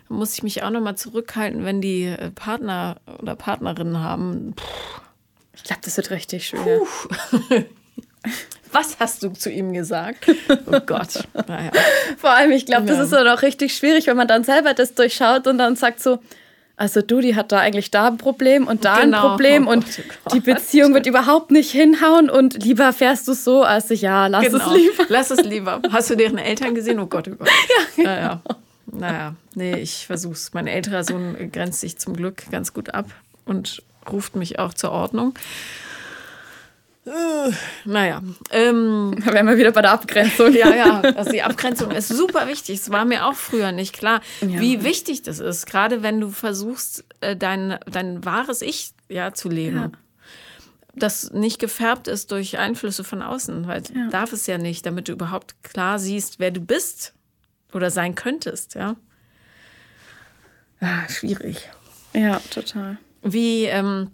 muss 0.09 0.33
ich 0.33 0.43
mich 0.43 0.63
auch 0.63 0.69
noch 0.69 0.81
mal 0.81 0.95
zurückhalten, 0.95 1.65
wenn 1.65 1.81
die 1.81 2.05
äh, 2.05 2.31
Partner 2.31 2.97
oder 3.19 3.35
Partnerinnen 3.35 3.99
haben. 3.99 4.53
Puh. 4.55 4.63
Ich 5.55 5.63
glaube, 5.63 5.81
das 5.83 5.97
wird 5.97 6.11
richtig 6.11 6.47
schwer. 6.47 6.81
Was 8.71 8.97
hast 8.99 9.21
du 9.21 9.29
zu 9.29 9.51
ihm 9.51 9.73
gesagt? 9.73 10.25
Oh 10.65 10.79
Gott. 10.85 11.27
Naja. 11.47 11.71
Vor 12.17 12.31
allem, 12.31 12.51
ich 12.51 12.65
glaube, 12.65 12.85
das 12.85 12.97
ja. 12.97 13.03
ist 13.03 13.13
dann 13.13 13.27
auch 13.27 13.41
richtig 13.41 13.75
schwierig, 13.75 14.07
wenn 14.07 14.17
man 14.17 14.27
dann 14.27 14.43
selber 14.43 14.73
das 14.73 14.95
durchschaut 14.95 15.45
und 15.47 15.57
dann 15.57 15.75
sagt 15.75 16.01
so, 16.01 16.19
also 16.75 17.01
du, 17.01 17.21
die 17.21 17.35
hat 17.35 17.51
da 17.51 17.59
eigentlich 17.59 17.91
da 17.91 18.07
ein 18.07 18.17
Problem 18.17 18.65
und 18.67 18.83
da 18.83 19.01
genau. 19.01 19.17
ein 19.17 19.29
Problem 19.29 19.67
oh 19.67 19.71
und 19.71 19.85
oh 20.25 20.33
die 20.33 20.39
Beziehung 20.39 20.93
wird 20.93 21.05
überhaupt 21.05 21.51
nicht 21.51 21.69
hinhauen 21.71 22.29
und 22.29 22.63
lieber 22.63 22.91
fährst 22.93 23.27
du 23.27 23.33
so, 23.33 23.63
also 23.63 23.93
ja, 23.93 24.27
lass 24.27 24.45
genau. 24.45 24.71
es 24.71 24.77
lieber. 24.77 25.05
Lass 25.09 25.31
es 25.31 25.43
lieber. 25.43 25.81
Hast 25.91 26.09
du 26.09 26.15
deren 26.15 26.39
Eltern 26.39 26.73
gesehen? 26.73 26.99
Oh 26.99 27.05
Gott, 27.05 27.27
oh 27.27 27.35
Gott. 27.35 27.49
Ja, 27.69 27.85
genau. 27.95 28.09
ja, 28.09 28.19
ja. 28.19 28.41
Naja, 28.85 29.35
nee, 29.55 29.75
ich 29.75 30.05
versuch's. 30.07 30.53
Mein 30.53 30.67
älterer 30.67 31.03
Sohn 31.03 31.51
grenzt 31.51 31.79
sich 31.79 31.97
zum 31.97 32.15
Glück 32.15 32.43
ganz 32.51 32.73
gut 32.73 32.93
ab 32.93 33.09
und 33.45 33.81
ruft 34.11 34.35
mich 34.35 34.59
auch 34.59 34.73
zur 34.73 34.91
Ordnung. 34.91 35.33
Äh, 37.05 37.51
naja. 37.83 38.21
Ähm, 38.51 39.15
da 39.25 39.33
wären 39.33 39.47
wir 39.47 39.57
wieder 39.57 39.71
bei 39.71 39.81
der 39.81 39.91
Abgrenzung. 39.91 40.53
Ja, 40.53 40.73
ja. 40.73 41.01
Also 41.01 41.31
die 41.31 41.41
Abgrenzung 41.41 41.91
ist 41.91 42.07
super 42.07 42.47
wichtig. 42.47 42.79
Es 42.79 42.89
war 42.91 43.03
mir 43.03 43.25
auch 43.25 43.35
früher 43.35 43.71
nicht 43.71 43.93
klar, 43.93 44.21
ja. 44.41 44.59
wie 44.59 44.83
wichtig 44.83 45.21
das 45.21 45.39
ist. 45.39 45.65
Gerade 45.65 46.01
wenn 46.01 46.21
du 46.21 46.29
versuchst, 46.29 47.03
äh, 47.21 47.35
dein, 47.35 47.77
dein 47.91 48.23
wahres 48.23 48.61
Ich 48.61 48.93
ja, 49.09 49.33
zu 49.33 49.49
leben. 49.49 49.77
Ja. 49.77 49.91
Das 50.95 51.31
nicht 51.31 51.59
gefärbt 51.59 52.07
ist 52.07 52.31
durch 52.31 52.59
Einflüsse 52.59 53.03
von 53.03 53.21
außen, 53.21 53.67
weil 53.67 53.81
ja. 53.93 54.09
darf 54.09 54.31
es 54.31 54.47
ja 54.47 54.57
nicht, 54.57 54.85
damit 54.85 55.07
du 55.07 55.13
überhaupt 55.13 55.61
klar 55.63 55.99
siehst, 55.99 56.39
wer 56.39 56.51
du 56.51 56.61
bist 56.61 57.13
oder 57.75 57.91
sein 57.91 58.15
könntest, 58.15 58.75
ja. 58.75 58.95
Ah, 60.79 61.07
schwierig. 61.09 61.69
Ja, 62.13 62.39
total. 62.49 62.97
Wie, 63.21 63.65
ähm, 63.65 64.11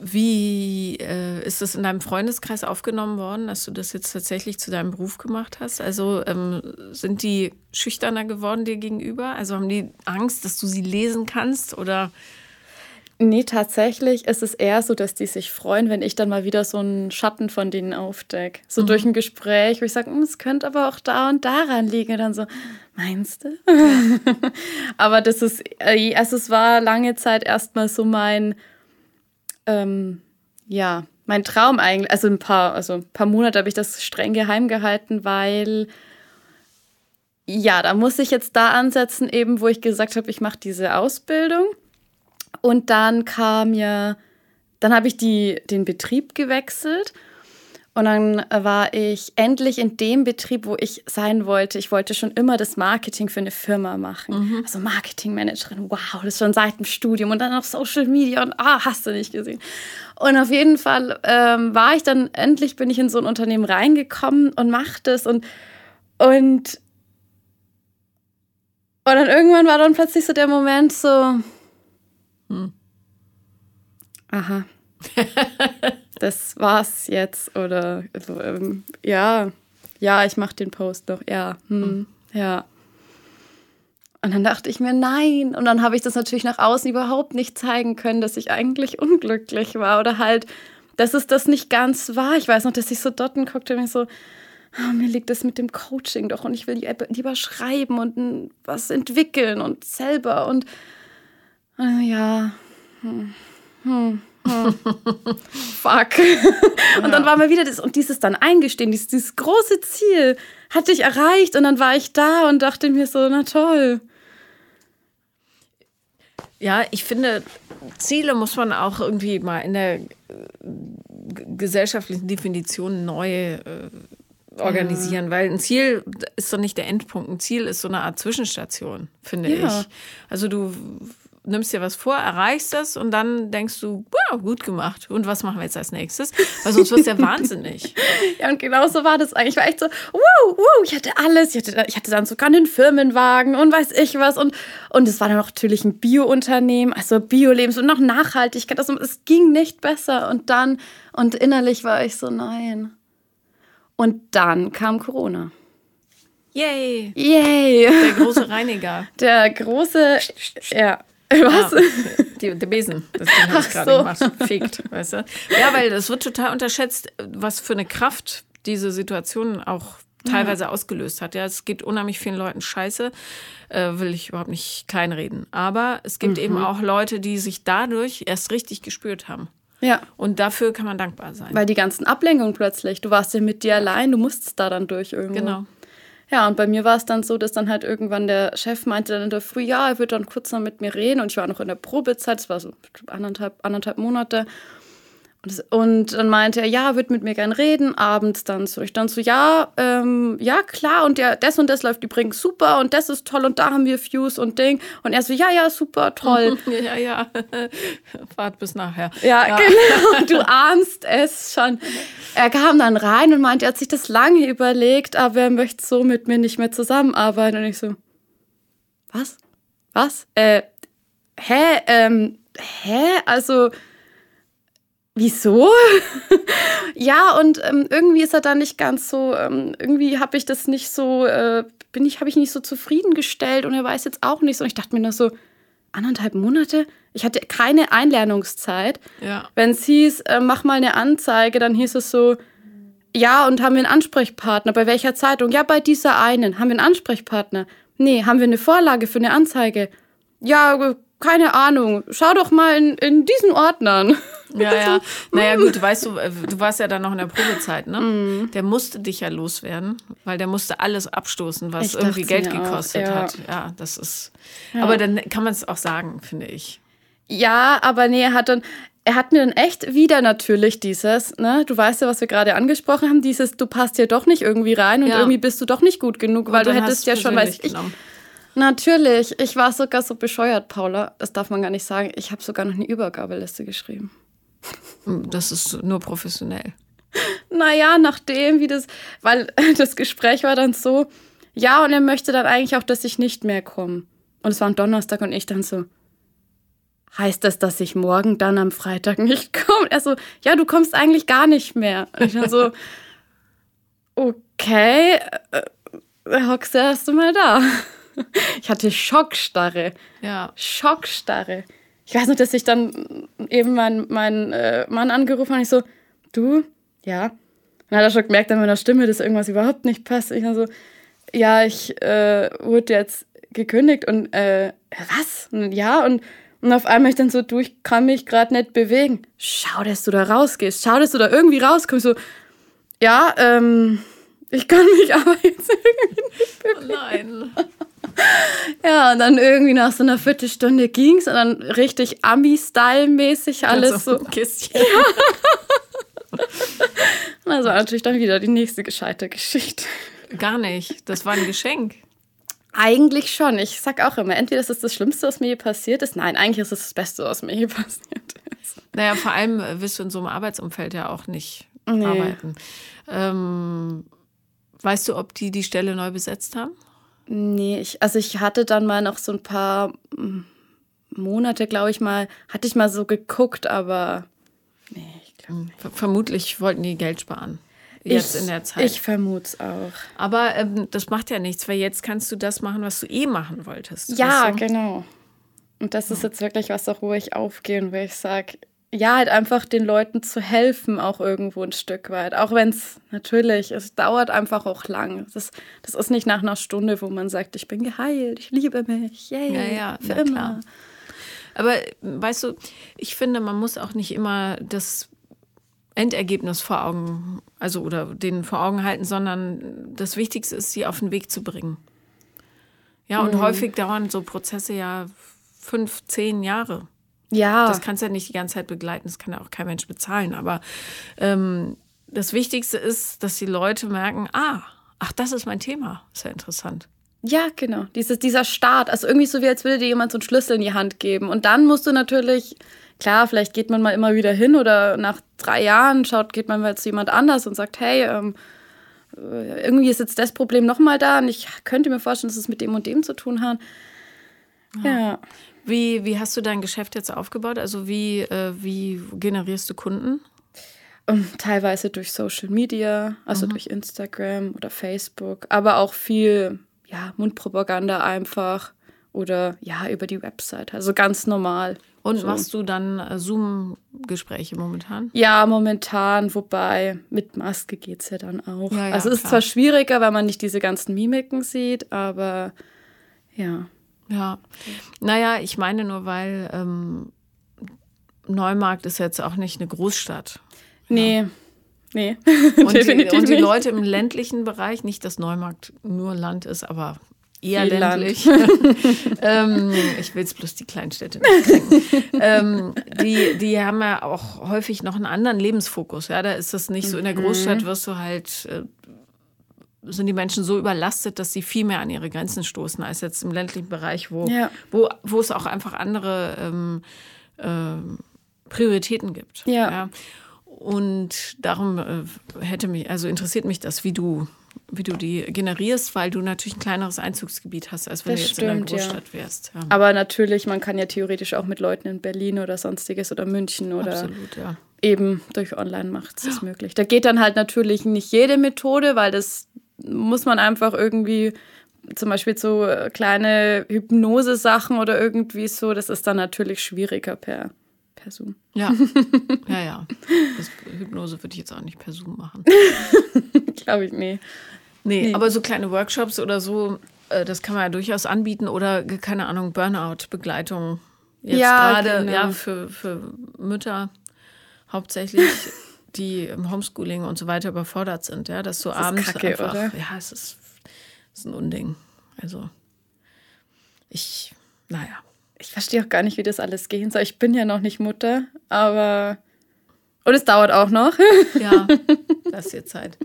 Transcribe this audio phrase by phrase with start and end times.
[0.00, 4.70] wie äh, ist das in deinem Freundeskreis aufgenommen worden, dass du das jetzt tatsächlich zu
[4.70, 5.80] deinem Beruf gemacht hast?
[5.80, 6.60] Also ähm,
[6.92, 9.34] sind die schüchterner geworden dir gegenüber?
[9.36, 12.10] Also haben die Angst, dass du sie lesen kannst oder?
[13.22, 16.64] Nee, tatsächlich ist es eher so, dass die sich freuen, wenn ich dann mal wieder
[16.64, 18.62] so einen Schatten von denen aufdecke.
[18.66, 18.86] So mhm.
[18.86, 22.12] durch ein Gespräch, wo ich sage, hm, es könnte aber auch da und daran liegen.
[22.12, 22.46] Und dann so,
[22.96, 23.58] meinst du?
[24.96, 28.54] Aber das ist, äh, also es war lange Zeit erstmal so mein,
[29.66, 30.22] ähm,
[30.66, 32.10] ja, mein Traum eigentlich.
[32.10, 35.88] Also ein paar, also ein paar Monate habe ich das streng geheim gehalten, weil
[37.44, 40.94] ja, da muss ich jetzt da ansetzen, eben wo ich gesagt habe, ich mache diese
[40.94, 41.66] Ausbildung.
[42.62, 44.16] Und dann kam ja,
[44.80, 47.12] dann habe ich die, den Betrieb gewechselt.
[47.92, 51.76] Und dann war ich endlich in dem Betrieb, wo ich sein wollte.
[51.78, 54.38] Ich wollte schon immer das Marketing für eine Firma machen.
[54.38, 54.62] Mhm.
[54.62, 57.32] Also Marketingmanagerin, wow, das ist schon seit dem Studium.
[57.32, 59.58] Und dann noch Social Media und ah, hast du nicht gesehen.
[60.20, 63.64] Und auf jeden Fall ähm, war ich dann, endlich bin ich in so ein Unternehmen
[63.64, 65.44] reingekommen und machte das und,
[66.18, 66.78] und,
[69.04, 71.40] und dann irgendwann war dann plötzlich so der Moment so,
[72.50, 72.72] hm.
[74.30, 74.64] Aha.
[76.18, 77.56] das war's jetzt.
[77.56, 78.04] Oder
[78.42, 79.50] ähm, ja,
[79.98, 81.22] ja, ich mach den Post noch.
[81.28, 82.06] Ja, hm, hm.
[82.32, 82.64] ja.
[84.22, 85.54] Und dann dachte ich mir, nein.
[85.54, 89.00] Und dann habe ich das natürlich nach außen überhaupt nicht zeigen können, dass ich eigentlich
[89.00, 89.98] unglücklich war.
[89.98, 90.46] Oder halt,
[90.96, 92.36] dass es das nicht ganz war.
[92.36, 94.06] Ich weiß noch, dass ich so dort guckte und mir so,
[94.78, 98.90] oh, mir liegt das mit dem Coaching doch und ich will lieber schreiben und was
[98.90, 100.66] entwickeln und selber und
[101.80, 102.52] ja.
[103.02, 103.34] Hm.
[103.82, 104.22] Hm.
[104.46, 104.74] Hm.
[105.52, 106.18] Fuck.
[106.98, 107.08] und ja.
[107.08, 110.36] dann war mir wieder das, und dieses dann eingestehen, dieses, dieses große Ziel
[110.70, 114.00] hatte ich erreicht und dann war ich da und dachte mir so, na toll.
[116.58, 117.42] Ja, ich finde,
[117.98, 120.06] Ziele muss man auch irgendwie mal in der äh,
[121.56, 123.90] gesellschaftlichen Definition neu äh,
[124.58, 125.30] organisieren, ja.
[125.30, 126.04] weil ein Ziel
[126.36, 127.30] ist doch nicht der Endpunkt.
[127.30, 129.80] Ein Ziel ist so eine Art Zwischenstation, finde ja.
[129.80, 129.88] ich.
[130.28, 130.74] Also du
[131.44, 135.10] nimmst dir was vor, erreichst das und dann denkst du, wow, gut gemacht.
[135.10, 136.32] Und was machen wir jetzt als nächstes?
[136.64, 137.94] Weil sonst wird es ja wahnsinnig.
[138.38, 139.50] ja, und genau so war das eigentlich.
[139.50, 141.54] Ich war echt so, wow, wow, ich hatte alles.
[141.54, 144.36] Ich hatte, ich hatte dann sogar einen Firmenwagen und weiß ich was.
[144.36, 144.54] Und,
[144.90, 148.78] und es war dann natürlich ein Bio-Unternehmen, also Bio-Lebens und noch Nachhaltigkeit.
[148.78, 150.28] Also, es ging nicht besser.
[150.28, 150.78] Und dann,
[151.12, 152.92] und innerlich war ich so, nein.
[153.96, 155.52] Und dann kam Corona.
[156.52, 157.12] Yay!
[157.14, 157.88] Yay!
[157.88, 159.06] Der große Reiniger.
[159.20, 160.18] Der große,
[160.72, 160.98] ja,
[161.30, 161.72] was?
[161.72, 163.98] Ja, die, der Besen, das Ding habe ich gerade so.
[163.98, 164.32] gemacht.
[164.46, 165.24] Fegt, weißt du?
[165.58, 170.70] Ja, weil das wird total unterschätzt, was für eine Kraft diese Situation auch teilweise ja.
[170.70, 171.34] ausgelöst hat.
[171.34, 173.10] Ja, es geht unheimlich vielen Leuten scheiße,
[173.68, 175.46] äh, will ich überhaupt nicht kleinreden.
[175.50, 176.42] Aber es gibt mhm.
[176.42, 179.48] eben auch Leute, die sich dadurch erst richtig gespürt haben.
[179.80, 180.02] Ja.
[180.16, 181.48] Und dafür kann man dankbar sein.
[181.52, 184.86] Weil die ganzen Ablenkungen plötzlich, du warst ja mit dir allein, du musstest da dann
[184.86, 185.40] durch irgendwo.
[185.40, 185.66] Genau.
[186.30, 189.14] Ja, und bei mir war es dann so, dass dann halt irgendwann der Chef meinte
[189.14, 191.20] dann in der Früh, ja, er wird dann kurz noch mit mir reden.
[191.20, 192.70] Und ich war noch in der Probezeit, es war so
[193.08, 194.46] anderthalb, anderthalb Monate.
[195.70, 198.82] Und dann meinte er, ja, wird mit mir gern reden, abends dann so.
[198.82, 202.78] Ich dann so, ja, ähm, ja, klar, und ja, das und das läuft übrigens super
[202.78, 204.82] und das ist toll und da haben wir Views und Ding.
[205.02, 206.58] Und er so, ja, ja, super, toll.
[206.84, 207.30] ja, ja,
[208.36, 209.10] Fahrt bis nachher.
[209.22, 211.80] Ja, ja, genau, du ahnst es schon.
[212.34, 215.86] Er kam dann rein und meinte, er hat sich das lange überlegt, aber er möchte
[215.86, 217.56] so mit mir nicht mehr zusammenarbeiten.
[217.56, 217.94] Und ich so,
[219.10, 219.38] was?
[219.94, 220.26] Was?
[220.34, 220.62] Äh,
[221.38, 221.80] hä?
[221.86, 223.04] Ähm, hä?
[223.24, 223.70] Also
[225.14, 225.68] wieso?
[226.94, 230.66] ja, und ähm, irgendwie ist er da nicht ganz so, ähm, irgendwie habe ich das
[230.66, 234.42] nicht so, äh, bin ich, habe ich nicht so zufriedengestellt und er weiß jetzt auch
[234.42, 234.64] nicht so.
[234.64, 235.30] Und ich dachte mir nur so,
[235.92, 236.86] anderthalb Monate?
[237.12, 239.00] Ich hatte keine Einlernungszeit.
[239.20, 239.48] Ja.
[239.54, 242.36] Wenn es hieß, äh, mach mal eine Anzeige, dann hieß es so,
[243.14, 244.72] ja, und haben wir einen Ansprechpartner?
[244.72, 245.50] Bei welcher Zeitung?
[245.50, 246.58] Ja, bei dieser einen.
[246.58, 247.66] Haben wir einen Ansprechpartner?
[247.96, 249.88] Nee, haben wir eine Vorlage für eine Anzeige?
[250.40, 252.02] Ja, keine Ahnung.
[252.10, 254.16] Schau doch mal in, in diesen Ordnern.
[254.54, 255.00] Ja, ja.
[255.32, 258.00] Naja, gut, weißt du, äh, du warst ja dann noch in der Probezeit, ne?
[258.00, 258.50] Mm.
[258.52, 263.14] Der musste dich ja loswerden, weil der musste alles abstoßen, was irgendwie Geld gekostet ja.
[263.14, 263.38] hat.
[263.46, 264.32] Ja, das ist.
[264.72, 264.82] Ja.
[264.82, 266.80] Aber dann kann man es auch sagen, finde ich.
[267.28, 268.62] Ja, aber nee, er hat dann.
[269.02, 272.54] Er hat mir dann echt wieder natürlich dieses, ne, du weißt ja, was wir gerade
[272.54, 275.18] angesprochen haben, dieses, du passt ja doch nicht irgendwie rein und ja.
[275.18, 277.72] irgendwie bist du doch nicht gut genug, weil du hättest ja schon, weiß ich,
[278.60, 279.40] Natürlich.
[279.40, 281.14] Ich war sogar so bescheuert, Paula.
[281.16, 282.12] Das darf man gar nicht sagen.
[282.14, 284.10] Ich habe sogar noch eine Übergabeliste geschrieben.
[285.06, 286.74] Das ist nur professionell.
[287.48, 288.86] Naja, nachdem, wie das,
[289.22, 291.06] weil das Gespräch war dann so,
[291.54, 294.02] ja, und er möchte dann eigentlich auch, dass ich nicht mehr komme.
[294.42, 295.86] Und es war am Donnerstag und ich dann so,
[297.16, 299.90] heißt das, dass ich morgen dann am Freitag nicht komme?
[299.90, 302.08] Er so, ja, du kommst eigentlich gar nicht mehr.
[302.12, 302.72] Und ich dann so,
[304.16, 305.18] okay,
[305.50, 307.62] äh, hockst du erst mal da.
[308.60, 309.92] Ich hatte Schockstarre.
[310.20, 310.52] Ja.
[310.56, 311.64] Schockstarre.
[312.06, 315.68] Ich weiß noch, dass ich dann eben meinen mein, äh, Mann angerufen habe und ich
[315.68, 315.82] so,
[316.32, 316.64] du?
[317.04, 317.30] Ja.
[317.88, 320.30] Dann hat er schon gemerkt an meiner Stimme, dass irgendwas überhaupt nicht passt.
[320.32, 320.66] Ich dann so,
[321.32, 325.48] ja, ich äh, wurde jetzt gekündigt und äh, was?
[325.52, 326.22] Und, ja, und,
[326.60, 329.22] und auf einmal ich dann so, du, ich kann mich gerade nicht bewegen.
[329.38, 330.82] Schau, dass du da rausgehst.
[330.82, 332.04] Schau, dass du da irgendwie rauskommst.
[332.04, 332.14] So,
[333.02, 334.00] ja, ähm,
[334.50, 336.90] ich kann mich aber jetzt irgendwie nicht bewegen.
[336.90, 337.50] Oh nein.
[338.84, 344.18] Ja, und dann irgendwie nach so einer Viertelstunde ging's und dann richtig Ami-Style-mäßig alles so.
[344.18, 344.80] ein Kistchen.
[347.44, 349.84] Und das war natürlich dann wieder die nächste gescheite Geschichte.
[350.38, 351.08] Gar nicht.
[351.08, 351.96] Das war ein Geschenk.
[352.72, 353.58] Eigentlich schon.
[353.58, 356.14] Ich sag auch immer, entweder ist es das Schlimmste, was mir je passiert ist.
[356.14, 358.76] Nein, eigentlich ist es das Beste, was mir je passiert ist.
[358.94, 362.04] Naja, vor allem wirst du in so einem Arbeitsumfeld ja auch nicht Nee.
[362.06, 362.54] arbeiten.
[363.08, 364.04] Ähm,
[364.82, 366.70] weißt du, ob die die Stelle neu besetzt haben?
[367.32, 370.40] Nee, ich, also ich hatte dann mal noch so ein paar mm,
[371.10, 374.26] Monate, glaube ich mal, hatte ich mal so geguckt, aber
[374.90, 377.60] nee, ich glaube Ver vermutlich wollten die Geld sparen.
[378.02, 378.84] Jetzt ich, in der Zeit.
[378.84, 379.92] Ich vermute es auch.
[380.16, 383.28] Aber ähm, das macht ja nichts, weil jetzt kannst du das machen, was du eh
[383.28, 384.18] machen wolltest.
[384.18, 384.66] Ja, weißt du?
[384.66, 385.04] genau.
[385.78, 388.58] Und das ist jetzt wirklich was, auch wo ich aufgehe und wo ich sage,
[388.92, 392.34] ja, halt einfach den Leuten zu helfen, auch irgendwo ein Stück weit.
[392.34, 395.26] Auch wenn es natürlich, es dauert einfach auch lang.
[395.32, 398.82] Das, das ist nicht nach einer Stunde, wo man sagt, ich bin geheilt, ich liebe
[398.82, 400.32] mich, yay, Ja, ja, für immer.
[400.32, 400.60] klar.
[401.54, 402.56] Aber weißt du,
[402.96, 405.08] ich finde, man muss auch nicht immer das
[405.94, 411.00] Endergebnis vor Augen, also oder den vor Augen halten, sondern das Wichtigste ist, sie auf
[411.00, 411.76] den Weg zu bringen.
[413.06, 415.06] Ja, und häufig dauern so Prozesse ja
[415.58, 416.86] fünf, zehn Jahre.
[417.30, 419.66] Ja, Das kannst du ja nicht die ganze Zeit begleiten, das kann ja auch kein
[419.66, 420.34] Mensch bezahlen.
[420.34, 420.60] Aber
[421.16, 421.76] ähm,
[422.08, 424.62] das Wichtigste ist, dass die Leute merken, ah,
[424.98, 426.02] ach, das ist mein Thema.
[426.14, 426.88] Ist ja interessant.
[427.22, 427.84] Ja, genau.
[427.94, 428.90] Dieses, dieser Start.
[428.90, 431.28] Also irgendwie so wie als würde dir jemand so einen Schlüssel in die Hand geben.
[431.28, 432.56] Und dann musst du natürlich,
[432.98, 436.60] klar, vielleicht geht man mal immer wieder hin oder nach drei Jahren schaut, geht man
[436.60, 438.34] mal zu jemand anders und sagt, hey, ähm,
[439.16, 442.48] äh, irgendwie ist jetzt das Problem nochmal da und ich könnte mir vorstellen, dass es
[442.48, 443.58] mit dem und dem zu tun hat.
[444.84, 445.18] Ja.
[445.70, 447.58] Wie, wie hast du dein Geschäft jetzt aufgebaut?
[447.58, 450.20] Also wie, äh, wie generierst du Kunden?
[451.06, 458.04] Ähm, teilweise durch Social Media, also durch Instagram oder Facebook, aber auch viel ja, Mundpropaganda
[458.04, 458.72] einfach
[459.12, 460.74] oder ja, über die Website.
[460.74, 461.78] Also ganz normal.
[462.02, 462.26] Und So.
[462.26, 465.10] machst du dann äh, Zoom-Gespräche momentan?
[465.12, 468.72] Ja, momentan, wobei mit Maske geht es ja dann auch.
[468.72, 472.52] Ja, ja, also es ist zwar schwieriger, weil man nicht diese ganzen Mimiken sieht, aber
[473.34, 473.66] ja.
[474.10, 474.38] Ja.
[475.00, 477.12] Naja, ich meine nur, weil ähm,
[478.26, 480.40] Neumarkt ist jetzt auch nicht eine Großstadt.
[480.88, 481.26] Nee,
[481.94, 482.16] nee.
[482.56, 483.40] Und die, und die nicht.
[483.40, 486.98] Leute im ländlichen Bereich, nicht, dass Neumarkt nur Land ist, aber
[487.40, 488.26] eher Viel ländlich.
[489.22, 494.82] ähm, ich will es bloß die Kleinstädte nicht ähm, die, die haben ja auch häufig
[494.82, 496.08] noch einen anderen Lebensfokus.
[496.08, 496.98] Ja, da ist das nicht so.
[496.98, 497.22] In der Mhm.
[497.22, 498.62] Großstadt wirst du halt, äh,
[499.82, 503.22] sind die Menschen so überlastet, dass sie viel mehr an ihre Grenzen stoßen, als jetzt
[503.22, 504.50] im ländlichen Bereich, wo, Ja.
[504.70, 506.82] wo, wo es auch einfach andere ähm,
[507.38, 507.98] ähm,
[508.48, 509.42] Prioritäten gibt.
[509.46, 509.88] Ja.
[510.44, 514.26] Und darum äh, hätte mich, also interessiert mich das, wie du,
[514.70, 518.26] wie du die generierst, weil du natürlich ein kleineres Einzugsgebiet hast, als wenn Das du
[518.26, 518.82] jetzt stimmt, in ja.
[518.84, 519.52] einer Großstadt wärst.
[519.54, 519.60] Ja.
[519.70, 523.72] Aber natürlich, man kann ja theoretisch auch mit Leuten in Berlin oder sonstiges oder München
[523.72, 524.56] oder Absolut, ja.
[524.82, 526.74] eben durch Online macht es das möglich.
[526.74, 529.48] Da geht dann halt natürlich nicht jede Methode, weil das
[529.84, 531.32] muss man einfach irgendwie,
[531.94, 537.50] zum Beispiel so kleine Hypnose-Sachen oder irgendwie so, das ist dann natürlich schwieriger per,
[537.96, 538.34] per Zoom.
[538.54, 538.72] Ja,
[539.48, 539.86] ja, ja.
[540.36, 542.44] Das Hypnose würde ich jetzt auch nicht per Zoom machen.
[543.56, 544.18] Glaube ich, nee.
[544.82, 546.78] Nee, aber so kleine Workshops oder so,
[547.10, 550.80] äh, das kann man ja durchaus anbieten oder, keine Ahnung, Burnout-Begleitung.
[551.22, 552.12] Jetzt Ja, gerade genau.
[552.12, 553.90] ja, für, für Mütter
[554.72, 555.28] hauptsächlich,
[555.96, 559.50] die im Homeschooling und so weiter überfordert sind, ja, dass du ist abends kacke, einfach,
[559.50, 559.64] oder?
[559.76, 560.38] ja, es ist,
[561.12, 561.76] es ist ein Unding.
[562.20, 562.48] Also
[563.88, 564.32] ich,
[564.68, 564.98] naja.
[565.38, 567.00] Ich verstehe auch gar nicht, wie das alles gehen soll.
[567.02, 569.16] Ich bin ja noch nicht Mutter, aber.
[570.04, 570.92] Und es dauert auch noch.
[571.40, 571.66] Ja,
[572.30, 572.98] lass dir Zeit.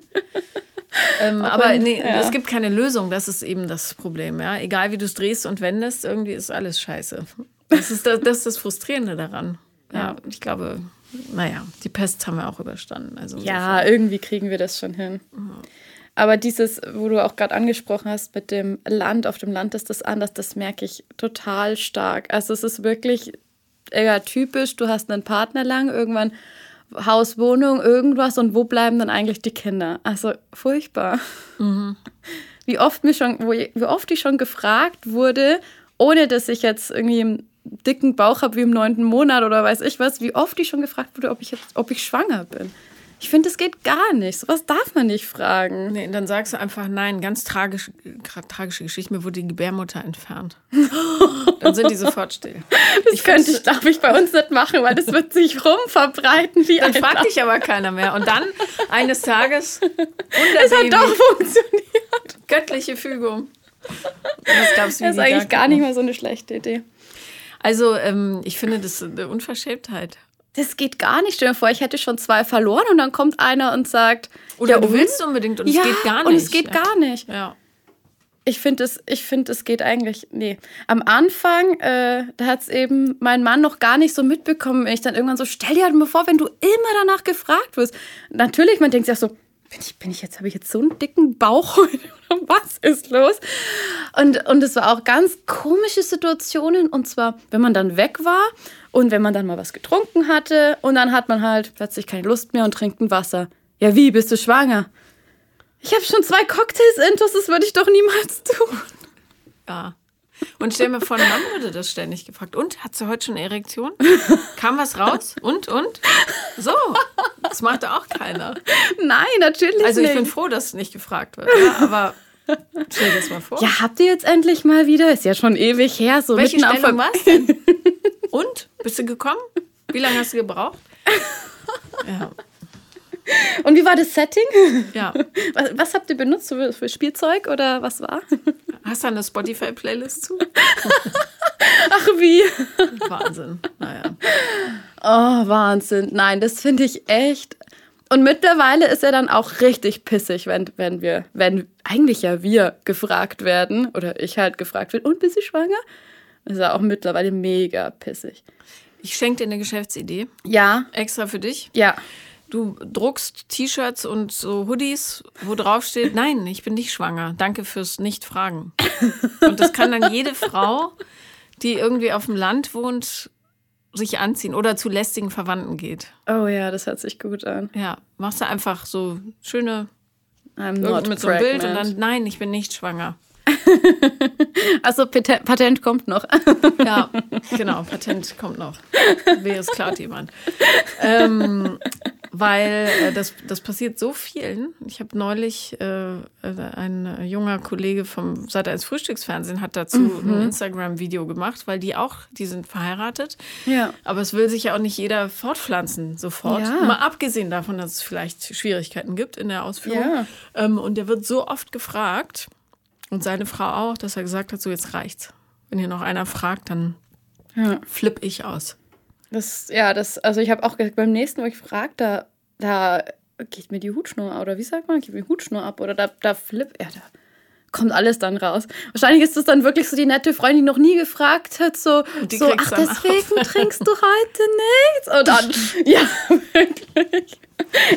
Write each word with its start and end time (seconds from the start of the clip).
Ähm, 1.21 1.41
aber 1.43 1.69
wenn- 1.69 1.83
nee, 1.83 1.99
ja. 1.99 2.19
es 2.21 2.31
gibt 2.31 2.47
keine 2.47 2.69
Lösung, 2.69 3.09
das 3.09 3.27
ist 3.27 3.41
eben 3.43 3.67
das 3.67 3.93
Problem. 3.93 4.39
Ja? 4.39 4.57
Egal 4.57 4.91
wie 4.91 4.97
du 4.97 5.05
es 5.05 5.13
drehst 5.13 5.45
und 5.45 5.61
wendest, 5.61 6.03
irgendwie 6.05 6.33
ist 6.33 6.51
alles 6.51 6.79
scheiße. 6.79 7.25
Das 7.69 7.91
ist 7.91 8.05
das, 8.05 8.19
das, 8.21 8.37
ist 8.37 8.45
das 8.45 8.57
Frustrierende 8.57 9.15
daran. 9.15 9.57
Ja, 9.93 9.99
Ja. 9.99 10.15
ich 10.27 10.39
glaube, 10.41 10.79
naja, 11.33 11.65
die 11.83 11.89
Pest 11.89 12.25
haben 12.27 12.37
wir 12.37 12.49
auch 12.49 12.59
überstanden. 12.59 13.17
Also 13.17 13.37
Ja, 13.37 13.83
irgendwie 13.83 14.19
kriegen 14.19 14.49
wir 14.49 14.57
das 14.57 14.79
schon 14.79 14.93
hin. 14.93 15.19
Aber 16.15 16.37
dieses, 16.37 16.79
wo 16.93 17.09
du 17.09 17.23
auch 17.23 17.35
gerade 17.35 17.53
angesprochen 17.53 18.09
hast, 18.09 18.33
mit 18.35 18.49
dem 18.51 18.79
Land, 18.87 19.27
auf 19.27 19.37
dem 19.37 19.51
Land 19.51 19.75
ist 19.75 19.89
das 19.89 20.01
anders, 20.01 20.33
das 20.33 20.55
merke 20.55 20.85
ich 20.85 21.03
total 21.17 21.75
stark. 21.75 22.33
Also 22.33 22.53
es 22.53 22.63
ist 22.63 22.83
wirklich 22.83 23.33
eher 23.91 24.23
typisch, 24.23 24.75
du 24.77 24.87
hast 24.87 25.11
einen 25.11 25.23
Partner 25.23 25.63
lang, 25.63 25.89
irgendwann 25.89 26.31
Haus, 26.93 27.37
Wohnung, 27.37 27.81
irgendwas 27.81 28.37
und 28.37 28.53
wo 28.53 28.63
bleiben 28.63 28.99
dann 28.99 29.09
eigentlich 29.09 29.41
die 29.41 29.53
Kinder? 29.53 29.99
Also 30.03 30.33
furchtbar. 30.53 31.19
Mhm. 31.57 31.97
Wie 32.65 32.79
oft 32.79 33.03
mir 33.03 33.13
schon, 33.13 33.39
wie 33.39 33.83
oft 33.83 34.09
ich 34.11 34.21
schon 34.21 34.37
gefragt 34.37 35.11
wurde, 35.11 35.59
ohne 35.97 36.27
dass 36.27 36.47
ich 36.47 36.61
jetzt 36.61 36.91
irgendwie 36.91 37.43
dicken 37.65 38.15
Bauch 38.15 38.41
habe 38.41 38.55
wie 38.55 38.61
im 38.61 38.69
neunten 38.69 39.03
Monat 39.03 39.43
oder 39.43 39.63
weiß 39.63 39.81
ich 39.81 39.99
was, 39.99 40.21
wie 40.21 40.35
oft 40.35 40.59
ich 40.59 40.69
schon 40.69 40.81
gefragt 40.81 41.17
wurde, 41.17 41.31
ob 41.31 41.41
ich 41.41 41.51
jetzt, 41.51 41.63
ob 41.75 41.91
ich 41.91 42.03
schwanger 42.03 42.45
bin. 42.45 42.71
Ich 43.19 43.29
finde, 43.29 43.49
das 43.49 43.57
geht 43.57 43.83
gar 43.83 44.13
nicht. 44.13 44.39
Sowas 44.39 44.65
darf 44.65 44.93
man 44.93 45.07
nicht 45.07 45.25
fragen. 45.25 45.93
Nee, 45.93 46.07
dann 46.11 46.27
sagst 46.27 46.53
du 46.53 46.59
einfach 46.59 46.87
nein. 46.87 47.21
Ganz 47.21 47.43
tragisch, 47.43 47.89
tragische 48.49 48.83
Geschichte. 48.83 49.13
Mir 49.13 49.23
wurde 49.23 49.41
die 49.41 49.47
Gebärmutter 49.47 50.03
entfernt. 50.03 50.57
dann 51.61 51.73
sind 51.73 51.89
die 51.89 51.95
sofort 51.95 52.33
still. 52.33 52.61
Das 53.03 53.13
ich 53.13 53.23
könnte 53.23 53.51
ich, 53.51 53.63
darf 53.63 53.85
ich 53.85 53.99
bei 53.99 54.19
uns 54.19 54.33
nicht 54.33 54.51
machen, 54.51 54.83
weil 54.83 54.95
das 54.95 55.07
wird 55.07 55.31
sich 55.33 55.63
rumverbreiten 55.63 56.67
wie 56.67 56.79
Dann 56.79 56.93
fragt 56.93 57.25
dich 57.25 57.41
aber 57.41 57.59
keiner 57.59 57.91
mehr. 57.91 58.13
Und 58.13 58.27
dann 58.27 58.43
eines 58.89 59.21
Tages 59.21 59.79
Es 60.63 60.71
hat 60.71 60.93
doch 60.93 61.15
funktioniert. 61.15 62.47
Göttliche 62.47 62.97
Fügung. 62.97 63.47
Das, 64.43 64.75
das 64.75 65.01
ist 65.01 65.19
eigentlich 65.19 65.49
gar 65.49 65.67
nicht 65.67 65.81
mal 65.81 65.93
so 65.93 66.01
eine 66.01 66.13
schlechte 66.13 66.55
Idee. 66.55 66.83
Also, 67.65 67.95
ähm, 67.95 68.41
ich 68.43 68.57
finde 68.57 68.79
das 68.79 69.01
eine 69.01 69.27
Unverschämtheit 69.27 70.17
das 70.55 70.77
geht 70.77 70.99
gar 70.99 71.21
nicht. 71.21 71.35
Stell 71.35 71.49
dir 71.49 71.55
vor, 71.55 71.69
ich 71.69 71.81
hätte 71.81 71.97
schon 71.97 72.17
zwei 72.17 72.43
verloren 72.43 72.85
und 72.89 72.97
dann 72.97 73.11
kommt 73.11 73.39
einer 73.39 73.73
und 73.73 73.87
sagt, 73.87 74.29
oder 74.57 74.75
ja, 74.75 74.79
du 74.79 74.91
willst 74.91 75.23
unbedingt 75.23 75.59
und 75.59 75.67
ja, 75.67 75.81
es 75.81 75.87
geht 75.87 76.03
gar 76.03 76.17
nicht. 76.19 76.27
Und 76.27 76.35
es 76.35 76.49
geht 76.49 76.73
ja. 76.73 76.81
gar 76.81 76.97
nicht. 76.97 77.27
Ja. 77.27 77.55
Ich 78.47 78.59
finde 78.59 78.83
es, 78.83 79.01
ich 79.07 79.23
finde 79.23 79.51
es 79.51 79.65
geht 79.65 79.81
eigentlich, 79.81 80.27
nee. 80.31 80.57
Am 80.87 81.01
Anfang, 81.01 81.79
äh, 81.79 82.25
da 82.37 82.45
hat 82.45 82.61
es 82.61 82.69
eben 82.69 83.15
mein 83.19 83.43
Mann 83.43 83.59
noch 83.59 83.79
gar 83.79 83.97
nicht 83.97 84.13
so 84.13 84.21
mitbekommen. 84.23 84.85
Ich 84.87 85.01
dann 85.01 85.15
irgendwann 85.15 85.37
so, 85.37 85.45
stell 85.45 85.75
dir 85.75 85.83
halt 85.83 85.95
mal 85.95 86.05
vor, 86.05 86.27
wenn 86.27 86.37
du 86.37 86.45
immer 86.45 87.05
danach 87.05 87.23
gefragt 87.23 87.75
wirst. 87.75 87.95
Natürlich, 88.29 88.79
man 88.79 88.91
denkt 88.91 89.07
sich 89.07 89.13
auch 89.13 89.29
so, 89.29 89.37
bin 89.75 89.81
ich, 89.81 89.99
bin 89.99 90.11
ich 90.11 90.21
jetzt, 90.21 90.37
habe 90.37 90.47
ich 90.47 90.53
jetzt 90.53 90.71
so 90.71 90.79
einen 90.79 90.97
dicken 90.99 91.37
Bauch 91.37 91.77
oder 91.77 91.89
was 92.47 92.77
ist 92.81 93.09
los? 93.09 93.39
Und, 94.17 94.47
und 94.47 94.63
es 94.63 94.75
war 94.75 94.93
auch 94.93 95.03
ganz 95.03 95.39
komische 95.45 96.01
Situationen. 96.01 96.87
Und 96.87 97.07
zwar, 97.07 97.37
wenn 97.51 97.61
man 97.61 97.73
dann 97.73 97.97
weg 97.97 98.23
war 98.23 98.43
und 98.91 99.11
wenn 99.11 99.21
man 99.21 99.33
dann 99.33 99.45
mal 99.45 99.57
was 99.57 99.73
getrunken 99.73 100.27
hatte 100.27 100.77
und 100.81 100.95
dann 100.95 101.11
hat 101.11 101.27
man 101.27 101.41
halt 101.41 101.75
plötzlich 101.75 102.07
keine 102.07 102.27
Lust 102.27 102.53
mehr 102.53 102.63
und 102.63 102.73
trinkt 102.73 103.01
ein 103.01 103.11
Wasser. 103.11 103.49
Ja, 103.79 103.95
wie, 103.95 104.11
bist 104.11 104.31
du 104.31 104.37
schwanger? 104.37 104.89
Ich 105.81 105.93
habe 105.93 106.03
schon 106.03 106.23
zwei 106.23 106.43
Cocktails 106.45 107.09
intus, 107.11 107.33
das 107.33 107.47
würde 107.47 107.65
ich 107.65 107.73
doch 107.73 107.87
niemals 107.87 108.43
tun. 108.43 108.81
Ja. 109.67 109.95
Und 110.59 110.73
stell 110.73 110.89
mir 110.89 111.01
vor, 111.01 111.17
ein 111.17 111.29
Mann 111.29 111.41
wurde 111.53 111.71
das 111.71 111.89
ständig 111.89 112.25
gefragt. 112.25 112.55
Und, 112.55 112.83
hat 112.83 112.95
sie 112.95 113.07
heute 113.07 113.25
schon 113.25 113.37
Erektion? 113.37 113.91
Kam 114.57 114.77
was 114.77 114.97
raus? 114.97 115.35
Und, 115.41 115.67
und? 115.67 116.01
So, 116.57 116.73
das 117.55 117.61
macht 117.61 117.85
auch 117.85 118.07
keiner. 118.09 118.55
Nein, 119.01 119.25
natürlich 119.39 119.77
nicht. 119.77 119.85
Also 119.85 120.01
ich 120.01 120.13
bin 120.13 120.25
froh, 120.25 120.49
dass 120.49 120.73
nicht 120.73 120.91
gefragt 120.91 121.37
wird. 121.37 121.47
Ja, 121.57 121.77
aber 121.79 122.13
stell 122.91 123.11
dir 123.11 123.15
das 123.15 123.29
mal 123.29 123.39
vor. 123.39 123.61
Ja, 123.61 123.79
habt 123.79 123.97
ihr 124.01 124.07
jetzt 124.07 124.25
endlich 124.25 124.65
mal 124.65 124.87
wieder? 124.87 125.09
Ist 125.09 125.23
ja 125.23 125.33
schon 125.33 125.55
ewig 125.55 125.97
her. 125.97 126.21
So 126.21 126.35
Welche 126.35 126.59
Stellung 126.59 126.97
war 126.97 127.11
es 127.13 127.23
denn? 127.25 127.63
Und? 128.29 128.67
Bist 128.83 128.99
du 128.99 129.05
gekommen? 129.05 129.39
Wie 129.89 129.99
lange 129.99 130.19
hast 130.19 130.33
du 130.33 130.37
gebraucht? 130.37 130.77
Ja. 132.05 132.29
Und 133.63 133.75
wie 133.75 133.85
war 133.85 133.95
das 133.95 134.13
Setting? 134.13 134.43
Ja. 134.93 135.13
Was, 135.53 135.69
was 135.75 135.93
habt 135.93 136.09
ihr 136.09 136.17
benutzt 136.17 136.49
für, 136.49 136.73
für, 136.73 136.89
Spielzeug 136.89 137.47
oder 137.47 137.81
was 137.81 138.01
war? 138.01 138.21
Hast 138.83 139.03
du 139.03 139.07
eine 139.07 139.23
Spotify-Playlist 139.23 140.25
zu? 140.25 140.37
Ach 141.89 142.07
wie? 142.17 142.43
Wahnsinn. 143.09 143.59
Naja. 143.79 144.03
Oh, 145.07 145.47
Wahnsinn. 145.47 146.09
Nein, 146.13 146.41
das 146.41 146.59
finde 146.59 146.83
ich 146.83 147.07
echt. 147.07 147.55
Und 148.09 148.23
mittlerweile 148.23 148.87
ist 148.87 149.03
er 149.03 149.11
dann 149.11 149.29
auch 149.29 149.61
richtig 149.61 150.03
pissig, 150.03 150.47
wenn, 150.47 150.65
wenn 150.77 151.01
wir, 151.01 151.25
wenn 151.33 151.67
eigentlich 151.83 152.23
ja 152.23 152.41
wir 152.41 152.77
gefragt 152.85 153.43
werden 153.43 153.87
oder 153.93 154.19
ich 154.19 154.39
halt 154.39 154.57
gefragt 154.57 154.93
werde, 154.93 155.07
und 155.07 155.19
bist 155.19 155.37
du 155.37 155.41
schwanger? 155.41 155.77
Ist 156.45 156.57
er 156.57 156.73
auch 156.73 156.81
mittlerweile 156.81 157.31
mega 157.31 157.91
pissig. 157.91 158.43
Ich 159.03 159.15
schenke 159.15 159.37
dir 159.37 159.43
eine 159.43 159.59
Geschäftsidee. 159.59 160.27
Ja. 160.43 160.85
Extra 160.91 161.27
für 161.27 161.39
dich. 161.39 161.69
Ja. 161.75 161.95
Du 162.49 162.75
druckst 162.79 163.49
T-Shirts 163.49 164.05
und 164.05 164.31
so 164.31 164.65
Hoodies, 164.67 165.23
wo 165.41 165.53
drauf 165.53 165.85
steht, 165.85 166.15
nein, 166.15 166.47
ich 166.47 166.63
bin 166.63 166.73
nicht 166.73 166.91
schwanger. 166.91 167.35
Danke 167.37 167.63
fürs 167.63 167.99
Nicht-Fragen. 167.99 168.73
Und 169.41 169.59
das 169.59 169.71
kann 169.71 169.91
dann 169.91 170.11
jede 170.11 170.33
Frau, 170.33 170.93
die 171.61 171.73
irgendwie 171.73 172.11
auf 172.11 172.25
dem 172.25 172.35
Land 172.35 172.73
wohnt, 172.73 173.29
sich 173.95 174.19
anziehen 174.19 174.53
oder 174.53 174.75
zu 174.75 174.89
lästigen 174.89 175.31
Verwandten 175.31 175.77
geht. 175.77 176.07
Oh 176.27 176.47
ja, 176.47 176.71
das 176.71 176.87
hört 176.87 176.99
sich 176.99 177.19
gut 177.19 177.45
an. 177.45 177.69
Ja, 177.73 177.97
machst 178.17 178.41
du 178.41 178.47
einfach 178.47 178.85
so 178.85 179.19
schöne 179.41 179.87
I'm 180.57 180.79
not 180.79 181.07
mit 181.07 181.19
so 181.19 181.27
einem 181.27 181.39
Bild 181.39 181.63
und 181.63 181.75
dann, 181.75 181.95
nein, 181.97 182.25
ich 182.25 182.39
bin 182.39 182.49
nicht 182.49 182.73
schwanger. 182.73 183.15
also 184.83 185.05
Patent 185.05 185.81
kommt 185.81 186.07
noch. 186.07 186.25
ja, 186.85 187.09
genau, 187.57 187.83
Patent 187.83 188.37
kommt 188.37 188.57
noch. 188.57 188.77
Wer 189.41 189.59
es 189.59 189.67
klaut 189.67 189.99
jemand. 189.99 190.31
Ähm, 191.01 191.77
weil 192.39 192.89
äh, 193.01 193.11
das, 193.13 193.33
das 193.47 193.61
passiert 193.61 193.97
so 193.97 194.13
vielen. 194.13 194.73
Ich 194.85 194.99
habe 194.99 195.17
neulich, 195.17 195.79
äh, 195.79 196.15
ein 196.41 197.25
junger 197.25 197.59
Kollege 197.59 198.05
vom 198.05 198.47
Sat 198.49 198.67
1 198.67 198.83
Frühstücksfernsehen 198.83 199.61
hat 199.61 199.75
dazu 199.75 199.99
mhm. 199.99 200.33
ein 200.33 200.41
Instagram-Video 200.43 201.25
gemacht, 201.25 201.67
weil 201.67 201.79
die 201.79 201.95
auch, 201.95 202.17
die 202.31 202.45
sind 202.45 202.67
verheiratet. 202.67 203.37
Ja. 203.65 203.93
Aber 204.03 204.21
es 204.21 204.33
will 204.33 204.49
sich 204.49 204.65
ja 204.65 204.75
auch 204.75 204.79
nicht 204.79 204.97
jeder 204.97 205.29
fortpflanzen 205.29 206.17
sofort. 206.17 206.61
Ja. 206.61 206.81
Mal 206.81 206.97
abgesehen 206.97 207.49
davon, 207.49 207.77
dass 207.77 207.93
es 207.93 208.01
vielleicht 208.01 208.55
Schwierigkeiten 208.55 209.15
gibt 209.15 209.37
in 209.37 209.49
der 209.49 209.63
Ausführung. 209.63 209.99
Ja. 209.99 210.27
Ähm, 210.53 210.77
und 210.77 210.95
der 210.95 211.07
wird 211.07 211.25
so 211.25 211.47
oft 211.47 211.71
gefragt 211.71 212.47
und 213.09 213.23
seine 213.23 213.45
Frau 213.45 213.91
auch, 213.91 213.97
dass 213.97 214.17
er 214.17 214.23
gesagt 214.23 214.51
hat, 214.51 214.61
so 214.61 214.69
jetzt 214.69 214.93
reicht's. 214.93 215.33
Wenn 215.69 215.79
hier 215.79 215.87
noch 215.87 216.01
einer 216.01 216.25
fragt, 216.25 216.69
dann 216.69 216.95
ja. 217.55 217.79
flipp 217.85 218.19
ich 218.21 218.45
aus. 218.45 218.77
Das, 219.31 219.67
ja, 219.69 219.93
das, 219.93 220.17
also 220.19 220.41
ich 220.41 220.49
habe 220.49 220.63
auch 220.63 220.77
gesagt, 220.77 220.95
beim 220.95 221.11
nächsten, 221.11 221.41
wo 221.41 221.45
ich 221.45 221.57
frage, 221.57 221.93
da, 221.97 222.25
da 222.59 223.03
geht 223.49 223.71
mir 223.71 223.79
die 223.79 223.91
Hutschnur, 223.91 224.39
oder 224.39 224.57
wie 224.57 224.63
sagt 224.63 224.87
man, 224.87 225.01
geht 225.01 225.13
mir 225.13 225.23
die 225.23 225.27
Hutschnur 225.27 225.63
ab, 225.63 225.81
oder 225.81 225.93
da, 225.93 226.09
da 226.21 226.33
flipp, 226.33 226.73
ja, 226.79 226.87
da 226.93 227.01
kommt 227.71 227.91
alles 227.91 228.19
dann 228.19 228.37
raus. 228.37 228.67
Wahrscheinlich 228.93 229.23
ist 229.23 229.35
das 229.35 229.43
dann 229.43 229.63
wirklich 229.63 229.89
so 229.89 229.97
die 229.97 230.05
nette 230.05 230.33
Freundin, 230.33 230.57
die 230.57 230.71
noch 230.71 230.77
nie 230.77 230.95
gefragt 230.95 231.59
hat, 231.59 231.75
so, 231.75 232.03
so 232.31 232.53
ach, 232.57 232.71
deswegen 232.71 233.43
trinkst 233.43 233.81
du 233.81 233.91
heute 233.91 234.43
nichts? 234.93 235.19
Und 235.19 235.27
dann, 235.27 235.51
ja, 235.85 236.01
wirklich. 236.53 237.39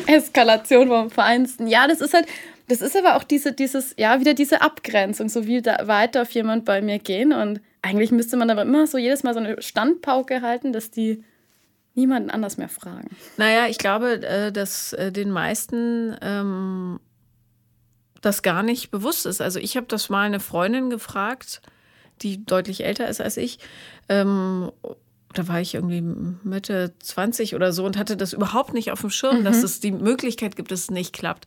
Eskalation 0.07 0.89
vom 0.89 1.09
Feinsten. 1.09 1.67
Ja, 1.67 1.87
das 1.87 2.01
ist 2.01 2.13
halt, 2.13 2.25
das 2.67 2.81
ist 2.81 2.95
aber 2.97 3.15
auch 3.15 3.23
diese, 3.23 3.53
dieses, 3.53 3.95
ja, 3.97 4.19
wieder 4.19 4.33
diese 4.33 4.61
Abgrenzung, 4.61 5.29
so 5.29 5.47
wie 5.47 5.61
da 5.61 5.87
weiter 5.87 6.23
auf 6.23 6.31
jemand 6.31 6.65
bei 6.65 6.81
mir 6.81 6.99
gehen. 6.99 7.31
Und 7.31 7.61
eigentlich 7.81 8.11
müsste 8.11 8.37
man 8.37 8.49
aber 8.49 8.63
immer 8.63 8.87
so 8.87 8.97
jedes 8.97 9.23
Mal 9.23 9.33
so 9.33 9.39
eine 9.39 9.61
Standpauke 9.61 10.41
halten, 10.41 10.73
dass 10.73 10.91
die 10.91 11.23
niemanden 11.95 12.29
anders 12.29 12.57
mehr 12.57 12.69
fragen. 12.69 13.09
Naja, 13.37 13.67
ich 13.67 13.77
glaube, 13.77 14.21
äh, 14.25 14.51
dass 14.51 14.93
äh, 14.93 15.11
den 15.11 15.31
meisten 15.31 16.15
ähm, 16.21 16.99
das 18.21 18.41
gar 18.41 18.63
nicht 18.63 18.91
bewusst 18.91 19.25
ist. 19.25 19.41
Also 19.41 19.59
ich 19.59 19.77
habe 19.77 19.87
das 19.87 20.09
mal 20.09 20.25
eine 20.25 20.39
Freundin 20.39 20.89
gefragt, 20.89 21.61
die 22.21 22.45
deutlich 22.45 22.83
älter 22.83 23.07
ist 23.07 23.21
als 23.21 23.37
ich. 23.37 23.59
Ähm, 24.07 24.71
da 25.33 25.47
war 25.47 25.61
ich 25.61 25.75
irgendwie 25.75 26.01
Mitte 26.01 26.93
20 26.99 27.55
oder 27.55 27.71
so 27.71 27.85
und 27.85 27.97
hatte 27.97 28.17
das 28.17 28.33
überhaupt 28.33 28.73
nicht 28.73 28.91
auf 28.91 29.01
dem 29.01 29.09
Schirm, 29.11 29.39
mhm. 29.39 29.43
dass 29.43 29.63
es 29.63 29.79
die 29.79 29.91
Möglichkeit 29.91 30.55
gibt, 30.55 30.71
dass 30.71 30.81
es 30.81 30.91
nicht 30.91 31.13
klappt 31.13 31.45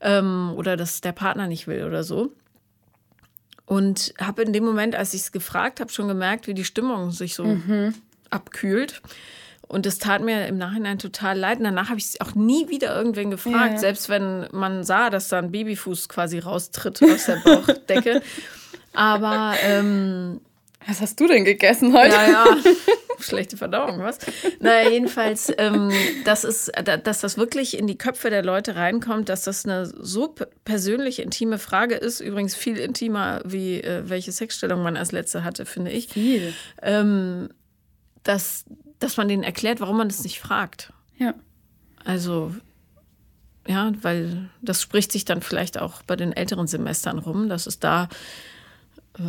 ähm, 0.00 0.52
oder 0.56 0.76
dass 0.76 1.00
der 1.00 1.12
Partner 1.12 1.46
nicht 1.46 1.66
will 1.66 1.84
oder 1.84 2.04
so. 2.04 2.32
Und 3.66 4.12
habe 4.20 4.42
in 4.42 4.52
dem 4.52 4.64
Moment, 4.64 4.94
als 4.94 5.14
ich 5.14 5.22
es 5.22 5.32
gefragt 5.32 5.80
habe, 5.80 5.90
schon 5.90 6.08
gemerkt, 6.08 6.46
wie 6.46 6.54
die 6.54 6.64
Stimmung 6.64 7.10
sich 7.12 7.34
so 7.34 7.44
mhm. 7.44 7.94
abkühlt. 8.30 9.00
Und 9.66 9.86
das 9.86 9.98
tat 9.98 10.22
mir 10.22 10.46
im 10.46 10.58
Nachhinein 10.58 10.98
total 10.98 11.38
leid. 11.38 11.58
Und 11.58 11.64
danach 11.64 11.88
habe 11.88 11.98
ich 11.98 12.04
es 12.04 12.20
auch 12.20 12.34
nie 12.34 12.68
wieder 12.68 12.94
irgendwen 12.94 13.30
gefragt, 13.30 13.74
ja. 13.74 13.78
selbst 13.78 14.08
wenn 14.08 14.46
man 14.52 14.84
sah, 14.84 15.08
dass 15.08 15.28
da 15.28 15.38
ein 15.38 15.50
Babyfuß 15.50 16.08
quasi 16.08 16.38
raustritt 16.38 17.02
aus 17.02 17.26
der 17.26 17.36
Bauchdecke. 17.36 18.22
Aber 18.92 19.54
ähm, 19.62 20.40
was 20.86 21.00
hast 21.00 21.20
du 21.20 21.26
denn 21.26 21.44
gegessen 21.44 21.92
heute? 21.94 22.14
Ja, 22.14 22.30
ja. 22.30 22.56
Schlechte 23.20 23.56
Verdauung, 23.56 24.00
was? 24.00 24.18
Naja, 24.60 24.90
jedenfalls, 24.90 25.50
ähm, 25.56 25.90
das 26.24 26.44
ist, 26.44 26.72
dass 27.04 27.20
das 27.20 27.38
wirklich 27.38 27.78
in 27.78 27.86
die 27.86 27.96
Köpfe 27.96 28.28
der 28.28 28.42
Leute 28.42 28.76
reinkommt, 28.76 29.28
dass 29.28 29.44
das 29.44 29.64
eine 29.64 29.86
so 29.86 30.34
persönliche, 30.64 31.22
intime 31.22 31.58
Frage 31.58 31.94
ist. 31.94 32.20
Übrigens 32.20 32.54
viel 32.54 32.76
intimer, 32.76 33.40
wie 33.44 33.80
äh, 33.80 34.02
welche 34.08 34.32
Sexstellung 34.32 34.82
man 34.82 34.96
als 34.96 35.12
letzte 35.12 35.44
hatte, 35.44 35.64
finde 35.64 35.92
ich. 35.92 36.08
Viel. 36.08 36.52
Ähm, 36.82 37.48
dass, 38.24 38.64
dass 38.98 39.16
man 39.16 39.28
denen 39.28 39.42
erklärt, 39.44 39.80
warum 39.80 39.96
man 39.96 40.08
das 40.08 40.22
nicht 40.24 40.40
fragt. 40.40 40.92
Ja. 41.16 41.34
Also, 42.04 42.52
Ja, 43.66 43.92
weil 44.02 44.50
das 44.60 44.82
spricht 44.82 45.12
sich 45.12 45.24
dann 45.24 45.40
vielleicht 45.40 45.78
auch 45.80 46.02
bei 46.02 46.16
den 46.16 46.32
älteren 46.32 46.66
Semestern 46.66 47.18
rum, 47.18 47.48
dass 47.48 47.66
es 47.66 47.78
da, 47.78 48.08
äh, 49.18 49.22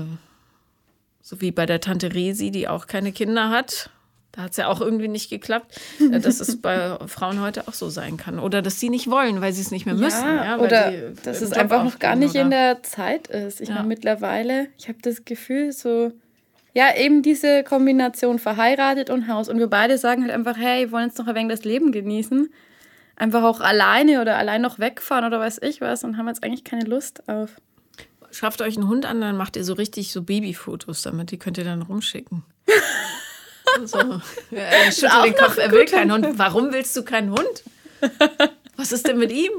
so 1.25 1.41
wie 1.41 1.49
bei 1.49 1.65
der 1.65 1.81
Tante 1.81 2.13
Resi, 2.13 2.51
die 2.51 2.67
auch 2.67 2.85
keine 2.85 3.11
Kinder 3.11 3.49
hat, 3.49 3.89
da 4.31 4.43
hat 4.43 4.51
es 4.51 4.57
ja 4.57 4.67
auch 4.67 4.79
irgendwie 4.79 5.07
nicht 5.07 5.31
geklappt, 5.31 5.81
äh, 5.99 6.19
dass 6.19 6.39
es 6.39 6.61
bei 6.61 6.99
Frauen 7.07 7.41
heute 7.41 7.67
auch 7.67 7.73
so 7.73 7.89
sein 7.89 8.17
kann. 8.17 8.37
Oder 8.37 8.61
dass 8.61 8.79
sie 8.79 8.89
nicht 8.89 9.09
wollen, 9.09 9.41
weil 9.41 9.51
sie 9.51 9.61
es 9.61 9.71
nicht 9.71 9.87
mehr 9.87 9.95
müssen. 9.95 10.23
Ja, 10.23 10.59
oder 10.59 10.91
dass 11.23 11.41
es 11.41 11.51
einfach 11.53 11.83
noch 11.83 11.97
gar 11.97 12.15
nicht 12.15 12.35
in 12.35 12.51
der 12.51 12.83
Zeit 12.83 13.27
ist. 13.27 13.59
Ich 13.59 13.69
ja. 13.69 13.75
meine, 13.75 13.87
mittlerweile, 13.87 14.67
ich 14.77 14.87
habe 14.87 14.99
das 15.01 15.25
Gefühl, 15.25 15.71
so, 15.71 16.11
ja, 16.75 16.95
eben 16.95 17.23
diese 17.23 17.63
Kombination 17.63 18.37
verheiratet 18.37 19.09
und 19.09 19.27
Haus. 19.27 19.49
Und 19.49 19.57
wir 19.57 19.67
beide 19.67 19.97
sagen 19.97 20.21
halt 20.21 20.31
einfach, 20.31 20.57
hey, 20.57 20.85
wir 20.85 20.91
wollen 20.91 21.07
jetzt 21.07 21.17
noch 21.17 21.25
ein 21.25 21.33
wenig 21.33 21.57
das 21.57 21.65
Leben 21.65 21.91
genießen. 21.91 22.53
Einfach 23.15 23.41
auch 23.41 23.61
alleine 23.61 24.21
oder 24.21 24.37
allein 24.37 24.61
noch 24.61 24.77
wegfahren 24.77 25.25
oder 25.25 25.39
weiß 25.39 25.59
ich 25.63 25.81
was 25.81 26.03
und 26.03 26.17
haben 26.17 26.27
jetzt 26.27 26.43
eigentlich 26.43 26.63
keine 26.63 26.83
Lust 26.83 27.27
auf. 27.27 27.55
Schafft 28.35 28.61
euch 28.61 28.75
einen 28.75 28.89
Hund 28.89 29.05
an, 29.05 29.21
dann 29.21 29.37
macht 29.37 29.55
ihr 29.55 29.63
so 29.63 29.71
richtig 29.71 30.11
so 30.11 30.21
Babyfotos 30.21 31.03
damit. 31.03 31.31
Die 31.31 31.39
könnt 31.39 31.57
ihr 31.57 31.63
dann 31.63 31.81
rumschicken. 31.81 32.43
So. 33.83 33.97
Er 34.51 34.89
schüttelt 34.89 35.25
den 35.25 35.35
Kopf, 35.35 35.57
er 35.57 35.69
will 35.69 35.83
keinen 35.83 36.09
Hund. 36.13 36.37
Warum 36.37 36.71
willst 36.71 36.95
du 36.95 37.03
keinen 37.03 37.31
Hund? 37.31 37.63
Was 38.77 38.93
ist 38.93 39.05
denn 39.05 39.17
mit 39.17 39.33
ihm? 39.33 39.51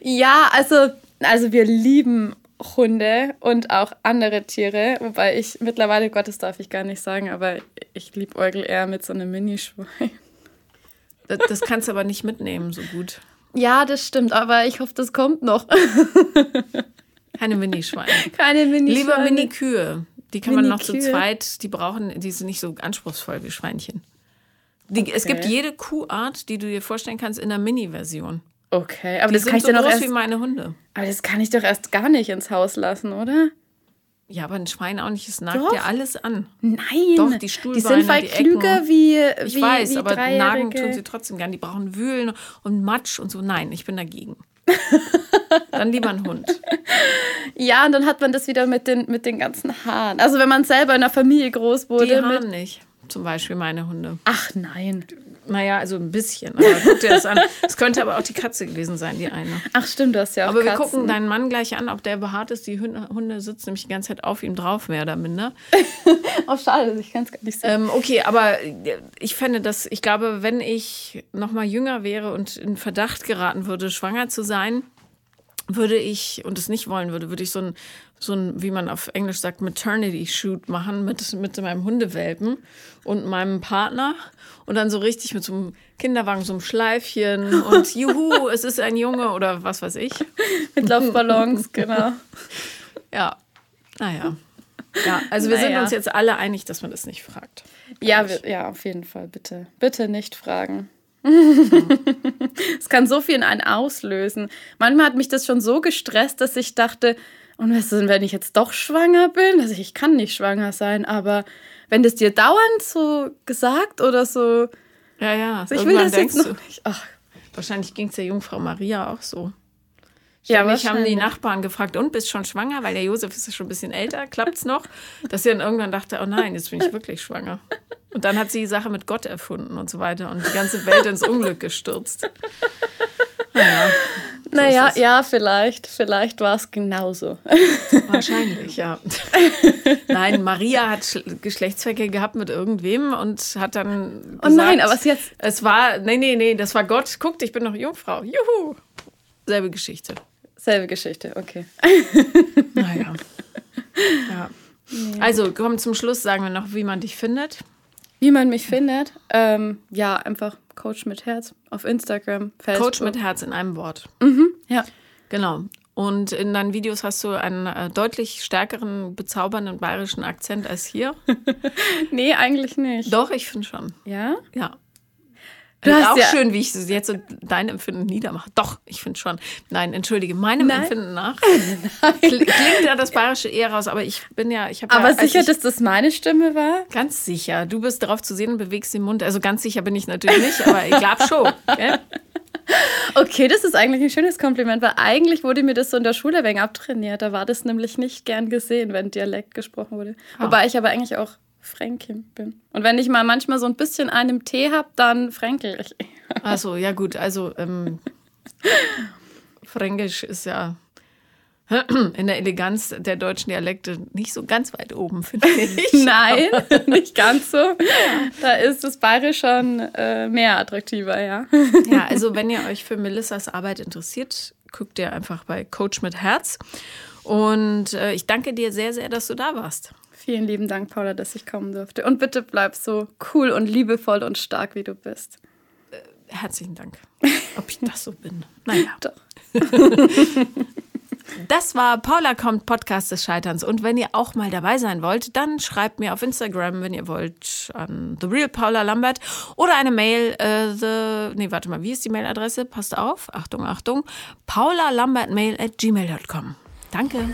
Ja, 0.00 0.48
also, 0.52 0.90
also 1.18 1.50
wir 1.50 1.64
lieben 1.64 2.36
Hunde 2.76 3.34
und 3.40 3.70
auch 3.70 3.94
andere 4.04 4.44
Tiere, 4.44 4.96
wobei 5.00 5.36
ich 5.36 5.60
mittlerweile, 5.60 6.08
Gott, 6.08 6.28
das 6.28 6.38
darf 6.38 6.60
ich 6.60 6.70
gar 6.70 6.84
nicht 6.84 7.02
sagen, 7.02 7.30
aber 7.30 7.56
ich 7.94 8.14
liebe 8.14 8.36
Eugel 8.36 8.64
eher 8.64 8.86
mit 8.86 9.04
so 9.04 9.12
einem 9.12 9.32
Minischwein. 9.32 9.86
Das, 11.26 11.38
das 11.48 11.60
kannst 11.62 11.88
du 11.88 11.92
aber 11.92 12.04
nicht 12.04 12.22
mitnehmen, 12.22 12.72
so 12.72 12.82
gut. 12.92 13.20
Ja, 13.54 13.86
das 13.86 14.06
stimmt, 14.06 14.32
aber 14.32 14.66
ich 14.66 14.78
hoffe, 14.78 14.94
das 14.94 15.12
kommt 15.12 15.42
noch. 15.42 15.66
Keine 17.42 17.56
Minischweine. 17.56 18.12
Keine 18.36 18.66
Minischweine. 18.66 19.00
Lieber 19.00 19.18
Minikühe. 19.18 20.06
Die 20.32 20.40
kann 20.40 20.54
man 20.54 20.68
noch 20.68 20.80
zu 20.80 20.96
zweit, 20.96 21.60
die 21.64 21.68
brauchen, 21.68 22.20
die 22.20 22.30
sind 22.30 22.46
nicht 22.46 22.60
so 22.60 22.76
anspruchsvoll 22.80 23.42
wie 23.42 23.50
Schweinchen. 23.50 24.04
Die, 24.88 25.00
okay. 25.00 25.12
Es 25.12 25.24
gibt 25.24 25.44
jede 25.44 25.72
Kuhart, 25.72 26.48
die 26.48 26.58
du 26.58 26.68
dir 26.68 26.80
vorstellen 26.80 27.18
kannst, 27.18 27.40
in 27.40 27.48
der 27.48 27.58
Mini-Version. 27.58 28.42
Okay, 28.70 29.18
aber 29.20 29.28
die 29.28 29.34
das 29.34 29.42
sind 29.42 29.50
kann 29.50 29.58
ich 29.58 29.64
so 29.64 29.72
doch 29.72 29.82
groß 29.82 29.90
erst, 29.90 30.04
wie 30.04 30.08
meine 30.08 30.38
Hunde. 30.38 30.76
Aber 30.94 31.04
das 31.04 31.22
kann 31.22 31.40
ich 31.40 31.50
doch 31.50 31.64
erst 31.64 31.90
gar 31.90 32.08
nicht 32.08 32.28
ins 32.28 32.50
Haus 32.50 32.76
lassen, 32.76 33.12
oder? 33.12 33.48
Ja, 34.28 34.44
aber 34.44 34.54
ein 34.54 34.68
Schwein 34.68 35.00
auch 35.00 35.10
nicht. 35.10 35.28
Es 35.28 35.40
nagt 35.40 35.58
Doch. 35.58 35.74
ja 35.74 35.82
alles 35.82 36.16
an. 36.16 36.46
Nein. 36.60 36.78
Doch, 37.16 37.34
die 37.34 37.48
Stuhlbeine, 37.48 37.74
Die 37.74 38.02
sind 38.06 38.10
viel 38.12 38.20
die 38.22 38.28
klüger 38.28 38.76
Ecken. 38.76 38.88
wie, 38.88 39.18
Ich 39.46 39.56
wie 39.56 39.60
weiß, 39.60 39.90
wie 39.90 39.96
aber 39.98 40.14
nagen 40.14 40.70
tun 40.70 40.92
sie 40.92 41.02
trotzdem 41.02 41.36
gern. 41.38 41.50
Die 41.50 41.58
brauchen 41.58 41.96
Wühlen 41.96 42.32
und 42.62 42.82
Matsch 42.84 43.18
und 43.18 43.30
so. 43.30 43.42
Nein, 43.42 43.72
ich 43.72 43.84
bin 43.84 43.96
dagegen. 43.96 44.36
Dann 45.70 45.92
lieber 45.92 46.10
ein 46.10 46.26
Hund. 46.26 46.46
Ja, 47.56 47.84
und 47.86 47.92
dann 47.92 48.06
hat 48.06 48.20
man 48.20 48.32
das 48.32 48.46
wieder 48.46 48.66
mit 48.66 48.86
den, 48.86 49.06
mit 49.10 49.26
den 49.26 49.38
ganzen 49.38 49.72
Haaren. 49.84 50.20
Also 50.20 50.38
wenn 50.38 50.48
man 50.48 50.64
selber 50.64 50.94
in 50.94 51.02
einer 51.02 51.10
Familie 51.10 51.50
groß 51.50 51.90
wurde. 51.90 52.06
Die 52.06 52.16
haben 52.16 52.48
nicht. 52.50 52.80
Zum 53.08 53.24
Beispiel 53.24 53.56
meine 53.56 53.88
Hunde. 53.88 54.18
Ach 54.24 54.50
nein. 54.54 55.04
Naja, 55.46 55.78
also 55.78 55.96
ein 55.96 56.10
bisschen. 56.12 56.56
Aber 56.56 56.66
guck 56.84 57.00
dir 57.00 57.10
das 57.10 57.26
an. 57.26 57.38
Es 57.62 57.76
könnte 57.76 58.00
aber 58.02 58.16
auch 58.18 58.22
die 58.22 58.32
Katze 58.32 58.64
gewesen 58.66 58.96
sein, 58.96 59.18
die 59.18 59.26
eine. 59.28 59.60
Ach 59.72 59.86
stimmt, 59.86 60.14
du 60.14 60.20
hast 60.20 60.36
ja 60.36 60.46
auch 60.46 60.50
Aber 60.50 60.64
wir 60.64 60.70
Katzen. 60.72 60.90
gucken 60.90 61.08
deinen 61.08 61.26
Mann 61.26 61.48
gleich 61.48 61.76
an, 61.76 61.88
ob 61.88 62.02
der 62.02 62.16
behaart 62.16 62.50
ist. 62.52 62.66
Die 62.66 62.78
Hunde, 62.80 63.40
sitzen 63.40 63.70
nämlich 63.70 63.82
die 63.82 63.88
ganze 63.88 64.08
Zeit 64.08 64.24
auf 64.24 64.42
ihm 64.42 64.54
drauf, 64.54 64.88
mehr 64.88 65.02
oder 65.02 65.16
minder. 65.16 65.52
Oh, 66.46 66.56
schade, 66.56 66.96
ich 66.98 67.12
kann 67.12 67.24
es 67.24 67.30
gar 67.30 67.38
nicht 67.42 67.60
sehen. 67.60 67.70
Ähm, 67.70 67.90
okay, 67.94 68.22
aber 68.22 68.56
ich 69.18 69.34
fände 69.36 69.60
das, 69.60 69.86
ich 69.90 70.02
glaube, 70.02 70.42
wenn 70.42 70.60
ich 70.60 71.24
noch 71.32 71.52
mal 71.52 71.64
jünger 71.64 72.02
wäre 72.02 72.32
und 72.32 72.56
in 72.56 72.76
Verdacht 72.76 73.24
geraten 73.24 73.66
würde, 73.66 73.90
schwanger 73.90 74.28
zu 74.28 74.42
sein, 74.42 74.82
würde 75.68 75.96
ich 75.96 76.42
und 76.44 76.58
es 76.58 76.68
nicht 76.68 76.88
wollen 76.88 77.12
würde, 77.12 77.28
würde 77.28 77.42
ich 77.42 77.50
so 77.50 77.60
ein, 77.60 77.74
so 78.22 78.34
ein, 78.34 78.62
wie 78.62 78.70
man 78.70 78.88
auf 78.88 79.10
Englisch 79.14 79.40
sagt, 79.40 79.60
Maternity 79.60 80.26
Shoot 80.26 80.68
machen 80.68 81.04
mit, 81.04 81.32
mit 81.34 81.60
meinem 81.60 81.84
Hundewelpen 81.84 82.58
und 83.04 83.26
meinem 83.26 83.60
Partner 83.60 84.14
und 84.66 84.76
dann 84.76 84.90
so 84.90 84.98
richtig 84.98 85.34
mit 85.34 85.42
so 85.42 85.52
einem 85.52 85.74
Kinderwagen, 85.98 86.44
so 86.44 86.52
einem 86.52 86.60
Schleifchen 86.60 87.62
und 87.62 87.94
juhu, 87.94 88.48
es 88.48 88.64
ist 88.64 88.80
ein 88.80 88.96
Junge 88.96 89.32
oder 89.32 89.62
was 89.62 89.82
weiß 89.82 89.96
ich. 89.96 90.12
Mit 90.74 90.88
Laufballons, 90.88 91.72
genau. 91.72 92.12
Ja, 93.14 93.36
naja. 93.98 94.36
Ja, 95.04 95.20
also 95.30 95.50
wir 95.50 95.58
sind 95.58 95.70
Naja. 95.70 95.82
uns 95.82 95.90
jetzt 95.90 96.14
alle 96.14 96.36
einig, 96.36 96.64
dass 96.64 96.80
man 96.80 96.90
das 96.90 97.04
nicht 97.04 97.22
fragt. 97.22 97.62
Ja, 98.00 98.26
wir, 98.26 98.48
ja, 98.48 98.68
auf 98.70 98.84
jeden 98.86 99.04
Fall, 99.04 99.28
bitte. 99.28 99.66
Bitte 99.78 100.08
nicht 100.08 100.34
fragen. 100.34 100.88
Es 102.78 102.88
kann 102.88 103.06
so 103.06 103.20
viel 103.20 103.34
in 103.36 103.42
einen 103.42 103.60
auslösen. 103.60 104.48
Manchmal 104.78 105.06
hat 105.06 105.14
mich 105.16 105.28
das 105.28 105.44
schon 105.46 105.60
so 105.60 105.80
gestresst, 105.80 106.40
dass 106.40 106.56
ich 106.56 106.74
dachte, 106.74 107.16
und 107.56 107.70
was 107.72 107.84
ist 107.84 107.92
denn, 107.92 108.08
wenn 108.08 108.22
ich 108.22 108.32
jetzt 108.32 108.56
doch 108.56 108.72
schwanger 108.72 109.28
bin? 109.28 109.60
Also 109.60 109.72
ich 109.74 109.94
kann 109.94 110.16
nicht 110.16 110.34
schwanger 110.34 110.72
sein, 110.72 111.04
aber 111.04 111.44
wenn 111.88 112.02
das 112.02 112.14
dir 112.14 112.30
dauernd 112.34 112.82
so 112.82 113.30
gesagt 113.46 114.00
oder 114.00 114.24
so, 114.26 114.68
Ja, 115.20 115.34
ja. 115.34 115.60
also 115.60 115.74
ich 115.74 115.84
will 115.84 115.94
das 115.96 116.16
jetzt 116.16 116.36
noch 116.36 116.44
du- 116.44 116.54
nicht. 116.66 116.80
Ach, 116.84 117.02
Wahrscheinlich 117.54 117.92
ging 117.92 118.08
es 118.08 118.14
der 118.14 118.24
Jungfrau 118.24 118.58
Maria 118.58 119.12
auch 119.12 119.20
so. 119.20 119.52
ja, 120.44 120.64
Mich 120.64 120.88
haben 120.88 121.04
die. 121.04 121.14
Nachbarn 121.16 121.60
gefragt, 121.60 121.98
und 121.98 122.10
bist 122.10 122.30
schon 122.30 122.46
schwanger? 122.46 122.82
Weil 122.82 122.94
der 122.94 123.02
Josef 123.04 123.36
ist 123.36 123.46
ja 123.46 123.52
schon 123.52 123.66
ein 123.66 123.68
bisschen 123.68 123.92
älter, 123.92 124.26
klappt's 124.26 124.64
noch? 124.64 124.84
Dass 125.28 125.42
sie 125.42 125.50
dann 125.50 125.60
irgendwann 125.60 125.92
dachte, 125.92 126.18
oh 126.22 126.26
nein, 126.26 126.54
jetzt 126.54 126.70
bin 126.70 126.80
ich 126.80 126.92
wirklich 126.94 127.20
schwanger. 127.20 127.58
Und 128.14 128.24
dann 128.24 128.38
hat 128.38 128.50
sie 128.50 128.60
die 128.60 128.66
Sache 128.66 128.88
mit 128.88 129.06
Gott 129.06 129.26
erfunden 129.26 129.76
und 129.76 129.90
so 129.90 129.98
weiter 129.98 130.30
und 130.30 130.46
die 130.46 130.52
ganze 130.52 130.84
Welt 130.86 131.04
ins 131.04 131.22
Unglück 131.26 131.60
gestürzt. 131.60 132.28
Naja, 134.50 134.88
es. 134.88 134.96
ja, 134.96 135.22
vielleicht. 135.22 135.86
Vielleicht 135.86 136.40
war 136.40 136.56
es 136.56 136.70
genauso. 136.70 137.38
wahrscheinlich, 138.08 138.76
ja. 138.76 138.98
Nein, 140.08 140.42
Maria 140.42 140.90
hat 140.90 141.00
Sch- 141.02 141.40
Geschlechtsverkehr 141.40 142.08
gehabt 142.08 142.34
mit 142.34 142.50
irgendwem 142.50 143.14
und 143.14 143.40
hat 143.58 143.74
dann 143.76 144.38
Oh 144.42 144.48
nein, 144.48 144.76
gesagt, 144.76 144.82
aber 144.82 144.94
es 144.94 145.04
jetzt. 145.04 145.30
Es 145.38 145.62
war, 145.62 145.98
nee, 145.98 146.16
nee, 146.18 146.36
nee, 146.36 146.54
das 146.54 146.74
war 146.74 146.84
Gott. 146.84 147.18
Guckt, 147.18 147.42
ich 147.42 147.52
bin 147.52 147.62
noch 147.64 147.74
Jungfrau. 147.74 148.22
Juhu. 148.24 148.74
Selbe 149.46 149.70
Geschichte. 149.70 150.14
Selbe 150.56 150.86
Geschichte, 150.86 151.32
okay. 151.36 151.64
Naja. 152.74 153.12
Ja. 154.30 154.50
Also, 155.20 155.52
komm 155.52 155.78
zum 155.78 155.94
Schluss, 155.94 156.22
sagen 156.22 156.42
wir 156.42 156.50
noch, 156.50 156.72
wie 156.74 156.84
man 156.84 157.00
dich 157.00 157.16
findet. 157.16 157.58
Wie 158.22 158.30
man 158.30 158.48
mich 158.48 158.68
findet, 158.68 159.12
ähm, 159.30 159.78
ja, 159.90 160.14
einfach 160.16 160.56
Coach 160.76 161.06
mit 161.06 161.26
Herz 161.26 161.56
auf 161.70 161.84
Instagram, 161.84 162.52
Facebook. 162.60 162.84
Coach 162.86 163.00
mit 163.00 163.20
Herz 163.20 163.42
in 163.42 163.52
einem 163.52 163.74
Wort. 163.74 164.08
Ja. 164.68 164.84
Genau. 165.28 165.64
Und 165.94 166.30
in 166.30 166.54
deinen 166.54 166.72
Videos 166.72 167.02
hast 167.02 167.24
du 167.24 167.30
einen 167.30 167.66
äh, 167.66 167.90
deutlich 167.90 168.44
stärkeren, 168.44 169.16
bezaubernden 169.16 169.78
bayerischen 169.78 170.22
Akzent 170.22 170.70
als 170.70 170.86
hier. 170.86 171.16
Nee, 172.12 172.34
eigentlich 172.34 172.76
nicht. 172.76 173.12
Doch, 173.12 173.30
ich 173.30 173.48
finde 173.48 173.66
schon. 173.66 173.92
Ja? 174.04 174.36
Ja. 174.54 174.76
Du 175.84 175.90
Ist 175.90 175.96
hast 175.96 176.12
auch 176.12 176.16
ja- 176.16 176.26
schön, 176.26 176.52
wie 176.52 176.60
ich 176.60 176.74
es 176.74 176.88
jetzt 176.88 177.08
so 177.08 177.14
dein 177.42 177.68
Empfinden 177.68 178.06
niedermache. 178.06 178.48
Doch, 178.54 178.78
ich 178.86 179.00
finde 179.02 179.18
schon. 179.18 179.40
Nein, 179.68 179.92
entschuldige, 179.94 180.34
meinem 180.34 180.68
Nein. 180.68 180.82
Empfinden 180.82 181.12
nach 181.14 181.36
kl- 181.40 182.20
klingt 182.22 182.84
ja 182.84 182.94
das 182.94 183.10
Bayerische 183.10 183.48
eher 183.48 183.72
raus, 183.72 183.88
aber 183.88 184.04
ich 184.04 184.22
bin 184.36 184.50
ja, 184.52 184.70
ich 184.70 184.82
habe 184.84 184.94
Aber 184.94 185.10
ja, 185.10 185.16
sicher, 185.16 185.40
ich, 185.40 185.46
dass 185.46 185.58
das 185.58 185.80
meine 185.80 186.12
Stimme 186.12 186.54
war? 186.54 186.84
Ganz 186.92 187.24
sicher. 187.24 187.66
Du 187.66 187.80
bist 187.80 188.02
darauf 188.02 188.22
zu 188.22 188.36
sehen 188.36 188.52
und 188.52 188.58
bewegst 188.58 188.94
den 188.94 189.02
Mund. 189.02 189.22
Also 189.24 189.40
ganz 189.40 189.62
sicher 189.62 189.82
bin 189.82 189.96
ich 189.96 190.06
natürlich 190.06 190.38
nicht, 190.38 190.66
aber 190.66 190.84
ich 190.86 190.96
glaube 190.96 191.26
schon. 191.28 191.52
Gell? 191.76 191.98
Okay, 193.14 193.48
das 193.48 193.64
ist 193.64 193.74
eigentlich 193.74 194.02
ein 194.02 194.10
schönes 194.10 194.38
Kompliment, 194.38 194.82
weil 194.82 194.92
eigentlich 194.96 195.42
wurde 195.42 195.62
mir 195.64 195.74
das 195.74 195.90
so 195.90 195.96
in 195.96 196.04
der 196.04 196.12
Schule 196.12 196.44
wenig 196.44 196.62
abtrainiert. 196.62 197.20
Da 197.20 197.32
war 197.32 197.44
das 197.44 197.64
nämlich 197.64 197.98
nicht 197.98 198.24
gern 198.24 198.48
gesehen, 198.50 198.92
wenn 198.92 199.10
Dialekt 199.10 199.54
gesprochen 199.54 199.98
wurde. 199.98 200.14
Ah. 200.38 200.44
Wobei 200.44 200.66
ich 200.66 200.76
aber 200.78 200.88
eigentlich 200.88 201.16
auch 201.16 201.32
Fränkin 201.62 202.24
bin. 202.34 202.60
Und 202.72 202.82
wenn 202.82 202.98
ich 202.98 203.08
mal 203.08 203.24
manchmal 203.24 203.58
so 203.58 203.66
ein 203.66 203.76
bisschen 203.76 204.10
einen 204.10 204.44
Tee 204.44 204.70
habe, 204.70 204.88
dann 204.96 205.30
fränkel 205.32 205.78
ich. 205.80 205.94
Also 206.42 206.76
ja 206.76 206.92
gut, 206.92 207.16
also 207.16 207.56
ähm, 207.56 208.00
Fränkisch 209.64 210.24
ist 210.24 210.44
ja 210.44 210.76
in 212.16 212.26
der 212.26 212.36
Eleganz 212.36 212.94
der 212.98 213.16
deutschen 213.16 213.50
Dialekte 213.50 213.98
nicht 214.12 214.32
so 214.32 214.44
ganz 214.44 214.72
weit 214.74 214.92
oben, 214.92 215.22
finde 215.22 215.48
ich. 215.50 215.92
Nein, 215.92 216.48
nicht 216.86 217.14
ganz 217.14 217.52
so. 217.52 217.76
Da 218.40 218.54
ist 218.54 218.82
das 218.82 218.98
Bayerisch 218.98 219.38
schon 219.38 219.78
äh, 219.94 220.28
mehr 220.28 220.58
attraktiver, 220.58 221.20
ja. 221.20 221.46
Ja, 221.86 222.06
also 222.06 222.34
wenn 222.34 222.50
ihr 222.50 222.60
euch 222.68 222.84
für 222.84 222.96
Melissas 222.96 223.48
Arbeit 223.48 223.78
interessiert, 223.78 224.54
guckt 224.72 224.98
ihr 224.98 225.12
einfach 225.12 225.44
bei 225.44 225.64
Coach 225.64 226.02
mit 226.02 226.16
Herz. 226.16 226.58
Und 227.22 227.94
äh, 227.94 228.12
ich 228.14 228.26
danke 228.26 228.52
dir 228.52 228.72
sehr, 228.72 228.92
sehr, 228.92 229.08
dass 229.08 229.28
du 229.28 229.34
da 229.34 229.54
warst. 229.54 229.92
Vielen 230.24 230.46
lieben 230.46 230.68
Dank, 230.68 230.88
Paula, 230.88 231.14
dass 231.14 231.34
ich 231.34 231.46
kommen 231.46 231.72
durfte. 231.72 232.04
Und 232.04 232.20
bitte 232.20 232.42
bleib 232.42 232.76
so 232.76 233.08
cool 233.34 233.50
und 233.50 233.66
liebevoll 233.66 234.22
und 234.22 234.38
stark, 234.38 234.76
wie 234.76 234.84
du 234.84 234.94
bist. 234.94 235.38
Herzlichen 236.28 236.76
Dank. 236.76 236.96
Ob 237.56 237.68
ich 237.68 237.80
das 237.80 238.04
so 238.04 238.12
bin? 238.12 238.44
Naja. 238.64 238.86
Doch. 239.00 239.12
Das 241.48 241.74
war 241.74 241.98
Paula 241.98 242.34
kommt, 242.34 242.66
Podcast 242.66 243.10
des 243.10 243.24
Scheiterns. 243.24 243.64
Und 243.64 243.82
wenn 243.82 243.96
ihr 243.96 244.08
auch 244.12 244.34
mal 244.34 244.50
dabei 244.50 244.76
sein 244.76 245.02
wollt, 245.02 245.34
dann 245.36 245.60
schreibt 245.60 245.98
mir 245.98 246.12
auf 246.12 246.20
Instagram, 246.20 246.82
wenn 246.82 246.92
ihr 246.92 247.06
wollt, 247.08 247.70
an 247.72 248.18
The 248.20 248.26
Real 248.26 248.48
Paula 248.48 248.82
Lambert 248.82 249.18
oder 249.56 249.74
eine 249.76 249.92
Mail. 249.92 250.34
Äh, 250.38 250.74
the, 250.74 251.34
nee, 251.36 251.50
warte 251.50 251.70
mal, 251.70 251.82
wie 251.82 251.92
ist 251.92 252.04
die 252.04 252.10
Mailadresse? 252.10 252.64
Passt 252.64 252.98
auf. 252.98 253.32
Achtung, 253.32 253.64
Achtung. 253.64 254.04
Paula 254.46 254.90
Lambert 254.90 255.30
Mail 255.30 255.56
at 255.58 255.78
gmail.com. 255.78 256.56
Danke. 256.90 257.30